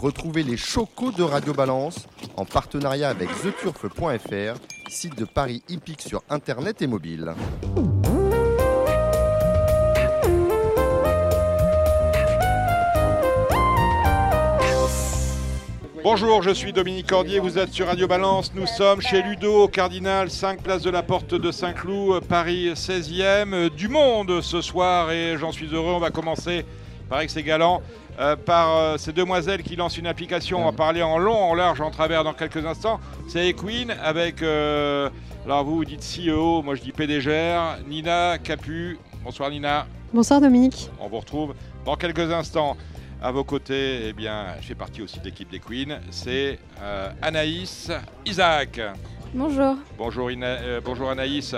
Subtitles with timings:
[0.00, 2.06] Retrouvez les chocos de Radio Balance
[2.36, 7.34] en partenariat avec theturf.fr, site de Paris hippique sur internet et mobile.
[16.04, 18.52] Bonjour, je suis Dominique Cordier, vous êtes sur Radio Balance.
[18.54, 23.70] Nous sommes chez Ludo, au Cardinal, 5 place de la Porte de Saint-Cloud, Paris 16e.
[23.70, 25.92] Du monde ce soir et j'en suis heureux.
[25.92, 26.64] On va commencer,
[27.10, 27.82] que c'est galant,
[28.18, 30.60] euh, par euh, ces demoiselles qui lancent une application.
[30.60, 33.00] On va parler en long, en large, en travers dans quelques instants.
[33.28, 35.08] C'est Equine avec, euh,
[35.44, 38.98] alors vous, vous dites CEO, moi je dis PDGR, Nina Capu.
[39.24, 39.86] Bonsoir Nina.
[40.12, 40.90] Bonsoir Dominique.
[41.00, 42.76] On vous retrouve dans quelques instants.
[43.20, 45.98] À vos côtés, eh bien, je fais partie aussi de l'équipe des Queens.
[46.12, 47.90] C'est euh, Anaïs
[48.24, 48.80] Isaac.
[49.34, 49.74] Bonjour.
[49.98, 51.54] Bonjour, Ina- euh, bonjour Anaïs.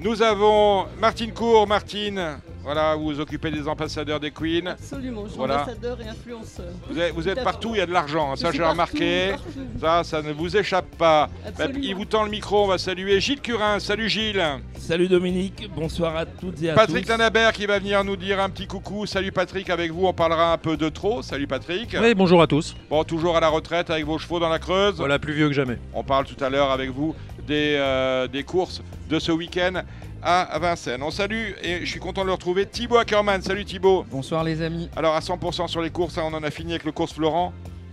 [0.00, 1.68] Nous avons Martine Cour.
[1.68, 4.66] Martine, voilà, vous vous occupez des ambassadeurs des Queens.
[4.66, 5.62] Absolument, je suis Voilà.
[5.62, 6.66] ambassadeur et influenceur.
[6.90, 8.30] Vous êtes, vous partout, il y a de l'argent.
[8.30, 9.30] hein, Ça, j'ai remarqué.
[9.30, 9.60] partout.
[9.80, 11.30] Ça, ça ne vous échappe pas.
[11.46, 11.80] Absolument.
[11.82, 12.64] Il vous tend le micro.
[12.64, 13.78] On va saluer Gilles Curin.
[13.80, 14.44] Salut Gilles.
[14.76, 17.10] Salut Dominique, bonsoir à toutes et à Patrick tous.
[17.10, 19.06] Lanabert qui va venir nous dire un petit coucou.
[19.06, 21.22] Salut Patrick, avec vous, on parlera un peu de trop.
[21.22, 21.96] Salut Patrick.
[21.98, 22.76] Oui, bonjour à tous.
[22.90, 24.96] Bon, toujours à la retraite avec vos chevaux dans la Creuse.
[24.96, 25.78] Voilà, plus vieux que jamais.
[25.94, 27.14] On parle tout à l'heure avec vous
[27.46, 29.82] des, euh, des courses de ce week-end
[30.22, 31.02] à Vincennes.
[31.02, 33.40] On salue et je suis content de le retrouver Thibaut Ackerman.
[33.42, 34.04] Salut Thibaut.
[34.10, 34.90] Bonsoir les amis.
[34.96, 37.52] Alors à 100% sur les courses, hein, on en a fini avec le course Florent.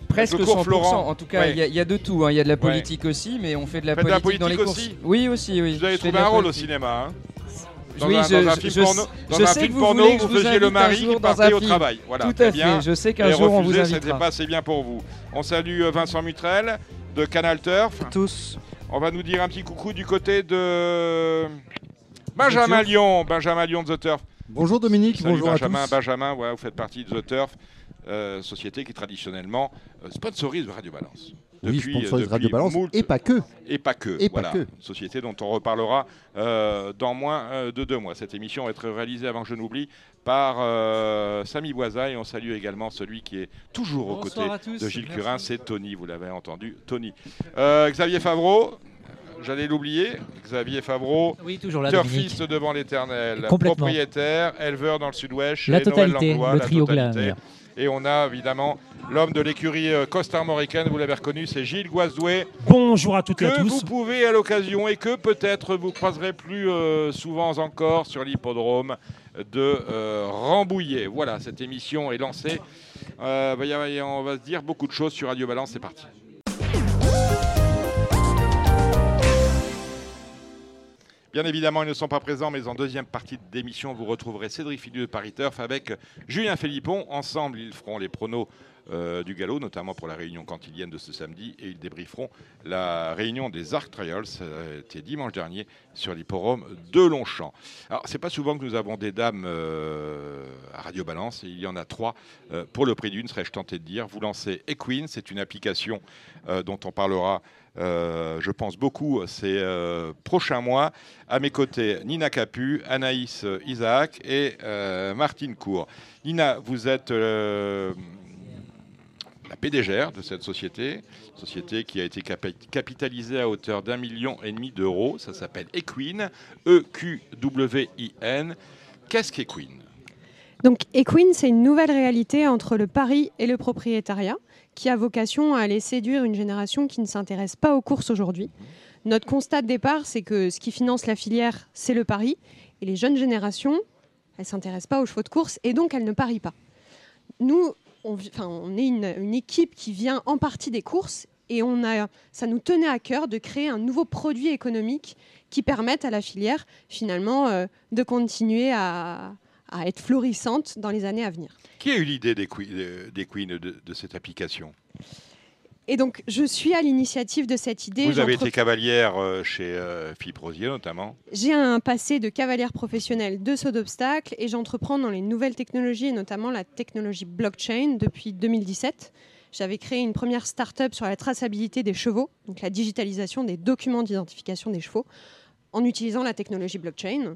[0.09, 0.63] Presque le cours 100%.
[0.63, 1.07] Florent.
[1.09, 1.51] En tout cas, Ouais.
[1.51, 2.25] il y, a- il y a de tout.
[2.25, 2.31] hein.
[2.31, 4.19] Il y a de la politique aussi, mais on fait de la Faites de la
[4.19, 4.87] politique, dans les politique courses.
[4.87, 5.77] aussi Oui, aussi, oui.
[5.77, 7.07] Vous avez Je trouvé un rôle au cinéma.
[7.09, 7.13] hein
[7.99, 9.73] dans Oui, un, je- dans un film je- porno, dans je un sais film que
[9.75, 11.51] vous porno, voulez que vous je vous faisiez le mari jour qui dans partait un
[11.55, 11.69] au film.
[11.69, 11.99] travail.
[12.07, 12.81] Voilà, Tout à bien.
[12.81, 12.89] fait.
[12.89, 14.19] Je sais qu'un jour on vous c'était invitera.
[14.19, 15.01] pas assez bien pour vous.
[15.33, 16.77] On salue euh, Vincent Mutrel
[17.15, 17.93] de Canal Turf.
[18.11, 18.57] Tous.
[18.91, 21.45] On va nous dire un petit coucou du côté de
[22.35, 22.81] Benjamin.
[22.83, 23.23] Lyon.
[23.25, 24.21] Benjamin Lyon de The Turf.
[24.49, 25.79] Bonjour Dominique, Salut bonjour Benjamin.
[25.79, 25.91] à tous.
[25.91, 27.55] Benjamin, ouais, vous faites partie de The Turf,
[28.07, 29.71] euh, société qui traditionnellement
[30.03, 31.33] euh, sponsorise Radio Balance.
[31.63, 33.41] Oui, Depuis- sponsorise Radio Balance moult- et pas que.
[33.67, 34.17] et pas que.
[34.21, 34.67] Et pas que.
[34.79, 36.05] Société dont on reparlera
[36.37, 38.13] euh, dans moins euh, de deux mois.
[38.13, 39.89] Cette émission va être réalisée avant que je n'oublie
[40.23, 44.77] par euh, Samy Boisa et on salue également celui qui est toujours aux Bonsoir côtés
[44.77, 45.19] de Gilles Merci.
[45.21, 47.13] Curin, c'est Tony, vous l'avez entendu, Tony.
[47.57, 48.75] Euh, Xavier Favreau,
[49.45, 50.13] j'allais l'oublier,
[50.43, 52.11] Xavier Favreau, Oui, toujours là, Dominique.
[52.29, 56.65] turfiste devant l'éternel, propriétaire, éleveur dans le sud-ouest, La chez Noël totalité, Langlois, le la
[56.65, 57.19] trio totalité.
[57.19, 57.37] Glamour.
[57.77, 58.79] Et on a évidemment
[59.11, 63.47] l'homme de l'écurie euh, costar-mauricaine, vous l'avez reconnu, c'est Gilles Guazdoué Bonjour à toutes et
[63.47, 63.83] à que vous tous.
[63.83, 68.95] pouvez à l'occasion et que peut-être vous croiserez plus euh, souvent encore sur l'hippodrome
[69.51, 71.07] de euh, Rambouillet.
[71.07, 72.61] Voilà, cette émission est lancée.
[73.21, 75.45] Euh, bah, y a- y a- on va se dire beaucoup de choses sur Radio
[75.45, 76.05] Balance, c'est parti.
[81.35, 84.79] Bien évidemment, ils ne sont pas présents, mais en deuxième partie d'émission, vous retrouverez Cédric
[84.79, 85.91] Filieu de Paris Turf avec
[86.29, 87.05] Julien Philippon.
[87.09, 88.47] Ensemble, ils feront les pronos
[88.89, 92.29] euh, du galop, notamment pour la réunion cantilienne de ce samedi, et ils débrieferont
[92.63, 96.63] la réunion des Arc Trials, euh, c'était dimanche dernier, sur l'hipporome
[96.93, 97.53] de Longchamp.
[97.89, 101.67] Alors, c'est pas souvent que nous avons des dames euh, à Radio Balance, il y
[101.67, 102.15] en a trois
[102.53, 104.07] euh, pour le prix d'une, serais-je tenté de dire.
[104.07, 106.01] Vous lancez Equine, c'est une application
[106.47, 110.91] euh, dont on parlera, euh, je pense, beaucoup ces euh, prochains mois.
[111.27, 115.87] À mes côtés, Nina Capu, Anaïs euh, Isaac et euh, Martine Cour.
[116.23, 117.93] Nina, vous êtes euh,
[119.49, 121.01] la PDGR de cette société,
[121.35, 122.21] société qui a été
[122.71, 125.17] capitalisée à hauteur d'un million et demi d'euros.
[125.17, 126.29] Ça s'appelle Equine,
[126.67, 128.55] E-Q-W-I-N.
[129.09, 129.83] Qu'est-ce qu'Equine
[130.63, 134.37] Donc Equine, c'est une nouvelle réalité entre le pari et le propriétariat
[134.75, 138.49] qui a vocation à aller séduire une génération qui ne s'intéresse pas aux courses aujourd'hui.
[139.05, 142.37] Notre constat de départ, c'est que ce qui finance la filière, c'est le pari.
[142.81, 143.79] Et les jeunes générations,
[144.37, 146.53] elles ne s'intéressent pas aux chevaux de course et donc elles ne parient pas.
[147.39, 147.73] Nous,
[148.03, 151.83] on, enfin, on est une, une équipe qui vient en partie des courses et on
[151.83, 155.15] a, ça nous tenait à cœur de créer un nouveau produit économique
[155.49, 159.33] qui permette à la filière finalement euh, de continuer à,
[159.71, 161.49] à être florissante dans les années à venir.
[161.79, 164.73] Qui a eu l'idée d'Equi- euh, d'Equine, de, de cette application?
[165.87, 168.05] Et donc, je suis à l'initiative de cette idée.
[168.07, 171.15] Vous avez été cavalière euh, chez euh, Philippe Rosier notamment.
[171.31, 176.07] J'ai un passé de cavalière professionnelle de saut d'obstacles et j'entreprends dans les nouvelles technologies
[176.07, 179.13] et notamment la technologie blockchain depuis 2017.
[179.51, 184.01] J'avais créé une première start-up sur la traçabilité des chevaux, donc la digitalisation des documents
[184.03, 185.05] d'identification des chevaux,
[185.71, 187.35] en utilisant la technologie blockchain.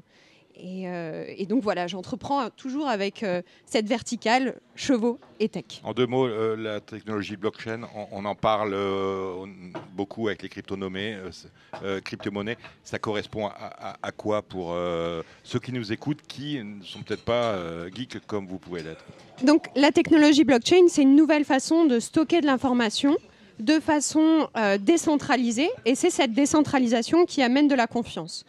[0.62, 5.80] Et, euh, et donc voilà, j'entreprends toujours avec euh, cette verticale chevaux et tech.
[5.84, 8.76] En deux mots, euh, la technologie blockchain, on, on en parle
[9.94, 11.16] beaucoup avec les crypto-nommés,
[12.04, 12.58] crypto-monnaies.
[12.84, 13.52] Ça correspond à,
[13.90, 14.76] à- à quoi pour
[15.44, 17.56] ceux qui nous écoutent, qui ne sont peut-être pas
[17.94, 19.04] geeks comme vous pouvez l'être?
[19.42, 23.16] Donc la technologie blockchain, c'est une nouvelle façon de stocker de l'information
[23.58, 24.48] de façon
[24.80, 28.44] décentralisée, et c'est cette décentralisation qui amène de la confiance.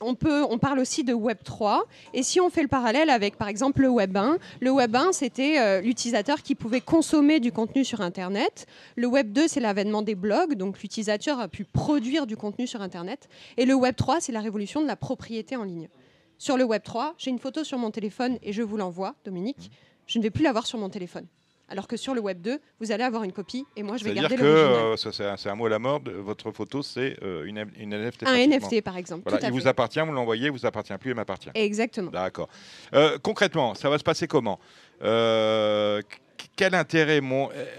[0.00, 3.82] On parle aussi de Web 3, et si on fait le parallèle avec par exemple
[3.82, 8.00] le Web 1, le Web 1 c'était euh, l'utilisateur qui pouvait consommer du contenu sur
[8.00, 8.66] Internet,
[8.96, 12.82] le Web 2 c'est l'avènement des blogs, donc l'utilisateur a pu produire du contenu sur
[12.82, 15.88] Internet, et le Web 3 c'est la révolution de la propriété en ligne.
[16.38, 19.70] Sur le Web 3, j'ai une photo sur mon téléphone et je vous l'envoie, Dominique
[20.06, 21.26] je ne vais plus l'avoir sur mon téléphone.
[21.68, 24.10] Alors que sur le Web 2, vous allez avoir une copie et moi je vais
[24.10, 24.84] C'est-à-dire garder que, l'original.
[24.92, 27.66] euh, ça, c'est un, c'est un mot à la mode, votre photo c'est euh, une,
[27.78, 28.24] une NFT.
[28.26, 28.36] un.
[28.46, 29.22] NFT par exemple.
[29.24, 31.48] Voilà, tout à il vous appartient, vous l'envoyez, vous appartient plus, il m'appartient.
[31.54, 32.10] Exactement.
[32.10, 32.48] D'accord.
[32.94, 34.60] Euh, concrètement, ça va se passer comment?
[35.02, 36.18] Euh, qu-
[36.56, 37.20] Quel intérêt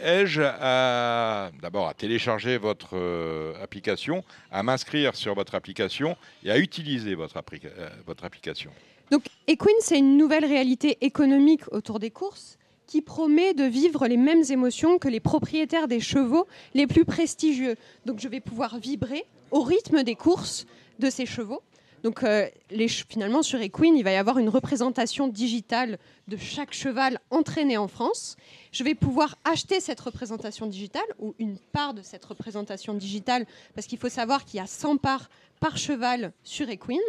[0.04, 2.96] ai-je à d'abord à télécharger votre
[3.62, 7.70] application, à m'inscrire sur votre application et à utiliser votre, applica-
[8.06, 8.72] votre application?
[9.12, 14.18] Donc Equine, c'est une nouvelle réalité économique autour des courses qui promet de vivre les
[14.18, 17.76] mêmes émotions que les propriétaires des chevaux les plus prestigieux.
[18.06, 20.66] Donc je vais pouvoir vibrer au rythme des courses
[21.00, 21.62] de ces chevaux.
[22.04, 22.48] Donc euh,
[23.10, 25.98] finalement sur Equine, il va y avoir une représentation digitale
[26.28, 28.38] de chaque cheval entraîné en France.
[28.72, 33.88] Je vais pouvoir acheter cette représentation digitale ou une part de cette représentation digitale parce
[33.88, 35.30] qu'il faut savoir qu'il y a 100 parts
[35.60, 37.00] par cheval sur Equine,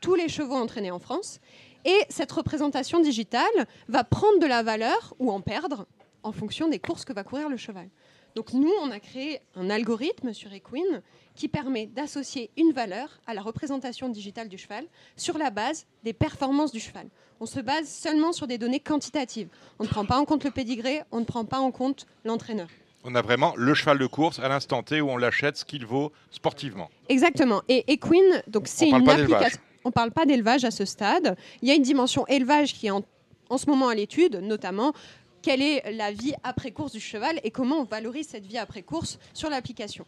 [0.00, 1.38] tous les chevaux entraînés en France.
[1.84, 5.86] Et cette représentation digitale va prendre de la valeur ou en perdre
[6.22, 7.88] en fonction des courses que va courir le cheval.
[8.34, 11.02] Donc nous, on a créé un algorithme sur Equine
[11.34, 14.86] qui permet d'associer une valeur à la représentation digitale du cheval
[15.16, 17.08] sur la base des performances du cheval.
[17.40, 19.48] On se base seulement sur des données quantitatives.
[19.78, 22.68] On ne prend pas en compte le pédigré, on ne prend pas en compte l'entraîneur.
[23.04, 25.84] On a vraiment le cheval de course à l'instant T où on l'achète, ce qu'il
[25.84, 26.88] vaut sportivement.
[27.08, 27.62] Exactement.
[27.68, 29.60] Et Equine, donc c'est une application.
[29.84, 31.36] On ne parle pas d'élevage à ce stade.
[31.62, 33.02] Il y a une dimension élevage qui est en,
[33.50, 34.92] en ce moment à l'étude, notamment
[35.42, 38.82] quelle est la vie après course du cheval et comment on valorise cette vie après
[38.82, 40.06] course sur l'application.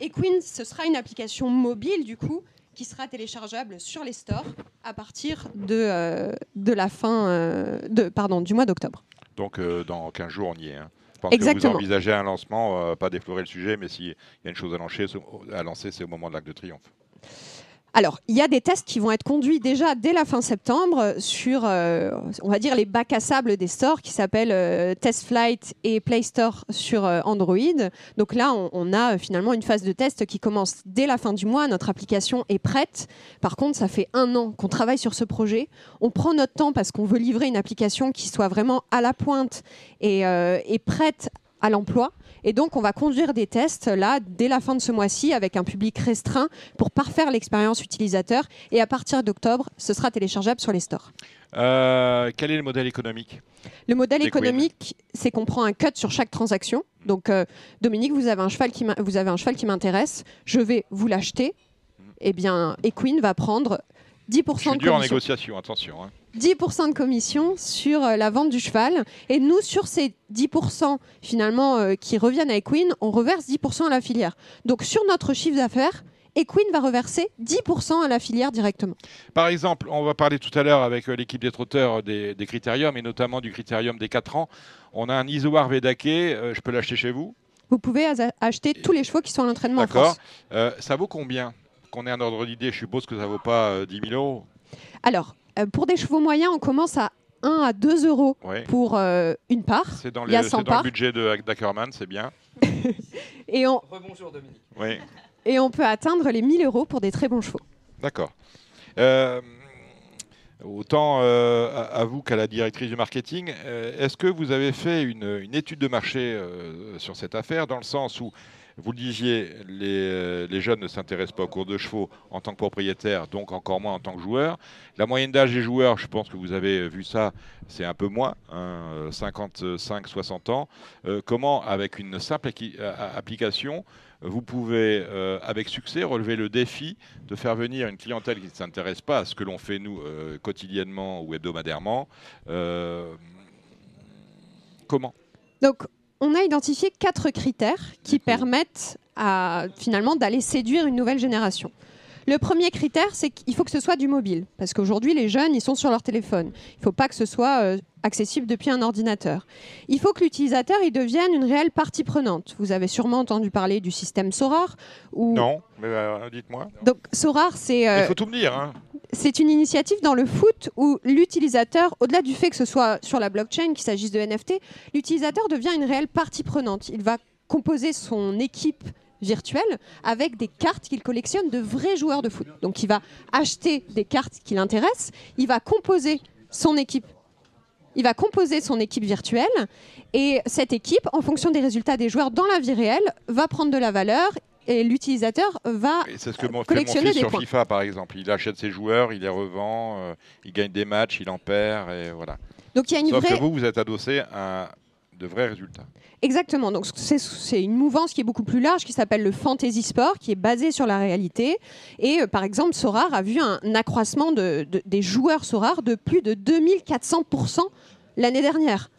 [0.00, 2.42] Equine, ce sera une application mobile du coup
[2.74, 4.46] qui sera téléchargeable sur les stores
[4.82, 9.04] à partir de, euh, de la fin euh, de, pardon, du mois d'octobre.
[9.36, 10.76] Donc euh, dans 15 jours, on y est.
[10.76, 10.90] hein.
[11.16, 11.72] Je pense que Exactement.
[11.74, 14.10] vous envisagez un lancement, pas déflorer le sujet, mais s'il y
[14.46, 16.90] a une chose à lancer, c'est- à lancer, c'est au moment de l'Arc de Triomphe.
[17.94, 21.14] Alors, il y a des tests qui vont être conduits déjà dès la fin septembre
[21.18, 22.10] sur, euh,
[22.42, 26.00] on va dire, les bacs à sable des stores qui s'appellent euh, Test Flight et
[26.00, 27.58] Play Store sur euh, Android.
[28.16, 31.34] Donc là, on, a euh, finalement une phase de test qui commence dès la fin
[31.34, 31.68] du mois.
[31.68, 33.08] Notre application est prête.
[33.42, 35.68] Par contre, ça fait un an qu'on travaille sur ce projet.
[36.00, 39.12] On prend notre temps parce qu'on veut livrer une application qui soit vraiment à la
[39.12, 39.62] pointe
[40.00, 41.30] et, et prête
[41.60, 42.12] à l'emploi.
[42.44, 45.56] Et donc, on va conduire des tests là dès la fin de ce mois-ci avec
[45.56, 48.44] un public restreint pour parfaire l'expérience utilisateur.
[48.70, 51.12] Et à partir d'octobre, ce sera téléchargeable sur les stores.
[51.56, 53.40] Euh, quel est le modèle économique
[53.86, 56.82] Le modèle économique, c'est qu'on prend un cut sur chaque transaction.
[57.06, 57.44] Donc, euh,
[57.80, 60.24] Dominique, vous avez un cheval qui vous avez un cheval qui m'intéresse.
[60.44, 61.54] Je vais vous l'acheter.
[62.20, 63.82] Eh bien, Equine va prendre
[64.30, 66.02] 10% Je suis de dur en négociation, attention.
[66.04, 66.10] hein.
[66.38, 69.04] 10% de commission sur euh, la vente du cheval.
[69.28, 73.90] Et nous, sur ces 10% finalement euh, qui reviennent à Equine, on reverse 10% à
[73.90, 74.36] la filière.
[74.64, 78.94] Donc sur notre chiffre d'affaires, Equine va reverser 10% à la filière directement.
[79.34, 82.46] Par exemple, on va parler tout à l'heure avec euh, l'équipe des trotteurs des, des
[82.46, 84.48] critériums et notamment du critérium des 4 ans.
[84.94, 87.34] On a un Isoar Vedake, euh, je peux l'acheter chez vous?
[87.68, 88.06] Vous pouvez
[88.42, 90.16] acheter tous les chevaux qui sont à l'entraînement en D'accord.
[90.52, 91.54] Euh, ça vaut combien?
[91.90, 94.44] Qu'on ait un ordre d'idée, je suppose que ça vaut pas euh, 10 000 euros.
[95.02, 97.10] Alors, euh, pour des chevaux moyens, on commence à
[97.42, 98.62] 1 à 2 euros Ouais.
[98.64, 99.90] pour euh, une part.
[100.00, 102.30] C'est dans, Il y a les- 100 c'est dans le budget de d'Ackerman, c'est bien.
[103.48, 104.60] Et on, Rebonjour Dominique.
[104.78, 104.98] Oui,
[105.44, 107.58] et on peut atteindre les 1000 euros pour des très bons chevaux.
[108.00, 108.32] d'accord.
[108.98, 109.40] Euh,
[110.64, 114.70] autant euh, à, à vous qu'à la directrice du marketing, euh, est-ce que vous avez
[114.72, 118.30] fait une, une étude de marché euh, sur cette affaire, dans le sens où,
[118.76, 122.40] vous le disiez, les, euh, les jeunes ne s'intéressent pas aux cours de chevaux en
[122.40, 124.58] tant que propriétaire, donc encore moins en tant que joueur.
[124.98, 127.32] La moyenne d'âge des joueurs, je pense que vous avez vu ça,
[127.68, 130.68] c'est un peu moins, hein, 55-60 ans.
[131.06, 132.50] Euh, comment, avec une simple
[133.16, 133.84] application,
[134.22, 138.52] vous pouvez, euh, avec succès, relever le défi de faire venir une clientèle qui ne
[138.52, 142.08] s'intéresse pas à ce que l'on fait, nous, euh, quotidiennement ou hebdomadairement.
[142.48, 143.14] Euh,
[144.86, 145.14] comment?
[145.60, 145.86] Donc,
[146.22, 151.72] on a identifié quatre critères qui permettent à, finalement d'aller séduire une nouvelle génération.
[152.28, 154.46] Le premier critère, c'est qu'il faut que ce soit du mobile.
[154.56, 156.52] Parce qu'aujourd'hui, les jeunes, ils sont sur leur téléphone.
[156.74, 159.48] Il ne faut pas que ce soit euh, accessible depuis un ordinateur.
[159.88, 162.54] Il faut que l'utilisateur il devienne une réelle partie prenante.
[162.60, 164.76] Vous avez sûrement entendu parler du système SORAR.
[165.16, 166.68] Non, mais euh, dites-moi.
[166.84, 167.80] Donc SORAR, c'est...
[167.80, 168.56] Il faut tout me dire.
[168.56, 168.72] Hein.
[169.14, 173.20] C'est une initiative dans le foot où l'utilisateur, au-delà du fait que ce soit sur
[173.20, 174.54] la blockchain, qu'il s'agisse de NFT,
[174.94, 176.88] l'utilisateur devient une réelle partie prenante.
[176.88, 178.84] Il va composer son équipe
[179.20, 182.46] virtuelle avec des cartes qu'il collectionne de vrais joueurs de foot.
[182.62, 183.02] Donc il va
[183.32, 187.06] acheter des cartes qui l'intéressent, il va composer son équipe
[187.94, 189.44] il va composer son équipe virtuelle
[190.14, 193.70] et cette équipe, en fonction des résultats des joueurs dans la vie réelle, va prendre
[193.70, 194.30] de la valeur
[194.66, 197.40] et l'utilisateur va C'est ce que mon, collectionner fait mon fils des sur points.
[197.40, 198.18] FIFA, par exemple.
[198.18, 200.14] Il achète ses joueurs, il les revend, euh,
[200.44, 202.38] il gagne des matchs, il en perd, et voilà.
[202.74, 204.70] Donc il y a une Sauf vraie que vous, vous êtes adossé à
[205.18, 205.84] de vrais résultats.
[206.22, 206.72] Exactement.
[206.72, 210.32] Donc c'est- une mouvance qui est beaucoup plus large, qui s'appelle le fantasy sport, qui
[210.32, 211.58] est basé sur la réalité.
[211.98, 215.94] Et euh, par exemple, Sorar a vu un accroissement de- de- des joueurs Sorar de
[215.96, 217.62] plus de 2400%
[218.16, 218.90] l'année dernière.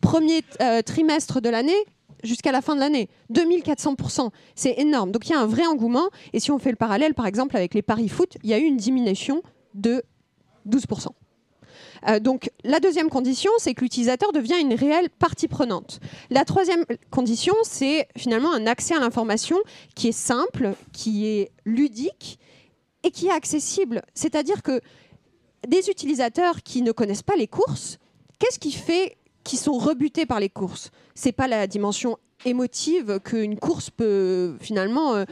[0.00, 1.76] Premier euh, trimestre de l'année
[2.22, 5.10] jusqu'à la fin de l'année, 2400%, c'est énorme.
[5.10, 6.08] Donc il y a un vrai engouement.
[6.32, 8.58] Et si on fait le parallèle, par exemple, avec les paris foot, il y a
[8.58, 9.42] eu une diminution
[9.74, 10.02] de
[10.68, 11.08] 12%.
[12.08, 16.00] Euh, donc la deuxième condition, c'est que l'utilisateur devient une réelle partie prenante.
[16.30, 19.56] La troisième condition, c'est finalement un accès à l'information
[19.94, 22.38] qui est simple, qui est ludique
[23.04, 24.02] et qui est accessible.
[24.14, 24.80] C'est-à-dire que
[25.66, 27.98] des utilisateurs qui ne connaissent pas les courses,
[28.38, 33.58] qu'est-ce qui fait qu'ils sont rebutés par les courses C'est pas la dimension émotive qu'une
[33.58, 35.24] course peut finalement euh,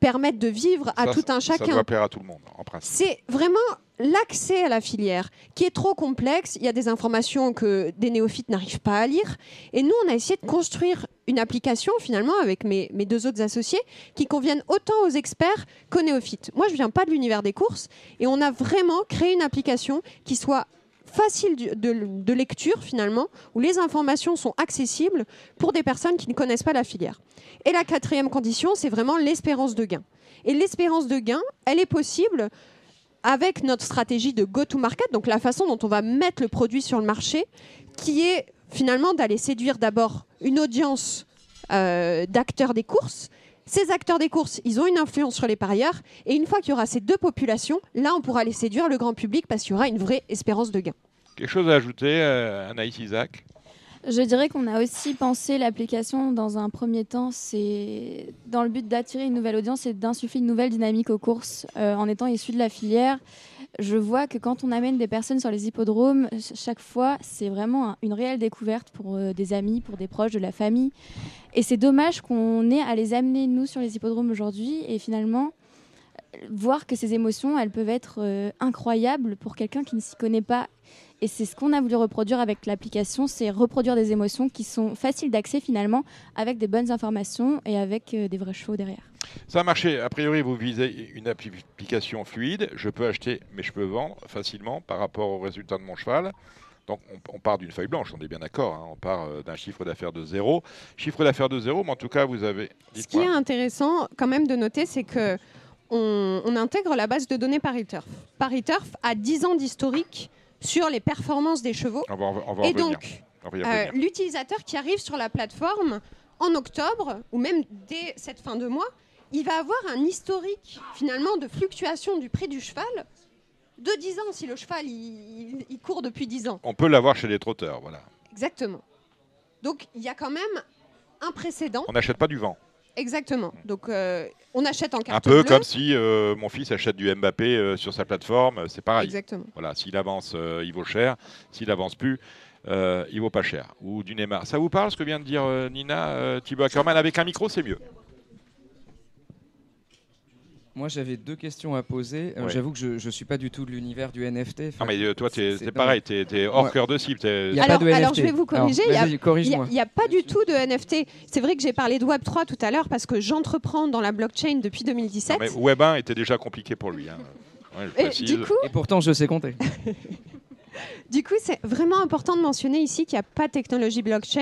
[0.00, 1.72] permettre de vivre à Ça, tout un Ça chacun.
[1.72, 2.92] doit plaire à tout le monde, en principe.
[2.92, 3.58] C'est vraiment
[3.98, 6.56] l'accès à la filière qui est trop complexe.
[6.56, 9.36] Il y a des informations que des néophytes n'arrivent pas à lire.
[9.72, 13.40] Et nous, on a essayé de construire une application, finalement, avec mes, mes deux autres
[13.40, 13.80] associés,
[14.14, 16.50] qui conviennent autant aux experts qu'aux néophytes.
[16.54, 17.88] Moi, je ne viens pas de l'univers des courses.
[18.20, 20.66] Et on a vraiment créé une application qui soit
[21.14, 25.24] facile de lecture, finalement, où les informations sont accessibles
[25.58, 27.20] pour des personnes qui ne connaissent pas la filière.
[27.64, 30.02] Et la quatrième condition, c'est vraiment l'espérance de gain.
[30.44, 32.48] Et l'espérance de gain, elle est possible
[33.22, 36.98] avec notre stratégie de go-to-market, donc la façon dont on va mettre le produit sur
[36.98, 37.46] le marché,
[37.96, 41.26] qui est finalement d'aller séduire d'abord une audience
[41.72, 43.30] euh, d'acteurs des courses.
[43.66, 45.94] Ces acteurs des courses, ils ont une influence sur les parieurs,
[46.26, 48.98] et une fois qu'il y aura ces deux populations, là, on pourra les séduire le
[48.98, 50.92] grand public parce qu'il y aura une vraie espérance de gain.
[51.34, 53.44] Quelque chose à ajouter, euh, Anaïs Isaac?
[54.06, 58.86] Je dirais qu'on a aussi pensé l'application dans un premier temps, c'est dans le but
[58.86, 61.66] d'attirer une nouvelle audience et d'insuffler une nouvelle dynamique aux courses.
[61.76, 63.18] Euh, en étant issu de la filière,
[63.78, 67.48] je vois que quand on amène des personnes sur les hippodromes, ch- chaque fois, c'est
[67.48, 70.92] vraiment un- une réelle découverte pour euh, des amis, pour des proches de la famille.
[71.54, 75.52] Et c'est dommage qu'on ait à les amener, nous, sur les hippodromes aujourd'hui et finalement
[76.34, 78.20] euh, voir que ces émotions, elles peuvent être
[78.60, 80.68] incroyables pour quelqu'un qui ne s'y connaît pas.
[81.20, 84.94] Et c'est ce qu'on a voulu reproduire avec l'application, c'est reproduire des émotions qui sont
[84.94, 86.02] faciles d'accès finalement,
[86.36, 89.02] avec des bonnes informations et avec euh, des vrais chevaux derrière.
[89.48, 89.98] Ça a marché.
[90.00, 92.68] A priori, vous visez une application fluide.
[92.74, 96.32] Je peux acheter, mais je peux vendre facilement par rapport aux résultats de mon cheval.
[96.86, 98.74] Donc, on, on part d'une feuille blanche, on est bien d'accord.
[98.74, 98.86] hein.
[98.92, 100.62] On part euh, d'un chiffre d'affaires de zéro.
[100.98, 102.68] Chiffre d'affaires de zéro, mais en tout cas, vous avez.
[102.94, 105.38] Ce qui est intéressant quand même de noter, c'est que
[105.88, 108.04] on, on intègre la base de données PariTurf.
[108.38, 110.28] PariTurf a 10 ans d'historique
[110.64, 112.04] sur les performances des chevaux.
[112.08, 116.00] On va, en- on va en Et donc, Euh, l'utilisateur qui arrive sur la plateforme
[116.38, 118.86] en octobre ou même dès cette fin de mois,
[119.32, 122.84] il va avoir un historique finalement de fluctuation du prix du cheval
[123.76, 126.58] de 10 ans si le cheval il, il- il court depuis 10 ans.
[126.62, 128.00] On peut l'avoir chez les trotteurs, voilà.
[128.32, 128.80] Exactement.
[129.62, 130.62] Donc il y a quand même
[131.20, 131.84] un précédent.
[131.88, 132.56] On n'achète pas du vent.
[132.96, 133.52] Exactement.
[133.64, 135.44] Donc euh, on achète en Un carte peu bleue.
[135.44, 139.06] comme si euh, mon fils achète du Mbappé euh, sur sa plateforme, c'est pareil.
[139.06, 139.44] Exactement.
[139.54, 141.16] Voilà, s'il avance, il vaut cher.
[141.50, 142.18] S'il avance plus,
[142.68, 143.74] il vaut pas cher.
[143.80, 144.46] Ou du Neymar.
[144.46, 147.62] Ça vous parle ce que vient de dire Nina Thibaut Ackerman Avec un micro, c'est
[147.62, 147.78] mieux.
[150.76, 152.34] Moi, j'avais deux questions à poser.
[152.36, 152.50] Euh, Ouais.
[152.52, 154.60] J'avoue que je ne suis pas du tout de l'univers du NFT.
[154.60, 156.70] Non, Enfin, mais euh, toi, t'es c'est- c'est pareil, t'es es hors Ouais.
[156.72, 157.20] cœur de cible.
[157.22, 157.96] y a Alors- pas de NFT.
[158.02, 159.06] alors, je vais vous corriger, il a-
[159.66, 161.06] n'y a, pas du tout de NFT.
[161.30, 164.10] C'est vrai que j'ai parlé de Web3 tout à l'heure parce que j'entreprends dans la
[164.10, 165.38] blockchain depuis 2017.
[165.38, 167.08] Non, mais Web 1 était déjà compliqué pour lui.
[167.08, 167.18] hein.
[167.78, 168.24] Ouais, je Et précise.
[168.30, 169.54] du coup, Et pourtant, je sais compter.
[171.10, 174.40] Du coup, c'est vraiment important de mentionner ici qu'il n'y a pas de technologie blockchain,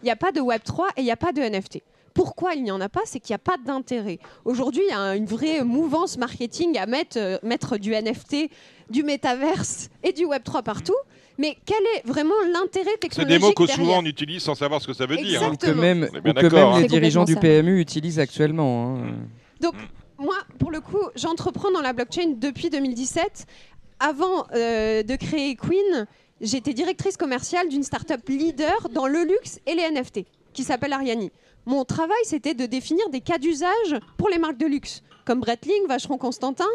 [0.00, 1.82] il n'y a pas de Web3 et il n'y a pas de NFT.
[2.14, 4.18] Pourquoi il n'y en a pas C'est qu'il n'y a pas d'intérêt.
[4.44, 8.48] Aujourd'hui, il y a une vraie mouvance marketing à mettre, euh, mettre du NFT,
[8.88, 10.94] du métaverse et du Web3 partout.
[11.38, 14.80] Mais quel est vraiment l'intérêt c'est technologique des mots que souvent on utilise sans savoir
[14.80, 15.42] ce que ça veut dire.
[15.42, 15.50] hein.
[15.52, 16.76] Ou que même, ou que hein.
[16.76, 17.34] les C'est dirigeants du.
[17.34, 18.96] PMU utilisent actuellement.
[18.98, 19.16] hein.
[19.60, 19.74] Donc,
[20.16, 23.46] moi, pour le coup, j'entreprends dans la blockchain depuis 2017.
[23.98, 26.06] Avant euh, de créer Queen,
[26.40, 30.20] j'étais directrice commerciale d'une start-up leader dans le luxe et les NFT,
[30.52, 31.32] qui s'appelle Ariani.
[31.66, 35.86] Mon travail, c'était de définir des cas d'usage pour les marques de luxe, comme Breitling,
[35.88, 36.68] Vacheron Constantin.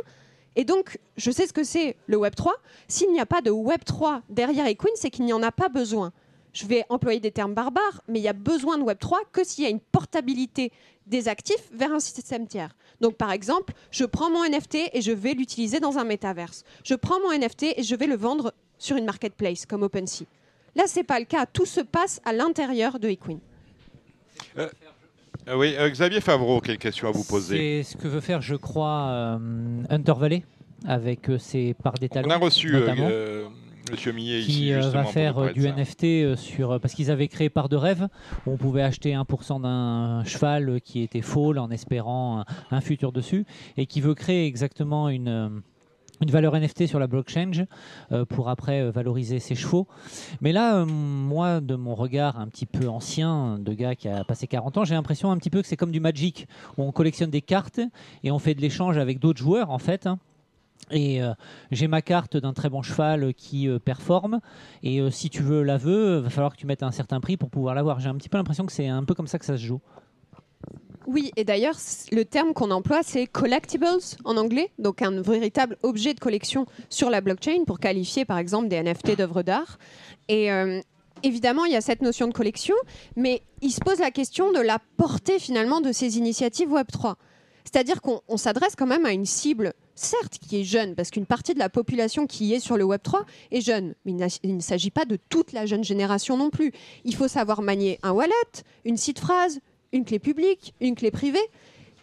[0.55, 2.53] Et donc, je sais ce que c'est le Web 3.
[2.87, 5.69] S'il n'y a pas de Web 3 derrière Equine, c'est qu'il n'y en a pas
[5.69, 6.11] besoin.
[6.53, 9.43] Je vais employer des termes barbares, mais il y a besoin de Web 3 que
[9.43, 10.71] s'il y a une portabilité
[11.05, 12.75] des actifs vers un système tiers.
[12.99, 16.63] Donc, par exemple, je prends mon NFT et je vais l'utiliser dans un métaverse.
[16.83, 20.25] Je prends mon NFT et je vais le vendre sur une marketplace comme OpenSea.
[20.75, 21.45] Là, ce n'est pas le cas.
[21.45, 23.39] Tout se passe à l'intérieur de Equine.
[24.57, 24.67] Euh,
[25.47, 27.83] euh, oui, euh, Xavier Favreau, quelle question à vous poser?
[27.83, 29.39] C'est ce que veut faire, je crois,
[29.89, 30.43] Hunter Valley
[30.85, 32.27] avec ses parts d'étalons.
[32.27, 32.73] On a reçu
[33.91, 37.75] Monsieur Millet qui ici, va faire du NFT sur parce qu'ils avaient créé Part de
[37.75, 38.07] rêve
[38.45, 43.45] où on pouvait acheter 1% d'un cheval qui était faux en espérant un, futur dessus
[43.77, 45.63] et qui veut créer exactement une
[46.21, 47.51] une valeur NFT sur la blockchain
[48.11, 49.87] euh, pour après euh, valoriser ses chevaux.
[50.41, 54.23] Mais là, euh, moi, de mon regard un petit peu ancien, de gars qui a
[54.23, 56.47] passé 40 ans, j'ai l'impression un petit peu que c'est comme du Magic,
[56.77, 57.79] où on collectionne des cartes
[58.23, 60.07] et on fait de l'échange avec d'autres joueurs, en fait.
[60.07, 60.19] Hein.
[60.91, 61.21] Et
[61.71, 64.39] j'ai ma carte d'un très bon cheval qui performe.
[64.81, 67.49] Et si tu veux la veux, va falloir que tu mettes un certain prix pour
[67.51, 67.99] pouvoir l'avoir.
[67.99, 69.81] J'ai un petit peu l'impression que c'est un peu comme ça que ça se joue.
[71.07, 71.77] Oui, et d'ailleurs,
[72.11, 73.87] le terme qu'on emploie, c'est collectibles
[74.25, 78.67] en anglais, donc un véritable objet de collection sur la blockchain pour qualifier par exemple
[78.67, 79.79] des NFT d'œuvres d'art.
[80.27, 80.81] Et euh,
[81.23, 82.75] évidemment, il y a cette notion de collection,
[83.15, 87.15] mais il se pose la question de la portée finalement de ces initiatives Web3.
[87.63, 91.53] C'est-à-dire qu'on s'adresse quand même à une cible, certes, qui est jeune, parce qu'une partie
[91.53, 94.13] de la population qui est sur le Web3 est jeune, mais
[94.43, 96.71] il ne s'agit pas de toute la jeune génération non plus.
[97.03, 98.33] Il faut savoir manier un wallet,
[98.85, 99.59] une site phrase,
[99.91, 101.39] une clé publique, une clé privée.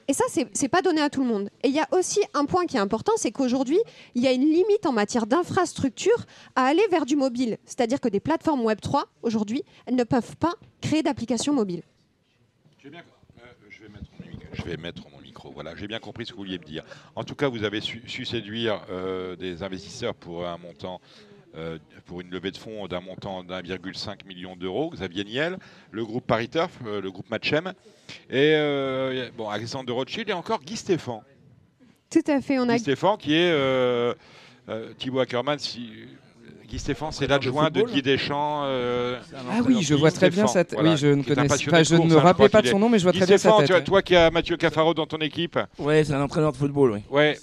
[0.08, 1.50] Et ça, ce n'est pas donné à tout le monde.
[1.64, 3.78] Et il y a aussi un point qui est important, c'est qu'aujourd'hui,
[4.14, 7.58] il y a une limite en matière d'infrastructure à aller vers du mobile.
[7.64, 11.82] C'est-à-dire que des plateformes Web 3, aujourd'hui, elles ne peuvent pas créer d'applications mobiles.
[12.84, 12.90] Euh,
[13.68, 15.50] je, vais mettre mon micro.
[15.50, 16.84] Voilà, j'ai bien compris ce que vous vouliez me dire.
[17.16, 21.00] En tout cas, vous avez su, séduire euh, des investisseurs pour un montant
[22.04, 25.58] pour une levée de fonds d'un montant d'1,5 million d'euros, Xavier Niel,
[25.90, 27.72] le groupe Paris Turf, euh, le groupe Matchem,
[28.30, 31.22] et euh, bon, Alexandre de Rothschild et encore Guy Stéphane.
[32.10, 34.14] Tout à fait, on a Guy Stéphane qui est
[34.98, 35.90] Thibaut Ackerman, si,
[36.68, 38.64] Guy Stéphane, c'est l'adjoint de, Guy Deschamps.
[38.64, 40.74] ah oui, je vois très bien cette.
[40.78, 41.56] oui, je ne connais pas.
[41.56, 43.84] Je ne me rappelais pas de son nom, mais je vois très bien sa tête.
[43.84, 45.58] Toi qui as Mathieu Cafaro dans ton équipe.
[45.78, 47.00] Ouais, c'est un entraîneur de football, oui.
[47.10, 47.38] Ouais,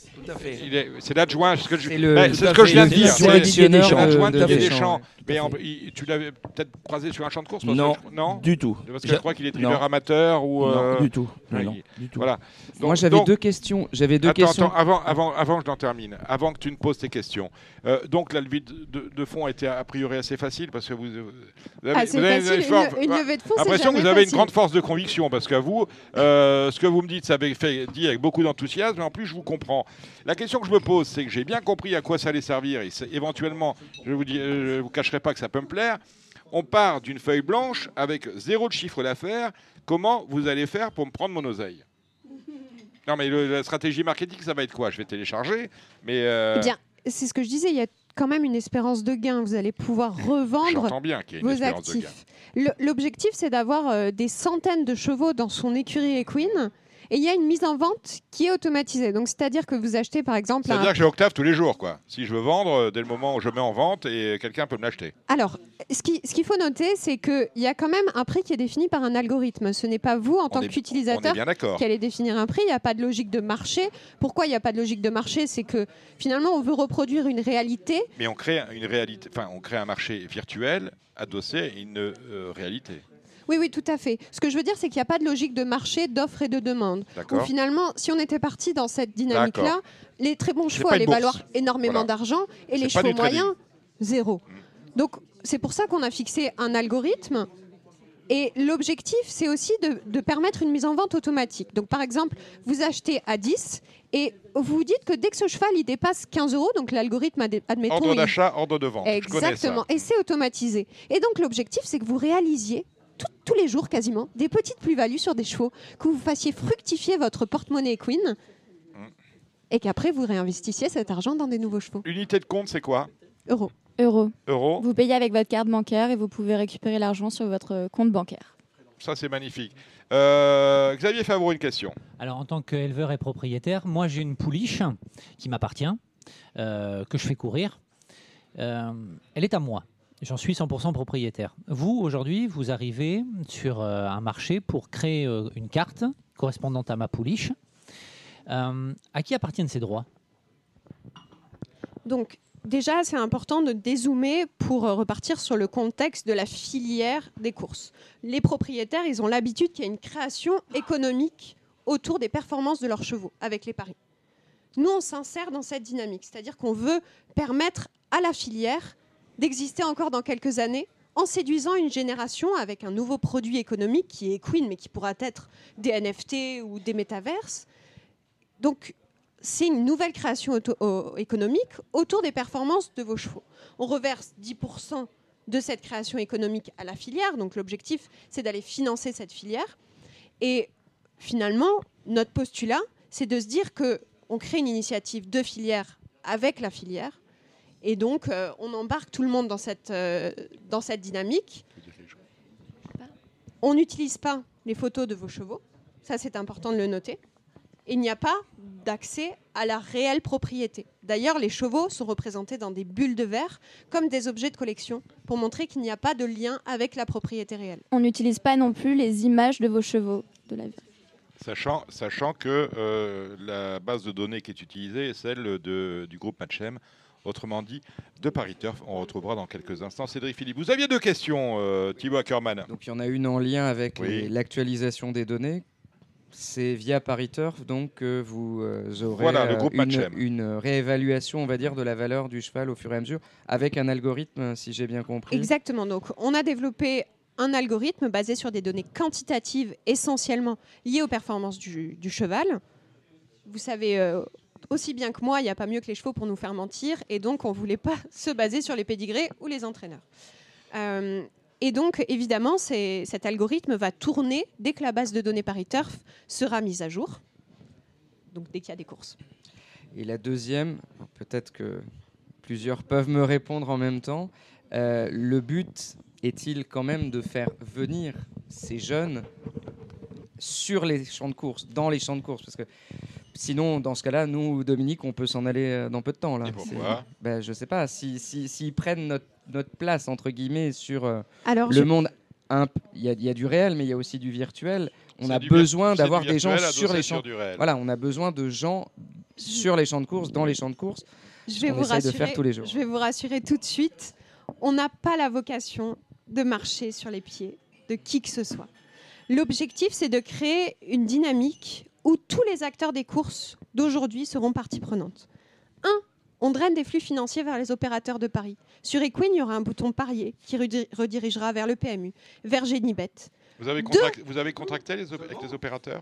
[0.99, 3.09] c'est l'adjoint, c'est ce que je, ben, ce que je viens de dire.
[3.09, 5.01] C'est l'adjoint de, Didier Deschamps.
[5.27, 5.39] Mais
[5.95, 8.77] tu l'avais peut-être croisé sur un champ de course Non, non du tout.
[8.91, 10.65] Parce que je crois qu'il est driveur amateur ou.
[10.65, 11.29] Non, euh, du tout.
[11.51, 12.19] Non, du tout.
[12.19, 12.39] Voilà.
[12.79, 13.87] Moi, j'avais deux questions.
[13.91, 14.67] J'avais deux questions.
[14.67, 17.49] Attends, avant, avant, avant que je n'en termine, avant que tu ne poses tes questions.
[17.85, 18.63] Euh, donc, la levée
[18.99, 23.41] de fonds était a priori assez facile parce que vous, avez, ah, une, levée de
[23.41, 23.55] fonds.
[23.57, 26.87] L'impression que vous avez une grande force de conviction parce qu'à vous, euh, ce que
[26.87, 28.99] vous me dites, ça avait fait dit avec beaucoup d'enthousiasme.
[28.99, 29.85] Et en plus, je vous comprends.
[30.25, 32.41] La question que je me pose, c'est que j'ai bien compris à quoi ça allait
[32.41, 32.81] servir.
[32.81, 33.75] Et éventuellement,
[34.05, 35.97] je vous dis, je vous cacherai pas que ça peut me plaire.
[36.51, 39.51] On part d'une feuille blanche avec zéro de chiffre d'affaires.
[39.85, 41.83] Comment vous allez faire pour me prendre mon oseille?
[43.07, 44.89] Non, mais la stratégie marketing, ça va être quoi?
[44.89, 45.69] Je vais télécharger,
[46.03, 46.21] mais.
[46.21, 47.69] Euh, eh bien, c'est ce que je disais.
[47.69, 49.41] Il y a quand même une espérance de gain.
[49.41, 51.01] Vous allez pouvoir revendre
[51.41, 52.25] vos actifs.
[52.79, 56.71] L'objectif, c'est d'avoir euh, des centaines de chevaux dans son écurie Equine
[57.09, 59.11] et il y a une mise en vente qui est automatisée.
[59.13, 60.67] Donc, c'est-à-dire que vous achetez, par exemple.
[60.67, 61.99] C'est-à-dire que j'ai Octave tous les jours, quoi.
[62.07, 64.67] Si je veux vendre, euh, dès le moment où je mets en vente, et quelqu'un
[64.67, 65.13] peut me l'acheter.
[65.27, 65.57] Alors,
[65.89, 68.57] ce qu'il ce faut noter, c'est qu'il y a quand même un prix qui est
[68.57, 69.73] défini par un algorithme.
[69.73, 71.33] Ce n'est pas vous, en tant qu'utilisateur,
[71.77, 72.61] qui allez définir un prix.
[72.63, 73.89] Il n'y a pas de logique de marché.
[74.19, 75.47] Pourquoi il n'y a pas de logique de marché?
[75.47, 75.85] C'est que
[76.17, 78.01] finalement, on veut reproduire une réalité.
[78.19, 79.29] Mais on crée une réalité.
[79.31, 83.01] Enfin, on crée un marché virtuel adossé à une euh, réalité.
[83.47, 84.17] Oui, oui, tout à fait.
[84.31, 86.41] Ce que je veux dire, c'est qu'il n'y a pas de logique de marché, d'offre
[86.41, 87.05] et de demande.
[87.31, 89.79] Où finalement, si on était parti dans cette dynamique-là,
[90.19, 93.53] les très bons chevaux allaient valoir énormément d'argent et les chevaux moyens,
[93.99, 94.41] zéro.
[94.95, 97.47] Donc, c'est pour ça qu'on a fixé un algorithme.
[98.29, 101.73] Et l'objectif, c'est aussi de, permettre une mise en vente automatique.
[101.73, 103.81] Donc, par exemple, vous achetez à 10
[104.13, 107.41] et vous vous dites que dès que ce cheval il dépasse 15 euros, donc l'algorithme,
[107.67, 107.95] admettons.
[107.95, 109.07] Ordre d'achat, ordre de vente.
[109.07, 109.85] Exactement.
[109.89, 110.87] Et c'est automatisé.
[111.09, 112.85] Et donc, l'objectif, c'est que vous réalisiez
[113.45, 117.45] tous les jours quasiment des petites plus-values sur des chevaux, que vous fassiez fructifier votre
[117.45, 118.35] porte-monnaie Queen
[119.71, 122.01] et qu'après vous réinvestissiez cet argent dans des nouveaux chevaux.
[122.05, 123.07] Unité de compte, c'est quoi?
[123.49, 123.71] Euros.
[123.99, 124.31] Euros.
[124.47, 124.81] Euros.
[124.81, 128.55] Vous payez avec votre carte bancaire et vous pouvez récupérer l'argent sur votre compte bancaire.
[128.99, 129.75] ça c'est magnifique.
[130.11, 131.91] Euh, Xavier Favreau, une question.
[132.19, 134.83] Alors en tant qu'éleveur et propriétaire, moi j'ai une pouliche
[135.37, 135.85] qui m'appartient,
[136.57, 137.79] euh, que je fais courir.
[138.55, 139.83] elle est à moi.
[140.23, 141.53] J'en suis 100% propriétaire.
[141.67, 146.05] Vous, aujourd'hui, vous arrivez sur un marché pour créer une carte
[146.37, 147.51] correspondante à ma pouliche.
[148.47, 150.05] à qui appartiennent ces droits?
[152.05, 157.29] Donc, déjà, c'est important de dézoomer pour euh, repartir sur le contexte de la filière
[157.39, 157.91] des courses.
[158.23, 161.55] Les propriétaires, ils ont l'habitude qu'il y ait une création économique
[161.85, 163.95] autour des performances de leurs chevaux avec les paris.
[164.75, 166.99] Nous, on s'insère dans cette dynamique, c'est-à-dire qu'on veut
[167.35, 168.95] permettre à la filière
[169.37, 174.33] d'exister encore dans quelques années en séduisant une génération avec un nouveau produit économique qui
[174.33, 177.67] est Queen, mais qui pourra être des NFT ou des métaverses.
[178.59, 178.95] Donc,
[179.41, 180.59] c'est une nouvelle création
[181.17, 183.43] économique autour des performances de vos chevaux.
[183.77, 185.05] On reverse 10%
[185.47, 187.37] de cette création économique à la filière.
[187.37, 189.77] Donc l'objectif, c'est d'aller financer cette filière.
[190.41, 190.69] Et
[191.17, 196.69] finalement, notre postulat, c'est de se dire qu'on crée une initiative de filière avec la
[196.69, 197.19] filière.
[197.83, 200.31] Et donc, euh, on embarque tout le monde dans cette, euh,
[200.69, 201.65] dans cette dynamique.
[203.61, 205.61] On n'utilise pas les photos de vos chevaux.
[206.01, 207.19] Ça, c'est important de le noter
[207.87, 208.35] il n'y a pas
[208.85, 210.85] d'accès à la réelle propriété.
[211.03, 215.01] D'ailleurs, les chevaux sont représentés dans des bulles de verre comme des objets de collection
[215.25, 217.81] pour montrer qu'il n'y a pas de lien avec la propriété réelle.
[217.91, 220.75] On n'utilise pas non plus les images de vos chevaux de la vie.
[221.43, 226.39] Sachant, sachant que euh, la base de données qui est utilisée est celle du groupe
[226.39, 226.79] Matchem,
[227.25, 227.81] autrement dit
[228.21, 228.81] de Paris Turf.
[228.87, 230.57] On retrouvera dans quelques instants Cédric Philippe.
[230.57, 232.65] Vous aviez deux questions, euh, Thibaut Ackerman.
[232.69, 235.63] Donc il y en a une en lien avec l'actualisation des données
[236.33, 241.81] c'est via Pariturf donc que vous euh, aurez euh, une, réévaluation, on va dire, de
[241.81, 245.03] la valeur du cheval au fur et à mesure, avec un algorithme, si j'ai bien
[245.03, 245.35] compris.
[245.35, 245.85] Exactement.
[245.85, 247.05] Donc, on a développé
[247.37, 252.59] un algorithme basé sur des données quantitatives essentiellement liées aux performances du, cheval.
[253.45, 254.23] Vous savez euh,
[254.69, 256.53] aussi bien que moi, il n'y a pas mieux que les chevaux pour nous faire
[256.53, 260.01] mentir, et donc on ne voulait pas se baser sur les pédigrés ou les entraîneurs.
[261.65, 265.97] Et donc, évidemment, cet algorithme va tourner dès que la base de données PariTurf
[266.27, 267.21] sera mise à jour,
[268.33, 269.17] donc dès qu'il y a des courses.
[269.95, 270.79] Et la deuxième,
[271.13, 271.81] peut-être que
[272.41, 274.29] plusieurs peuvent me répondre en même temps,
[274.73, 278.13] euh, le but est-il quand même de faire venir
[278.49, 279.23] ces jeunes
[280.39, 282.43] sur les champs de course, dans les champs de course?
[282.43, 282.63] Parce que
[283.33, 286.37] sinon, dans ce cas-là, nous, Dominique, on peut s'en aller euh, dans peu de temps.
[286.37, 286.47] Là.
[286.47, 287.03] Et pourquoi?
[287.21, 287.87] Ben, Je sais pas.
[287.87, 292.09] S'ils si, si, prennent notre notre place entre guillemets sur euh, le monde.
[292.93, 294.91] Il y, a du réel, mais il y a aussi du virtuel.
[295.17, 297.23] On a besoin d'avoir des gens sur les champs.
[297.57, 298.91] Voilà, on a besoin de gens
[299.35, 301.03] sur les champs de course, dans les champs de course.
[301.47, 302.11] Je vais vous rassurer.
[302.11, 302.65] De faire tous les jours.
[302.67, 304.13] Je vais vous rassurer tout de suite.
[304.61, 307.57] On n'a pas la vocation de marcher sur les pieds
[307.89, 308.67] de qui que ce soit.
[309.29, 314.79] L'objectif, c'est de créer une dynamique où tous les acteurs des courses d'aujourd'hui seront partie
[314.79, 315.27] prenante.
[315.83, 316.01] Un,
[316.41, 318.57] on draine des flux financiers vers les opérateurs de paris.
[318.81, 322.13] Sur Equine, il y aura un bouton parier qui redirigera vers le PMU,
[322.43, 323.11] vers Genibet.
[323.59, 323.83] Vous avez,
[324.25, 326.01] vous avez contracté les avec les opérateurs?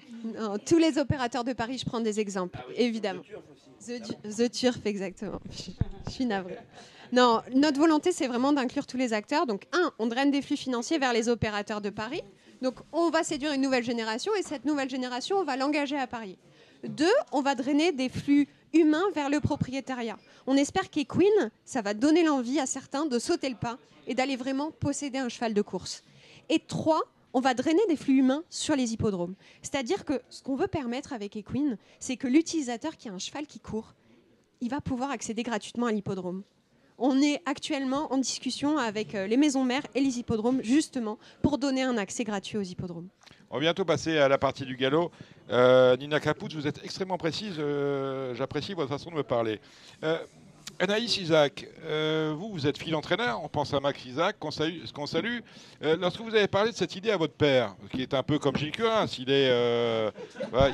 [0.65, 3.21] Tous les opérateurs de Paris, je prends des exemples, ah évidemment.
[3.85, 5.39] The Turf, exactement.
[6.07, 6.57] je suis navrée.
[7.11, 9.45] Non, notre volonté, c'est vraiment d'inclure tous les acteurs.
[9.45, 12.23] Donc, un, on draine des flux financiers vers les opérateurs de Paris.
[12.61, 16.07] Donc, on va séduire une nouvelle génération et cette nouvelle génération, on va l'engager à
[16.07, 16.37] parier.
[16.83, 20.17] Deux, on va drainer des flux humain vers le propriétariat.
[20.47, 24.35] On espère qu'Equine, ça va donner l'envie à certains de sauter le pas et d'aller
[24.35, 26.03] vraiment posséder un cheval de course.
[26.49, 27.01] Et trois,
[27.33, 29.35] on va drainer des flux humains sur les hippodromes.
[29.61, 33.47] C'est-à-dire que ce qu'on veut permettre avec Equine, c'est que l'utilisateur qui a un cheval
[33.47, 33.93] qui court,
[34.59, 36.43] il va pouvoir accéder gratuitement à l'hippodrome.
[37.03, 41.57] On est actuellement en discussion avec euh, les maisons mères et les hippodromes, justement, pour
[41.57, 43.07] donner un accès gratuit aux hippodromes.
[43.49, 45.11] On va bientôt passer à la partie du galop.
[45.49, 47.55] Euh, Nina Caput, vous êtes extrêmement précise.
[47.57, 49.59] Euh, j'apprécie votre façon de me parler.
[50.79, 54.79] Anaïs Isaac, euh, vous, vous êtes fille d'entraîneur, on pense à Max Isaac, qu'on salue.
[55.05, 55.39] salue.
[55.83, 58.39] Euh, lorsque vous avez parlé de cette idée à votre père, qui est un peu
[58.39, 60.09] comme Gilles Curins, il, est, euh,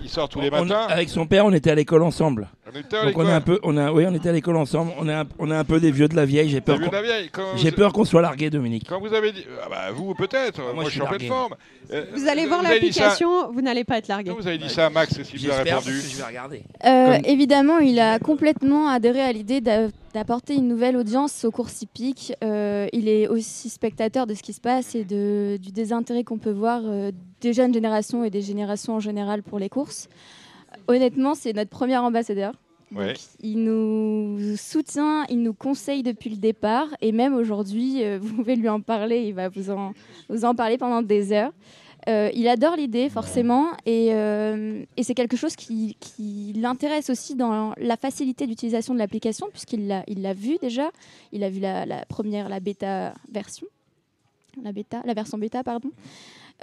[0.03, 0.87] il sort tous les matins.
[0.89, 2.49] avec son père, on était à l'école ensemble.
[2.73, 3.25] On était à l'école.
[3.25, 4.91] On un peu, on a, oui, on était à l'école ensemble.
[4.97, 6.49] On est, un, on est un peu des vieux de la vieille.
[6.49, 7.93] J'ai peur.
[7.93, 8.85] Qu'on soit largué, Dominique.
[8.87, 10.61] Quand vous avez dit, ah bah, vous peut-être.
[10.73, 11.55] Moi, je suis en pleine forme.
[12.13, 14.31] vous allez voir l'application, vous n'allez pas être largué.
[14.31, 16.63] Quand vous avez dit ça à Max, est-ce qu'il vous a répondu Je vais regarder.
[17.25, 19.61] Évidemment, il a complètement adhéré à l'idée
[20.13, 22.33] d'apporter une nouvelle audience aux courses hippiques.
[22.43, 26.37] Euh, il est aussi spectateur de ce qui se passe et de, du désintérêt qu'on
[26.37, 30.09] peut voir euh, des jeunes générations et des générations en général pour les courses.
[30.87, 32.53] Honnêtement, c'est notre premier ambassadeur.
[33.41, 38.55] Il nous soutient, il nous conseille depuis le départ et même aujourd'hui, euh, vous pouvez
[38.55, 39.93] lui en parler, il va vous en,
[40.29, 41.51] vous en parler pendant des heures.
[42.07, 45.97] Euh, il adore l'idée, forcément, et, euh, c'est quelque chose qui,
[46.55, 50.89] l'intéresse aussi dans la facilité d'utilisation de l'application, puisqu'il l'a, vu déjà.
[51.33, 53.67] Il a vu la, première, la bêta version,
[54.63, 55.91] la, bêta, la version bêta, pardon.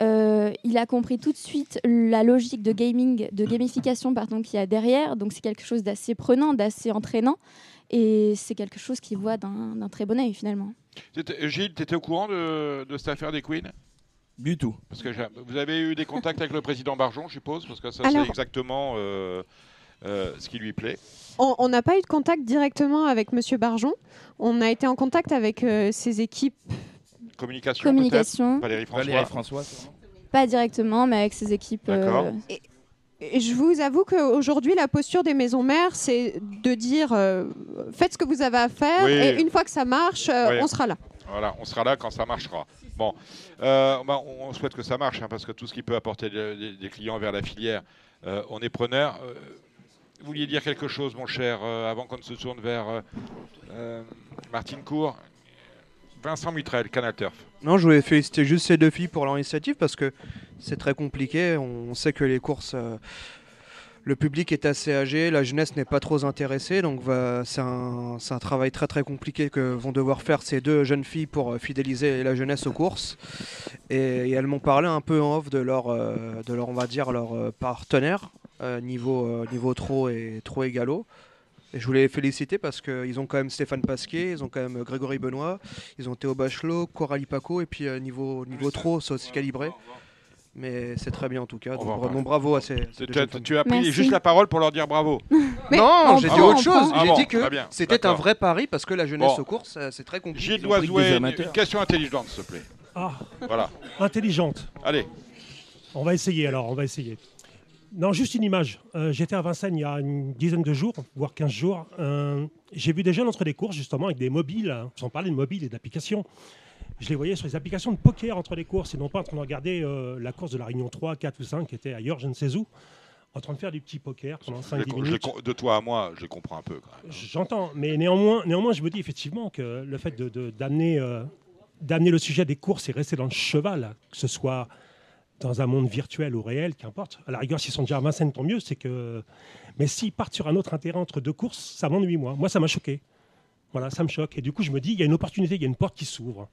[0.01, 4.59] Euh, il a compris tout de suite la logique de gaming, de gamification pardon, qu'il
[4.59, 5.15] y a derrière.
[5.15, 7.37] Donc c'est quelque chose d'assez prenant, d'assez entraînant.
[7.91, 10.73] Et c'est quelque chose qu'il voit d'un très bon oeil finalement.
[11.43, 13.71] Gilles, tu étais au courant de cette affaire des Queens?
[14.39, 14.75] Du tout.
[14.89, 15.09] Parce que
[15.47, 18.27] vous avez eu des contacts avec le président Barjon, je suppose, parce que ça c'est
[18.27, 19.43] exactement euh,
[20.05, 20.99] euh, ce qui lui plaît.
[21.39, 23.95] On n'a pas eu de contact directement avec Monsieur Barjon.
[24.39, 26.55] On a été en contact avec ses équipes
[27.37, 28.59] Communication, Communication.
[28.61, 29.05] Valérie François.
[29.05, 29.63] Valérie François
[30.31, 31.89] Pas directement, mais avec ses équipes.
[31.89, 37.45] Euh, et, je vous avoue qu'aujourd'hui, la posture des maisons mères, c'est de dire euh,
[37.93, 40.67] faites ce que vous avez à faire et une fois que ça marche, euh, on
[40.67, 40.97] sera là.
[41.29, 42.67] Voilà, on sera là quand ça marchera.
[42.97, 43.15] Bon,
[43.59, 46.91] bah, on souhaite que ça marche hein, parce que tout ce qui peut apporter des,
[46.91, 47.83] clients vers la filière,
[48.51, 49.19] on est preneur.
[50.21, 53.03] vous vouliez dire quelque chose, mon cher, avant qu'on ne se tourne vers
[54.53, 55.17] Martine Cour?
[56.25, 57.35] Vincent Mutrel, Canal Turf.
[57.63, 60.11] Non, je voulais féliciter juste ces deux filles pour leur initiative parce que
[60.59, 61.59] c'est très compliqué.
[61.59, 62.97] On sait que les courses, euh,
[64.05, 66.83] le public est assez âgé, la jeunesse n'est pas trop intéressée.
[66.83, 67.03] Donc
[67.45, 71.27] c'est un, un, travail très très compliqué que vont devoir faire ces deux jeunes filles
[71.27, 73.17] pour euh, fidéliser la jeunesse aux courses.
[73.91, 76.87] Et, elles m'ont parlé un peu en off de leur, euh, de leur on va
[76.87, 78.31] dire, leur partenaire
[78.83, 81.07] niveau, niveau trop et, trop et galop
[81.75, 84.83] je voulais les féliciter parce qu'ils ont quand même Stéphane Pasquier, ils ont quand même
[84.83, 85.59] Grégory Benoît,
[85.99, 89.71] ils ont Théo Bachelot, Coralie Paco, et puis euh, niveau, niveau trop, c'est aussi calibré.
[90.57, 91.77] Mais c'est très bien en tout cas.
[91.77, 92.89] Donc, bravo à ces.
[93.43, 95.21] tu as pris juste la parole pour leur dire bravo.
[95.71, 96.93] non, j'ai dit autre chose.
[97.03, 97.39] j'ai dit que
[97.71, 100.59] c'était un vrai pari parce que la jeunesse aux courses, c'est très compliqué.
[100.59, 102.63] Gilles jouer une question intelligente, s'il te plaît.
[102.95, 103.71] Ah, voilà.
[103.99, 104.69] Intelligente.
[104.85, 105.07] Allez.
[105.97, 107.19] On va essayer alors, on va essayer.
[107.97, 108.81] Non, juste une image.
[108.97, 111.87] Euh, j'étais à Vincennes il y a une dizaine de jours, voire 15 jours.
[112.01, 115.35] Euh, j'ai vu des jeunes entre les courses, justement, avec des mobiles, sans parler de
[115.37, 116.25] mobiles et d'applications.
[117.01, 119.25] Je les voyais sur les applications de poker entre les courses et non pas en
[119.25, 121.93] train de regarder euh, la course de la Réunion 3, 4 ou 5 qui était
[121.93, 122.67] ailleurs, je ne sais où,
[123.35, 125.27] en train de faire du petit poker pendant 5-10 minutes.
[125.45, 126.81] de toi à moi, je comprends un peu.
[127.09, 130.17] J'entends, mais néanmoins, néanmoins, je me dis effectivement que le fait
[130.57, 131.27] d'amener de,
[131.81, 134.69] d'amener le sujet des courses et rester dans le cheval, que ce soit
[135.41, 137.21] dans un monde virtuel ou réel, qu'importe.
[137.27, 138.61] À la rigueur, s'ils sont déjà à Vincennes, tant mieux.
[138.61, 139.23] C'est que...
[139.79, 142.35] Mais s'ils partent sur un autre intérêt entre deux courses, ça m'ennuie, moi.
[142.35, 143.03] Moi, ça m'a choqué.
[143.73, 144.39] Voilà, ça me choque.
[144.39, 145.77] Et du coup, je me dis, il y a une opportunité, il y a une
[145.77, 146.49] porte qui s'ouvre.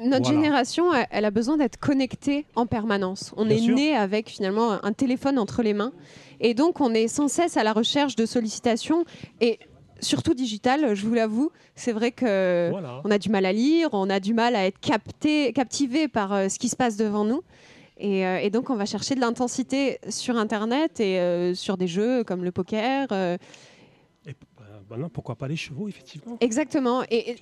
[0.00, 3.32] Notre génération, elle a besoin d'être connectée en permanence.
[3.36, 5.92] On est né avec finalement un téléphone entre les mains.
[6.40, 9.04] Et donc, on est sans cesse à la recherche de sollicitations.
[9.40, 9.58] Et
[10.00, 11.50] surtout digital, je vous l'avoue.
[11.74, 12.72] C'est vrai que
[13.04, 16.32] on a du mal à lire, on a du mal à être capté, captivé par
[16.32, 17.42] euh, ce qui se passe devant nous.
[18.02, 22.24] Euh, et, donc, on va chercher de l'intensité sur Internet et euh, sur des jeux
[22.24, 23.04] comme le poker.
[24.26, 26.36] Et, bah, bah pourquoi pas les chevaux, effectivement?
[26.40, 27.04] Exactement.
[27.10, 27.36] Et,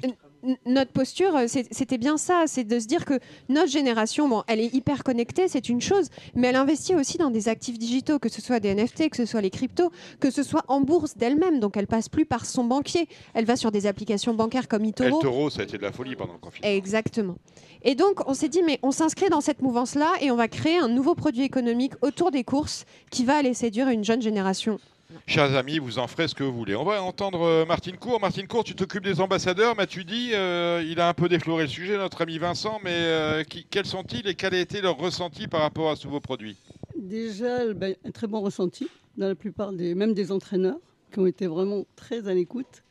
[0.67, 4.73] notre posture, c'était bien ça, c'est de se dire que notre génération, bon, elle est
[4.75, 8.41] hyper connectée, c'est une chose, mais elle investit aussi dans des actifs digitaux, que ce
[8.41, 11.61] soit des NFT, que ce soit les cryptos, que ce soit en bourse d'elle-même.
[11.61, 13.09] Donc, elle passe plus par son banquier.
[13.35, 15.19] Elle va sur des applications bancaires comme eToro.
[15.19, 16.69] eToro, ça a été de la folie pendant le confinement.
[16.69, 17.37] Exactement.
[17.83, 20.79] Et donc, on s'est dit, mais on s'inscrit dans cette mouvance-là et on va créer
[20.79, 24.79] un nouveau produit économique autour des courses qui va aller séduire une jeune génération.
[25.27, 26.75] Chers amis, vous en ferez ce que vous voulez.
[26.75, 28.21] On va entendre euh, Martine Cour.
[28.21, 29.77] Martine Cour, tu t'occupes des ambassadeurs.
[29.77, 33.45] M'as-tu dit, euh, il a un peu défloré le sujet, notre ami Vincent, mais euh,
[33.71, 36.57] quels sont-ils et quel a été leur ressenti par rapport à ce nouveau produit?
[36.97, 40.79] Déjà, ben, un très bon ressenti, dans la plupart des, même des entraîneurs,
[41.13, 42.83] qui ont été vraiment très à l'écoute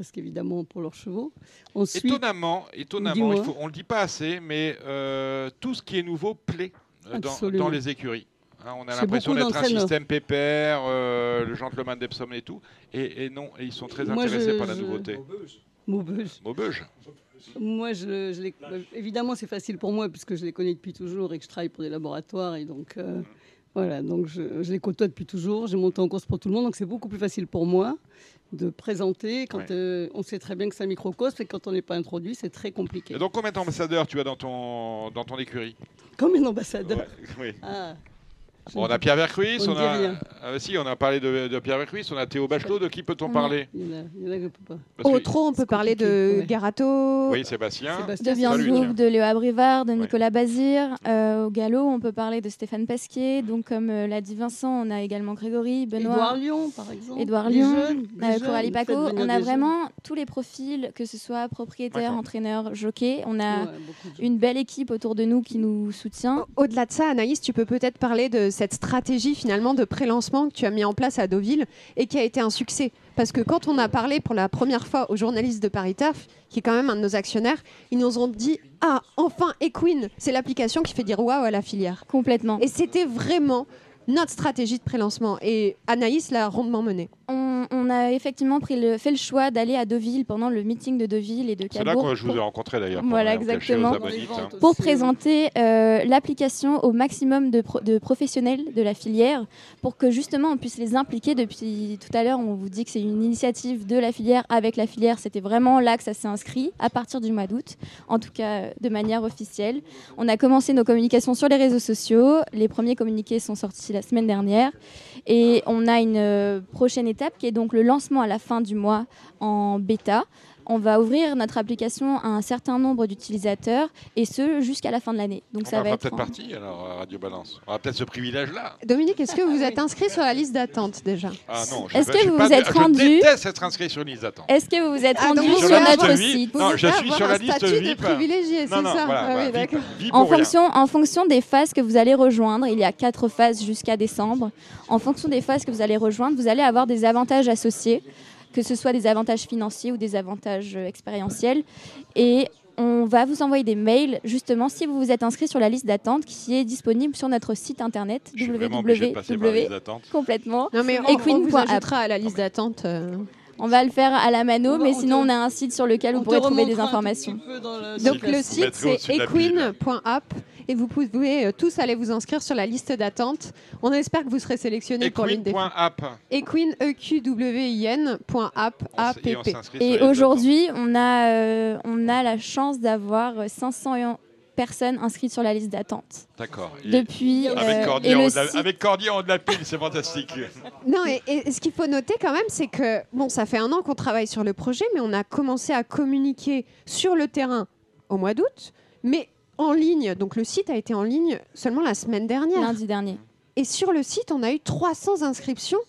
[0.00, 1.30] parce qu'évidemment pour leurs chevaux.
[1.94, 6.34] étonnamment, étonnamment on ne le dit pas assez, mais euh, tout ce qui est nouveau
[6.34, 6.72] plaît
[7.52, 8.26] dans, les écuries.
[8.66, 12.60] Hein, on a l'impression d'être un système pépère, euh, le gentleman d'Epsom et tout.
[12.92, 15.18] Et, non, ils sont très intéressés par la nouveauté.
[15.86, 16.40] Maubeuge.
[16.44, 16.84] Maubeuge.
[17.58, 18.52] Moi, je,
[18.94, 21.70] évidemment, c'est facile pour moi puisque je les connais depuis toujours et que je travaille
[21.70, 22.56] pour des laboratoires.
[22.56, 22.96] Et donc,
[23.74, 25.66] voilà, donc je, je, les côtoie depuis toujours.
[25.66, 27.96] J'ai monté en course pour tout le monde, donc c'est beaucoup plus facile pour moi
[28.52, 31.72] de présenter quand euh, on sait très bien que c'est un microcosme et quand on
[31.72, 33.14] n'est pas introduit, c'est très compliqué.
[33.14, 35.76] Et donc combien d'ambassadeurs tu as dans ton, dans ton écurie?
[36.18, 37.06] Combien d'ambassadeurs?
[37.38, 37.52] Oui.
[37.62, 37.94] ah,
[38.74, 39.96] On a Pierre Vercruis, on, a
[40.44, 42.78] euh, si, on a parlé de, Pierre Vercuis, on a Théo Bachelot.
[42.78, 43.68] De qui peut-on parler?
[43.74, 44.76] Il y en a, il pas.
[45.04, 47.30] Au trop, on peut parler de Garato.
[47.30, 48.06] Oui, Sébastien.
[48.06, 50.96] De de Léo Abrivard, de Nicolas Bazir.
[51.06, 53.42] Euh, au galop, on peut parler de Stéphane Pesquier.
[53.42, 56.12] Donc, comme euh, l'a dit Vincent, on a également Grégory, Benoît.
[56.12, 57.20] Édouard Lyon, par exemple.
[57.20, 57.74] Édouard Lyon,
[58.44, 59.08] Coralie Paco.
[59.16, 63.22] On a vraiment tous les profils, que ce soit propriétaire, entraîneur, jockey.
[63.26, 63.72] On a
[64.20, 66.46] une belle équipe autour de nous qui nous soutient.
[66.56, 70.54] Au-delà de ça, Anaïs, tu peux peut-être parler de cette stratégie finalement de pré-lancement que
[70.54, 72.92] tu as mis en place à Deauville et qui a été un succès.
[73.16, 76.26] Parce que quand on a parlé pour la première fois aux journalistes de Paris Turf,
[76.48, 80.08] qui est quand même un de nos actionnaires, ils nous ont dit Ah, enfin, Equine,
[80.18, 82.04] c'est l'application qui fait dire waouh à la filière.
[82.08, 82.58] Complètement.
[82.60, 83.66] Et c'était vraiment
[84.10, 85.38] notre stratégie de pré-lancement.
[85.42, 87.08] Et Anaïs l'a rondement menée.
[87.28, 91.06] On, a effectivement pris le, fait le choix d'aller à Deauville pendant le meeting de
[91.06, 93.02] Deauville et de C'est là que je vous ai rencontré d'ailleurs.
[93.04, 93.94] Voilà, exactement.
[93.94, 94.48] Hein.
[94.60, 99.46] Pour présenter euh, l'application au maximum de, de, professionnels de la filière
[99.82, 101.34] pour que justement on puisse les impliquer.
[101.34, 104.76] Depuis tout à l'heure, on vous dit que c'est une initiative de la filière avec
[104.76, 105.18] la filière.
[105.18, 107.76] C'était vraiment là que ça s'est inscrit à partir du mois d'août,
[108.08, 109.80] en tout cas de manière officielle.
[110.16, 112.36] On a commencé nos communications sur les réseaux sociaux.
[112.52, 114.72] Les premiers communiqués sont sortis la semaine dernière.
[115.26, 118.60] Et on a une euh, prochaine étape qui est donc le lancement à la fin
[118.60, 119.06] du mois
[119.40, 120.24] en bêta
[120.70, 125.12] on va ouvrir notre application à un certain nombre d'utilisateurs et ce jusqu'à la fin
[125.12, 125.42] de l'année.
[125.52, 127.60] Donc on ça va, peut-être partie alors Radio Balance.
[127.66, 128.76] On a peut-être ce privilège-là.
[128.86, 131.30] Dominique, est-ce que vous êtes inscrit sur la liste d'attente déjà?
[131.48, 131.88] Ah non.
[131.92, 134.44] Est-ce que vous vous êtes rendu Je déteste être inscrit sur la liste d'attente.
[134.48, 136.54] Est-ce que vous vous êtes ah, rendu sur, notre site?
[136.54, 138.00] Non, je suis sur la liste VIP.
[138.00, 139.06] privilégié, c'est ça?
[139.08, 139.66] Ah
[140.12, 143.64] en fonction, en fonction des phases que vous allez rejoindre, il y a quatre phases
[143.64, 144.52] jusqu'à décembre.
[144.88, 148.02] En fonction des phases que vous allez rejoindre, vous allez avoir des avantages associés
[148.52, 151.62] que ce soit des avantages financiers ou des avantages euh, expérientiels.
[152.16, 155.68] Et on va vous envoyer des mails justement si vous vous êtes inscrit sur la
[155.68, 159.12] liste d'attente qui est disponible sur notre site internet www.
[160.10, 160.68] complètement.
[160.72, 162.84] Non mais on, on vous ajoutera à la liste d'attente.
[162.84, 163.16] Euh.
[163.60, 166.16] On va le faire à la mano, mais sinon on a un site sur lequel
[166.16, 167.38] vous pourrez trouver des informations.
[168.04, 170.34] Donc le site c'est equine.app
[170.68, 173.52] et vous pouvez euh, tous aller vous inscrire sur la liste d'attente.
[173.82, 175.52] On espère que vous serez sélectionnés pour l'une des
[176.30, 178.18] Equine, e q w i n
[179.80, 184.16] Et, et aujourd'hui, on a euh, on a la chance d'avoir 500
[184.60, 186.28] personnes inscrites sur la liste d'attente.
[186.36, 186.76] D'accord.
[186.84, 187.48] Depuis.
[187.48, 190.34] Avec, Cordier, on avec Cordier, on de la pile, c'est fantastique.
[190.86, 193.80] Non, et, ce qu'il faut noter quand même, c'est que, bon, ça fait un an
[193.80, 197.68] qu'on travaille sur le projet, mais on a commencé à communiquer sur le terrain
[198.10, 201.94] au mois d'août, mais en ligne, donc le site a été en ligne seulement la
[201.94, 202.60] semaine dernière.
[202.60, 203.16] Lundi dernier.
[203.56, 205.80] Et sur le site, on a eu 300 inscriptions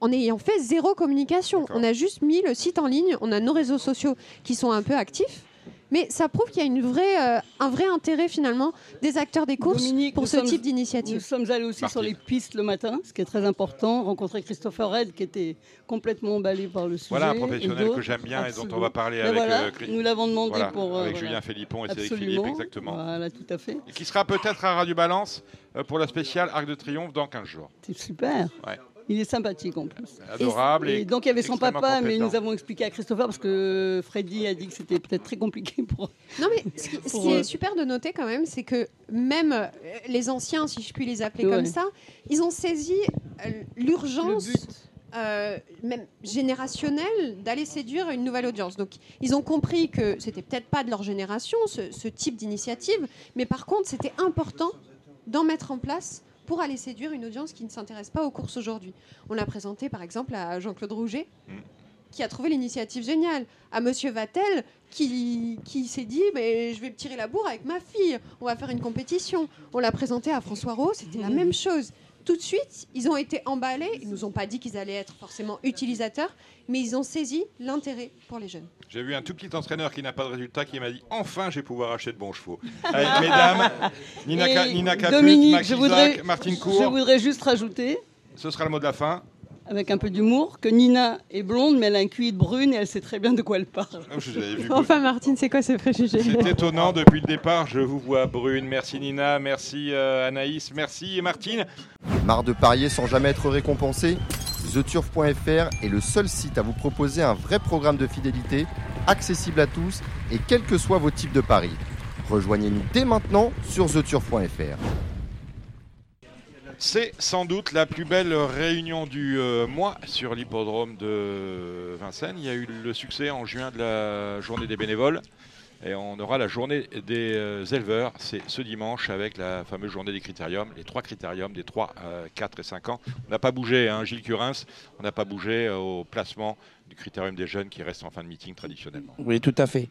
[0.00, 1.66] en ayant fait zéro communication.
[1.70, 4.72] On a juste mis le site en ligne, on a nos réseaux sociaux qui sont
[4.72, 5.44] un peu actifs.
[5.90, 8.72] Mais ça prouve qu'il y a une vraie, euh, un vrai intérêt finalement
[9.02, 11.14] des acteurs des courses pour ce type d'initiative.
[11.16, 14.04] Nous sommes allés aussi sur les pistes le matin, ce qui est très important.
[14.04, 17.08] Rencontrer Christopher Red qui était complètement emballé par le sujet.
[17.10, 19.82] Voilà un professionnel que j'aime bien et dont on va parler avec.
[19.82, 20.96] Euh, nous l'avons demandé pour.
[20.96, 22.92] Euh, avec Julien Philippon et Cédric Philippe, exactement.
[22.92, 23.78] Voilà, tout à fait.
[23.88, 25.42] Et qui sera peut-être à Radio Balance
[25.88, 27.70] pour la spéciale Arc de Triomphe dans 15 jours.
[27.82, 28.48] C'est super.
[28.66, 28.78] Ouais.
[29.10, 30.20] Il est sympathique en plus.
[30.32, 30.88] Adorable.
[30.88, 34.00] Et, donc il y avait son papa, mais nous avons expliqué à Christopher parce que
[34.04, 36.10] Freddy a dit que c'était peut-être très compliqué pour.
[36.40, 39.66] Non mais ce qui, est super de noter quand même, c'est que même euh,
[40.06, 41.86] les anciens, si je puis les appeler comme ça,
[42.28, 42.94] ils ont saisi
[43.44, 44.48] euh, l'urgence.
[45.16, 48.76] Euh, même générationnelle d'aller séduire une nouvelle audience.
[48.76, 53.08] Donc ils ont compris que c'était peut-être pas de leur génération ce, ce type d'initiative,
[53.34, 54.70] mais par contre c'était important
[55.26, 58.56] d'en mettre en place pour aller séduire une audience qui ne s'intéresse pas aux courses
[58.56, 58.92] aujourd'hui.
[59.28, 61.52] On l'a présenté par exemple à Jean-Claude Rouget, mm.
[62.10, 66.90] qui a trouvé l'initiative géniale, à Monsieur Vatel, qui, qui s'est dit mais je vais
[66.90, 69.48] me tirer la bourre avec ma fille, on va faire une compétition.
[69.72, 71.92] On l'a présenté à François Rowe, c'était la même chose
[72.30, 73.90] tout de suite, ils ont été emballés.
[74.00, 76.32] Ils nous ont pas dit qu'ils allaient être forcément utilisateurs,
[76.68, 78.68] mais ils ont saisi l'intérêt pour les jeunes.
[78.88, 81.50] J'ai vu un tout petit entraîneur qui n'a pas de résultat qui m'a dit enfin,
[81.50, 82.60] je vais pouvoir acheter de bons chevaux.
[82.84, 83.68] Avec mesdames,
[84.28, 86.80] Nina, Nina Caput, Max Isaac, Martine Cour.
[86.80, 87.98] Je voudrais juste rajouter.
[88.36, 89.24] Ce sera le mot de la fin
[89.70, 92.76] avec un peu d'humour, que Nina est blonde, mais elle a un cuir brune et
[92.76, 94.02] elle sait très bien de quoi elle parle.
[94.10, 94.16] Ah,
[94.72, 98.66] enfin, Martine, c'est quoi ce préjugé C'est étonnant, depuis le départ, je vous vois brune.
[98.66, 101.66] Merci Nina, merci euh, Anaïs, merci Martine.
[102.24, 104.18] Marre de parier sans jamais être récompensé?
[104.74, 108.66] TheTurf.fr est le seul site à vous proposer un vrai programme de fidélité,
[109.06, 110.00] accessible à tous
[110.32, 111.70] et quels que soient vos types de paris.
[112.28, 115.09] Rejoignez-nous dès maintenant sur TheTurf.fr.
[116.82, 122.36] C'est sans doute la plus belle réunion du euh, mois sur l'hippodrome de Vincennes.
[122.38, 125.20] Il y a eu le succès en juin de la journée des bénévoles.
[125.84, 130.10] Et on aura la journée des euh, éleveurs, c'est ce dimanche avec la fameuse journée
[130.10, 131.94] des critériums, les trois critériums des 3,
[132.34, 133.00] 4 et 5 ans.
[133.28, 134.64] On n'a pas bougé, hein, Gilles Curins,
[134.98, 136.56] on n'a pas bougé au placement
[136.88, 139.14] du critérium des jeunes qui reste en fin de meeting traditionnellement.
[139.18, 139.90] Oui, tout à fait.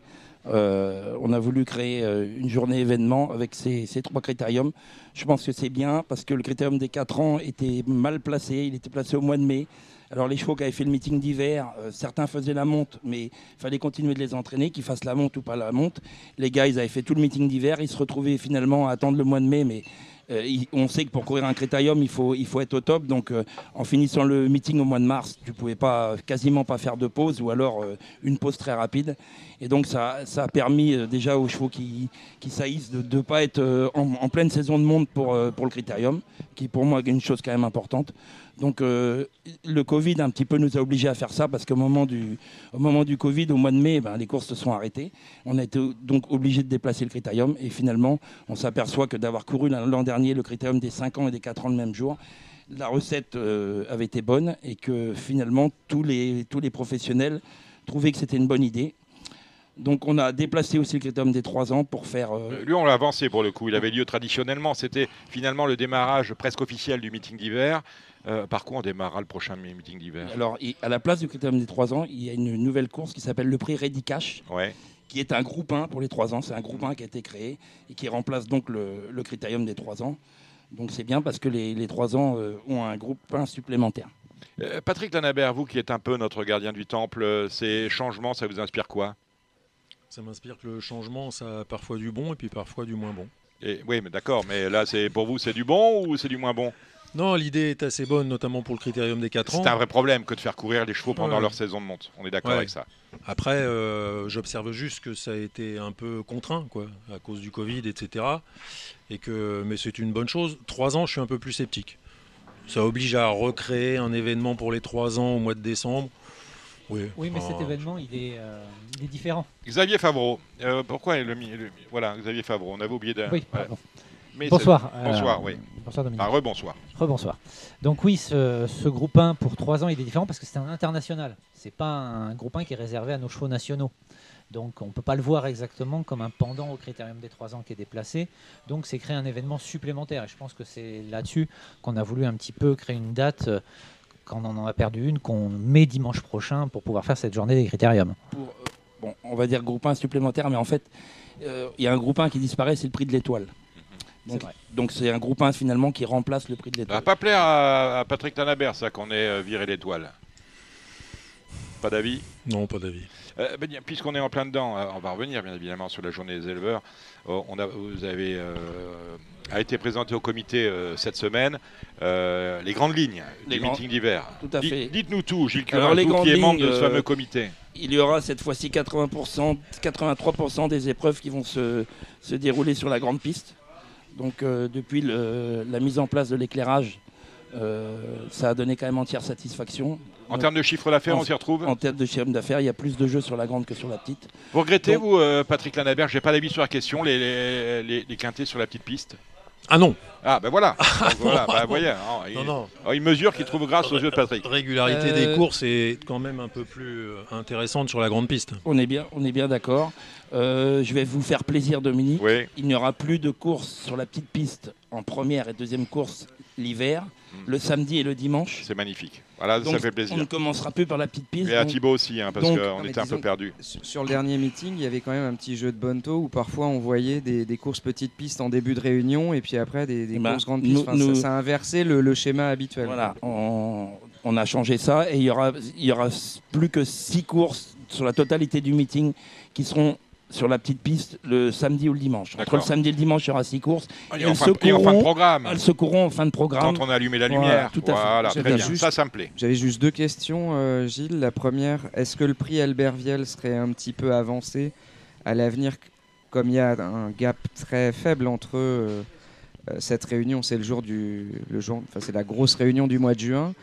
[0.49, 4.71] Euh, on a voulu créer euh, une journée événement avec ces, trois critériums.
[5.13, 8.55] Je pense que c'est bien parce que le critérium des 4 ans était mal placé.
[8.55, 9.67] Il était placé au mois de mai.
[10.11, 13.25] Alors les chevaux qui avaient fait le meeting d'hiver, euh, certains faisaient la monte, mais
[13.25, 15.99] il fallait continuer de les entraîner, qu'ils fassent la monte ou pas la monte.
[16.39, 19.19] Les gars, ils avaient fait tout le meeting d'hiver, ils se retrouvaient finalement à attendre
[19.19, 19.83] le mois de mai, mais
[20.31, 23.05] euh, on sait que pour courir un critérium, il faut, il faut être au top.
[23.05, 26.77] Donc, euh, en finissant le meeting au mois de mars, tu pouvais pas, quasiment pas
[26.77, 29.15] faire de pause ou alors euh, une pause très rapide.
[29.61, 32.09] Et donc, ça, a permis déjà aux chevaux qui,
[32.39, 36.21] qui saillissent de ne pas être en, pleine saison de monde pour, pour le critérium,
[36.55, 38.13] qui pour moi est une chose quand même importante.
[38.59, 39.25] Donc euh,
[39.65, 42.37] le Covid un petit peu nous a obligés à faire ça parce qu'au moment du,
[42.73, 45.11] au moment du Covid, au mois de mai, ben, les courses se sont arrêtées.
[45.45, 49.45] On a été donc obligé de déplacer le critérium et finalement on s'aperçoit que d'avoir
[49.45, 52.17] couru l'an dernier le critérium des 5 ans et des 4 ans le même jour,
[52.69, 57.41] la recette euh, avait été bonne et que finalement tous les, tous les professionnels
[57.85, 58.93] trouvaient que c'était une bonne idée.
[59.77, 62.33] Donc on a déplacé aussi le critérium des 3 ans pour faire...
[62.33, 65.77] Euh, Lui on l'a avancé pour le coup, il avait lieu traditionnellement, c'était finalement le
[65.77, 67.81] démarrage presque officiel du meeting d'hiver.
[68.27, 70.29] Euh, par quoi on démarrera le prochain meeting d'hiver?
[70.33, 73.13] Alors, à la place du critérium des 3 ans, il y a une nouvelle course
[73.13, 74.43] qui s'appelle le prix Ready Cash.
[75.07, 76.41] Qui est un groupe 1 pour les 3 ans.
[76.41, 77.57] C'est un groupe 1 qui a été créé
[77.89, 80.17] et qui remplace donc le, critérium des 3 ans.
[80.71, 84.07] Donc c'est bien parce que les, les 3 ans euh, ont un groupe 1 supplémentaire.
[84.61, 88.45] Euh, Patrick Lanabert, vous qui êtes un peu notre gardien du temple, ces changements, ça
[88.45, 89.15] vous inspire quoi?
[90.09, 93.11] Ça m'inspire que le changement, ça a parfois du bon et puis parfois du moins
[93.11, 93.27] bon.
[93.61, 96.37] Et, oui, mais d'accord, mais là, c'est pour vous, c'est du bon ou c'est du
[96.37, 96.71] moins bon?
[97.15, 99.63] Non, l'idée est assez bonne, notamment pour le critérium des 4 ans.
[99.63, 102.11] C'est un vrai problème que de faire courir les chevaux pendant leur saison de monte.
[102.17, 102.85] On est d'accord avec ça.
[103.25, 107.49] Après, euh, j'observe juste que ça a été un peu contraint, quoi, à cause du
[107.49, 108.25] Covid, etc.
[109.09, 110.57] Et que, mais c'est une bonne chose.
[110.67, 111.97] Trois ans, je suis un peu plus sceptique.
[112.67, 116.09] Ça oblige à recréer un événement pour les trois ans au mois de décembre.
[116.89, 118.63] Oui, oui mais cet événement, il est, euh,
[118.97, 119.45] il est différent.
[119.67, 120.39] Xavier Favreau.
[120.61, 121.35] Euh, pourquoi le,
[121.91, 122.73] Voilà, Xavier Favreau.
[122.73, 123.25] On avait oublié de.
[123.31, 123.43] Oui,
[124.47, 124.91] bonsoir.
[125.03, 125.57] bonsoir, oui.
[125.83, 126.27] Bonsoir Dominique.
[126.27, 126.75] Rebonsoir.
[126.97, 127.37] Rebonsoir.
[127.81, 130.67] Donc oui, ce, groupe 1 pour 3 ans, il est différent parce que c'est un
[130.69, 131.35] international.
[131.53, 133.91] C'est pas un groupe 1 qui est réservé à nos chevaux nationaux.
[134.51, 137.55] Donc on ne peut pas le voir exactement comme un pendant au critérium des 3
[137.55, 138.27] ans qui est déplacé.
[138.67, 140.23] Donc c'est créer un événement supplémentaire.
[140.23, 141.49] Et je pense que c'est là-dessus
[141.81, 143.59] qu'on a voulu un petit peu créer une date euh,
[144.25, 147.55] quand on en a perdu une, qu'on met dimanche prochain pour pouvoir faire cette journée
[147.55, 148.13] des critériums.
[148.29, 148.69] Pour, euh,
[149.01, 150.83] bon, on va dire groupe 1 supplémentaire, mais en fait,
[151.41, 153.47] euh, il y a un groupe 1 qui disparaît, c'est le prix de l'étoile.
[154.71, 156.95] Donc c'est un groupe 1 finalement qui remplace le prix de l'étoile.
[156.95, 160.11] Ça va pas plaire à, Patrick Tanabert ça qu'on ait euh, viré l'étoile.
[161.81, 163.03] Pas d'avis Non, pas d'avis.
[163.39, 166.11] Euh, ben, puisqu'on est en plein dedans, euh, on va revenir bien évidemment sur la
[166.11, 166.81] journée des éleveurs.
[167.25, 168.39] on a, vous avez
[169.51, 171.57] a été présenté au comité cette semaine
[172.01, 174.27] les grandes lignes du meeting d'hiver.
[174.41, 174.87] Tout à fait.
[174.87, 177.49] Dites-nous tout, Gilles Curin, qui est membre de ce fameux comité.
[177.75, 181.85] Il y aura cette fois-ci 80%, 83% des épreuves qui vont se,
[182.19, 183.55] se dérouler sur la grande piste.
[184.19, 186.99] Donc euh, depuis la mise en place de l'éclairage,
[187.55, 187.97] euh,
[188.29, 189.97] ça a donné quand même entière satisfaction.
[190.27, 192.69] En termes de chiffre d'affaires, on s'y retrouve En termes de chiffre d'affaires, il y
[192.69, 194.27] a plus de jeux sur la grande que sur la petite.
[194.53, 198.45] Vous regrettez, vous, euh, Patrick Lanabert, j'ai pas d'avis sur la question, les, les, quintés
[198.45, 199.15] sur la petite piste?
[199.69, 200.75] Ah non Ah ben voilà,
[201.19, 201.93] voilà bah, voyez,
[202.29, 204.45] il, non, il, mesure qu'il trouve grâce aux yeux de Patrick.
[204.45, 208.53] Régularité des courses est quand même un peu plus intéressante sur la grande piste.
[208.65, 209.91] On est bien, on est bien d'accord.
[210.33, 212.21] Euh, je vais vous faire plaisir, Dominique.
[212.57, 216.27] Il n'y aura plus de courses sur la petite piste en première et deuxième course
[216.59, 217.03] l'hiver,
[217.33, 217.37] hmm.
[217.47, 218.61] le samedi et le dimanche.
[218.63, 219.23] C'est magnifique.
[219.37, 220.15] Voilà, ça fait plaisir.
[220.15, 221.49] On ne commencera plus par la petite piste.
[221.49, 223.53] Et à Thibaut aussi, hein, parce qu'on était un peu perdu.
[223.59, 226.27] Sur le dernier meeting, il y avait quand même un petit jeu de bonto où
[226.27, 230.07] parfois on voyait des, courses petites pistes en début de réunion et puis après des,
[230.13, 231.15] eh ben, courses grandes pistes.
[231.15, 232.87] ça, a inversé le, schéma habituel.
[232.87, 236.09] Voilà, on, a changé ça et il y aura, il y aura
[236.51, 239.13] plus que six courses sur la totalité du meeting
[239.53, 239.97] qui seront
[240.29, 242.35] sur la petite piste le samedi ou le dimanche.
[242.39, 243.87] Entre le samedi et le dimanche, il y aura six courses.
[244.17, 245.47] Et, elles, se courront, en fin de programme.
[245.51, 246.75] elles se courront en fin de programme.
[246.75, 247.71] Quand on a allumé la lumière.
[247.71, 248.41] tout à fait.
[248.41, 248.75] Très bien.
[248.75, 249.31] ça, ça me plaît.
[249.35, 251.19] J'avais juste deux questions, euh, Gilles.
[251.19, 254.71] La première, est-ce que le prix Albert Viel serait un petit peu avancé
[255.25, 255.73] à l'avenir,
[256.29, 259.03] comme il y a un gap très faible entre euh,
[259.69, 262.99] euh, cette réunion, c'est le jour du, le jour, enfin c'est la grosse réunion du
[262.99, 263.53] mois de juin.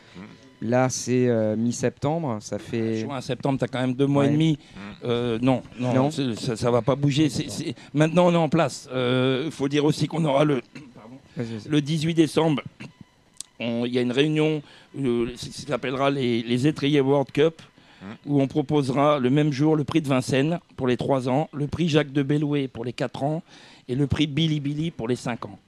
[0.61, 0.69] Mmh.
[0.69, 2.39] Là, c'est euh, mi-septembre.
[2.41, 3.01] Ça fait.
[3.01, 4.53] Juin, septembre, tu as quand même deux mois et demi.
[4.53, 4.79] Mmh.
[5.05, 7.29] Euh, non, non, ça ne va pas bouger.
[7.95, 8.89] Maintenant, on est en place.
[8.91, 10.63] Il euh, faut dire aussi qu'on aura le,
[11.69, 12.63] le 18 décembre.
[13.61, 14.63] Il y a une réunion
[14.95, 17.63] qui s'appellera les, les Étriers World Cup.
[18.27, 21.67] où on proposera le même jour le prix de Vincennes pour les 3 ans, le
[21.67, 23.43] prix Jacques de Belloué pour les 4 ans
[23.89, 25.59] et le prix Billy Billy pour les 5 ans.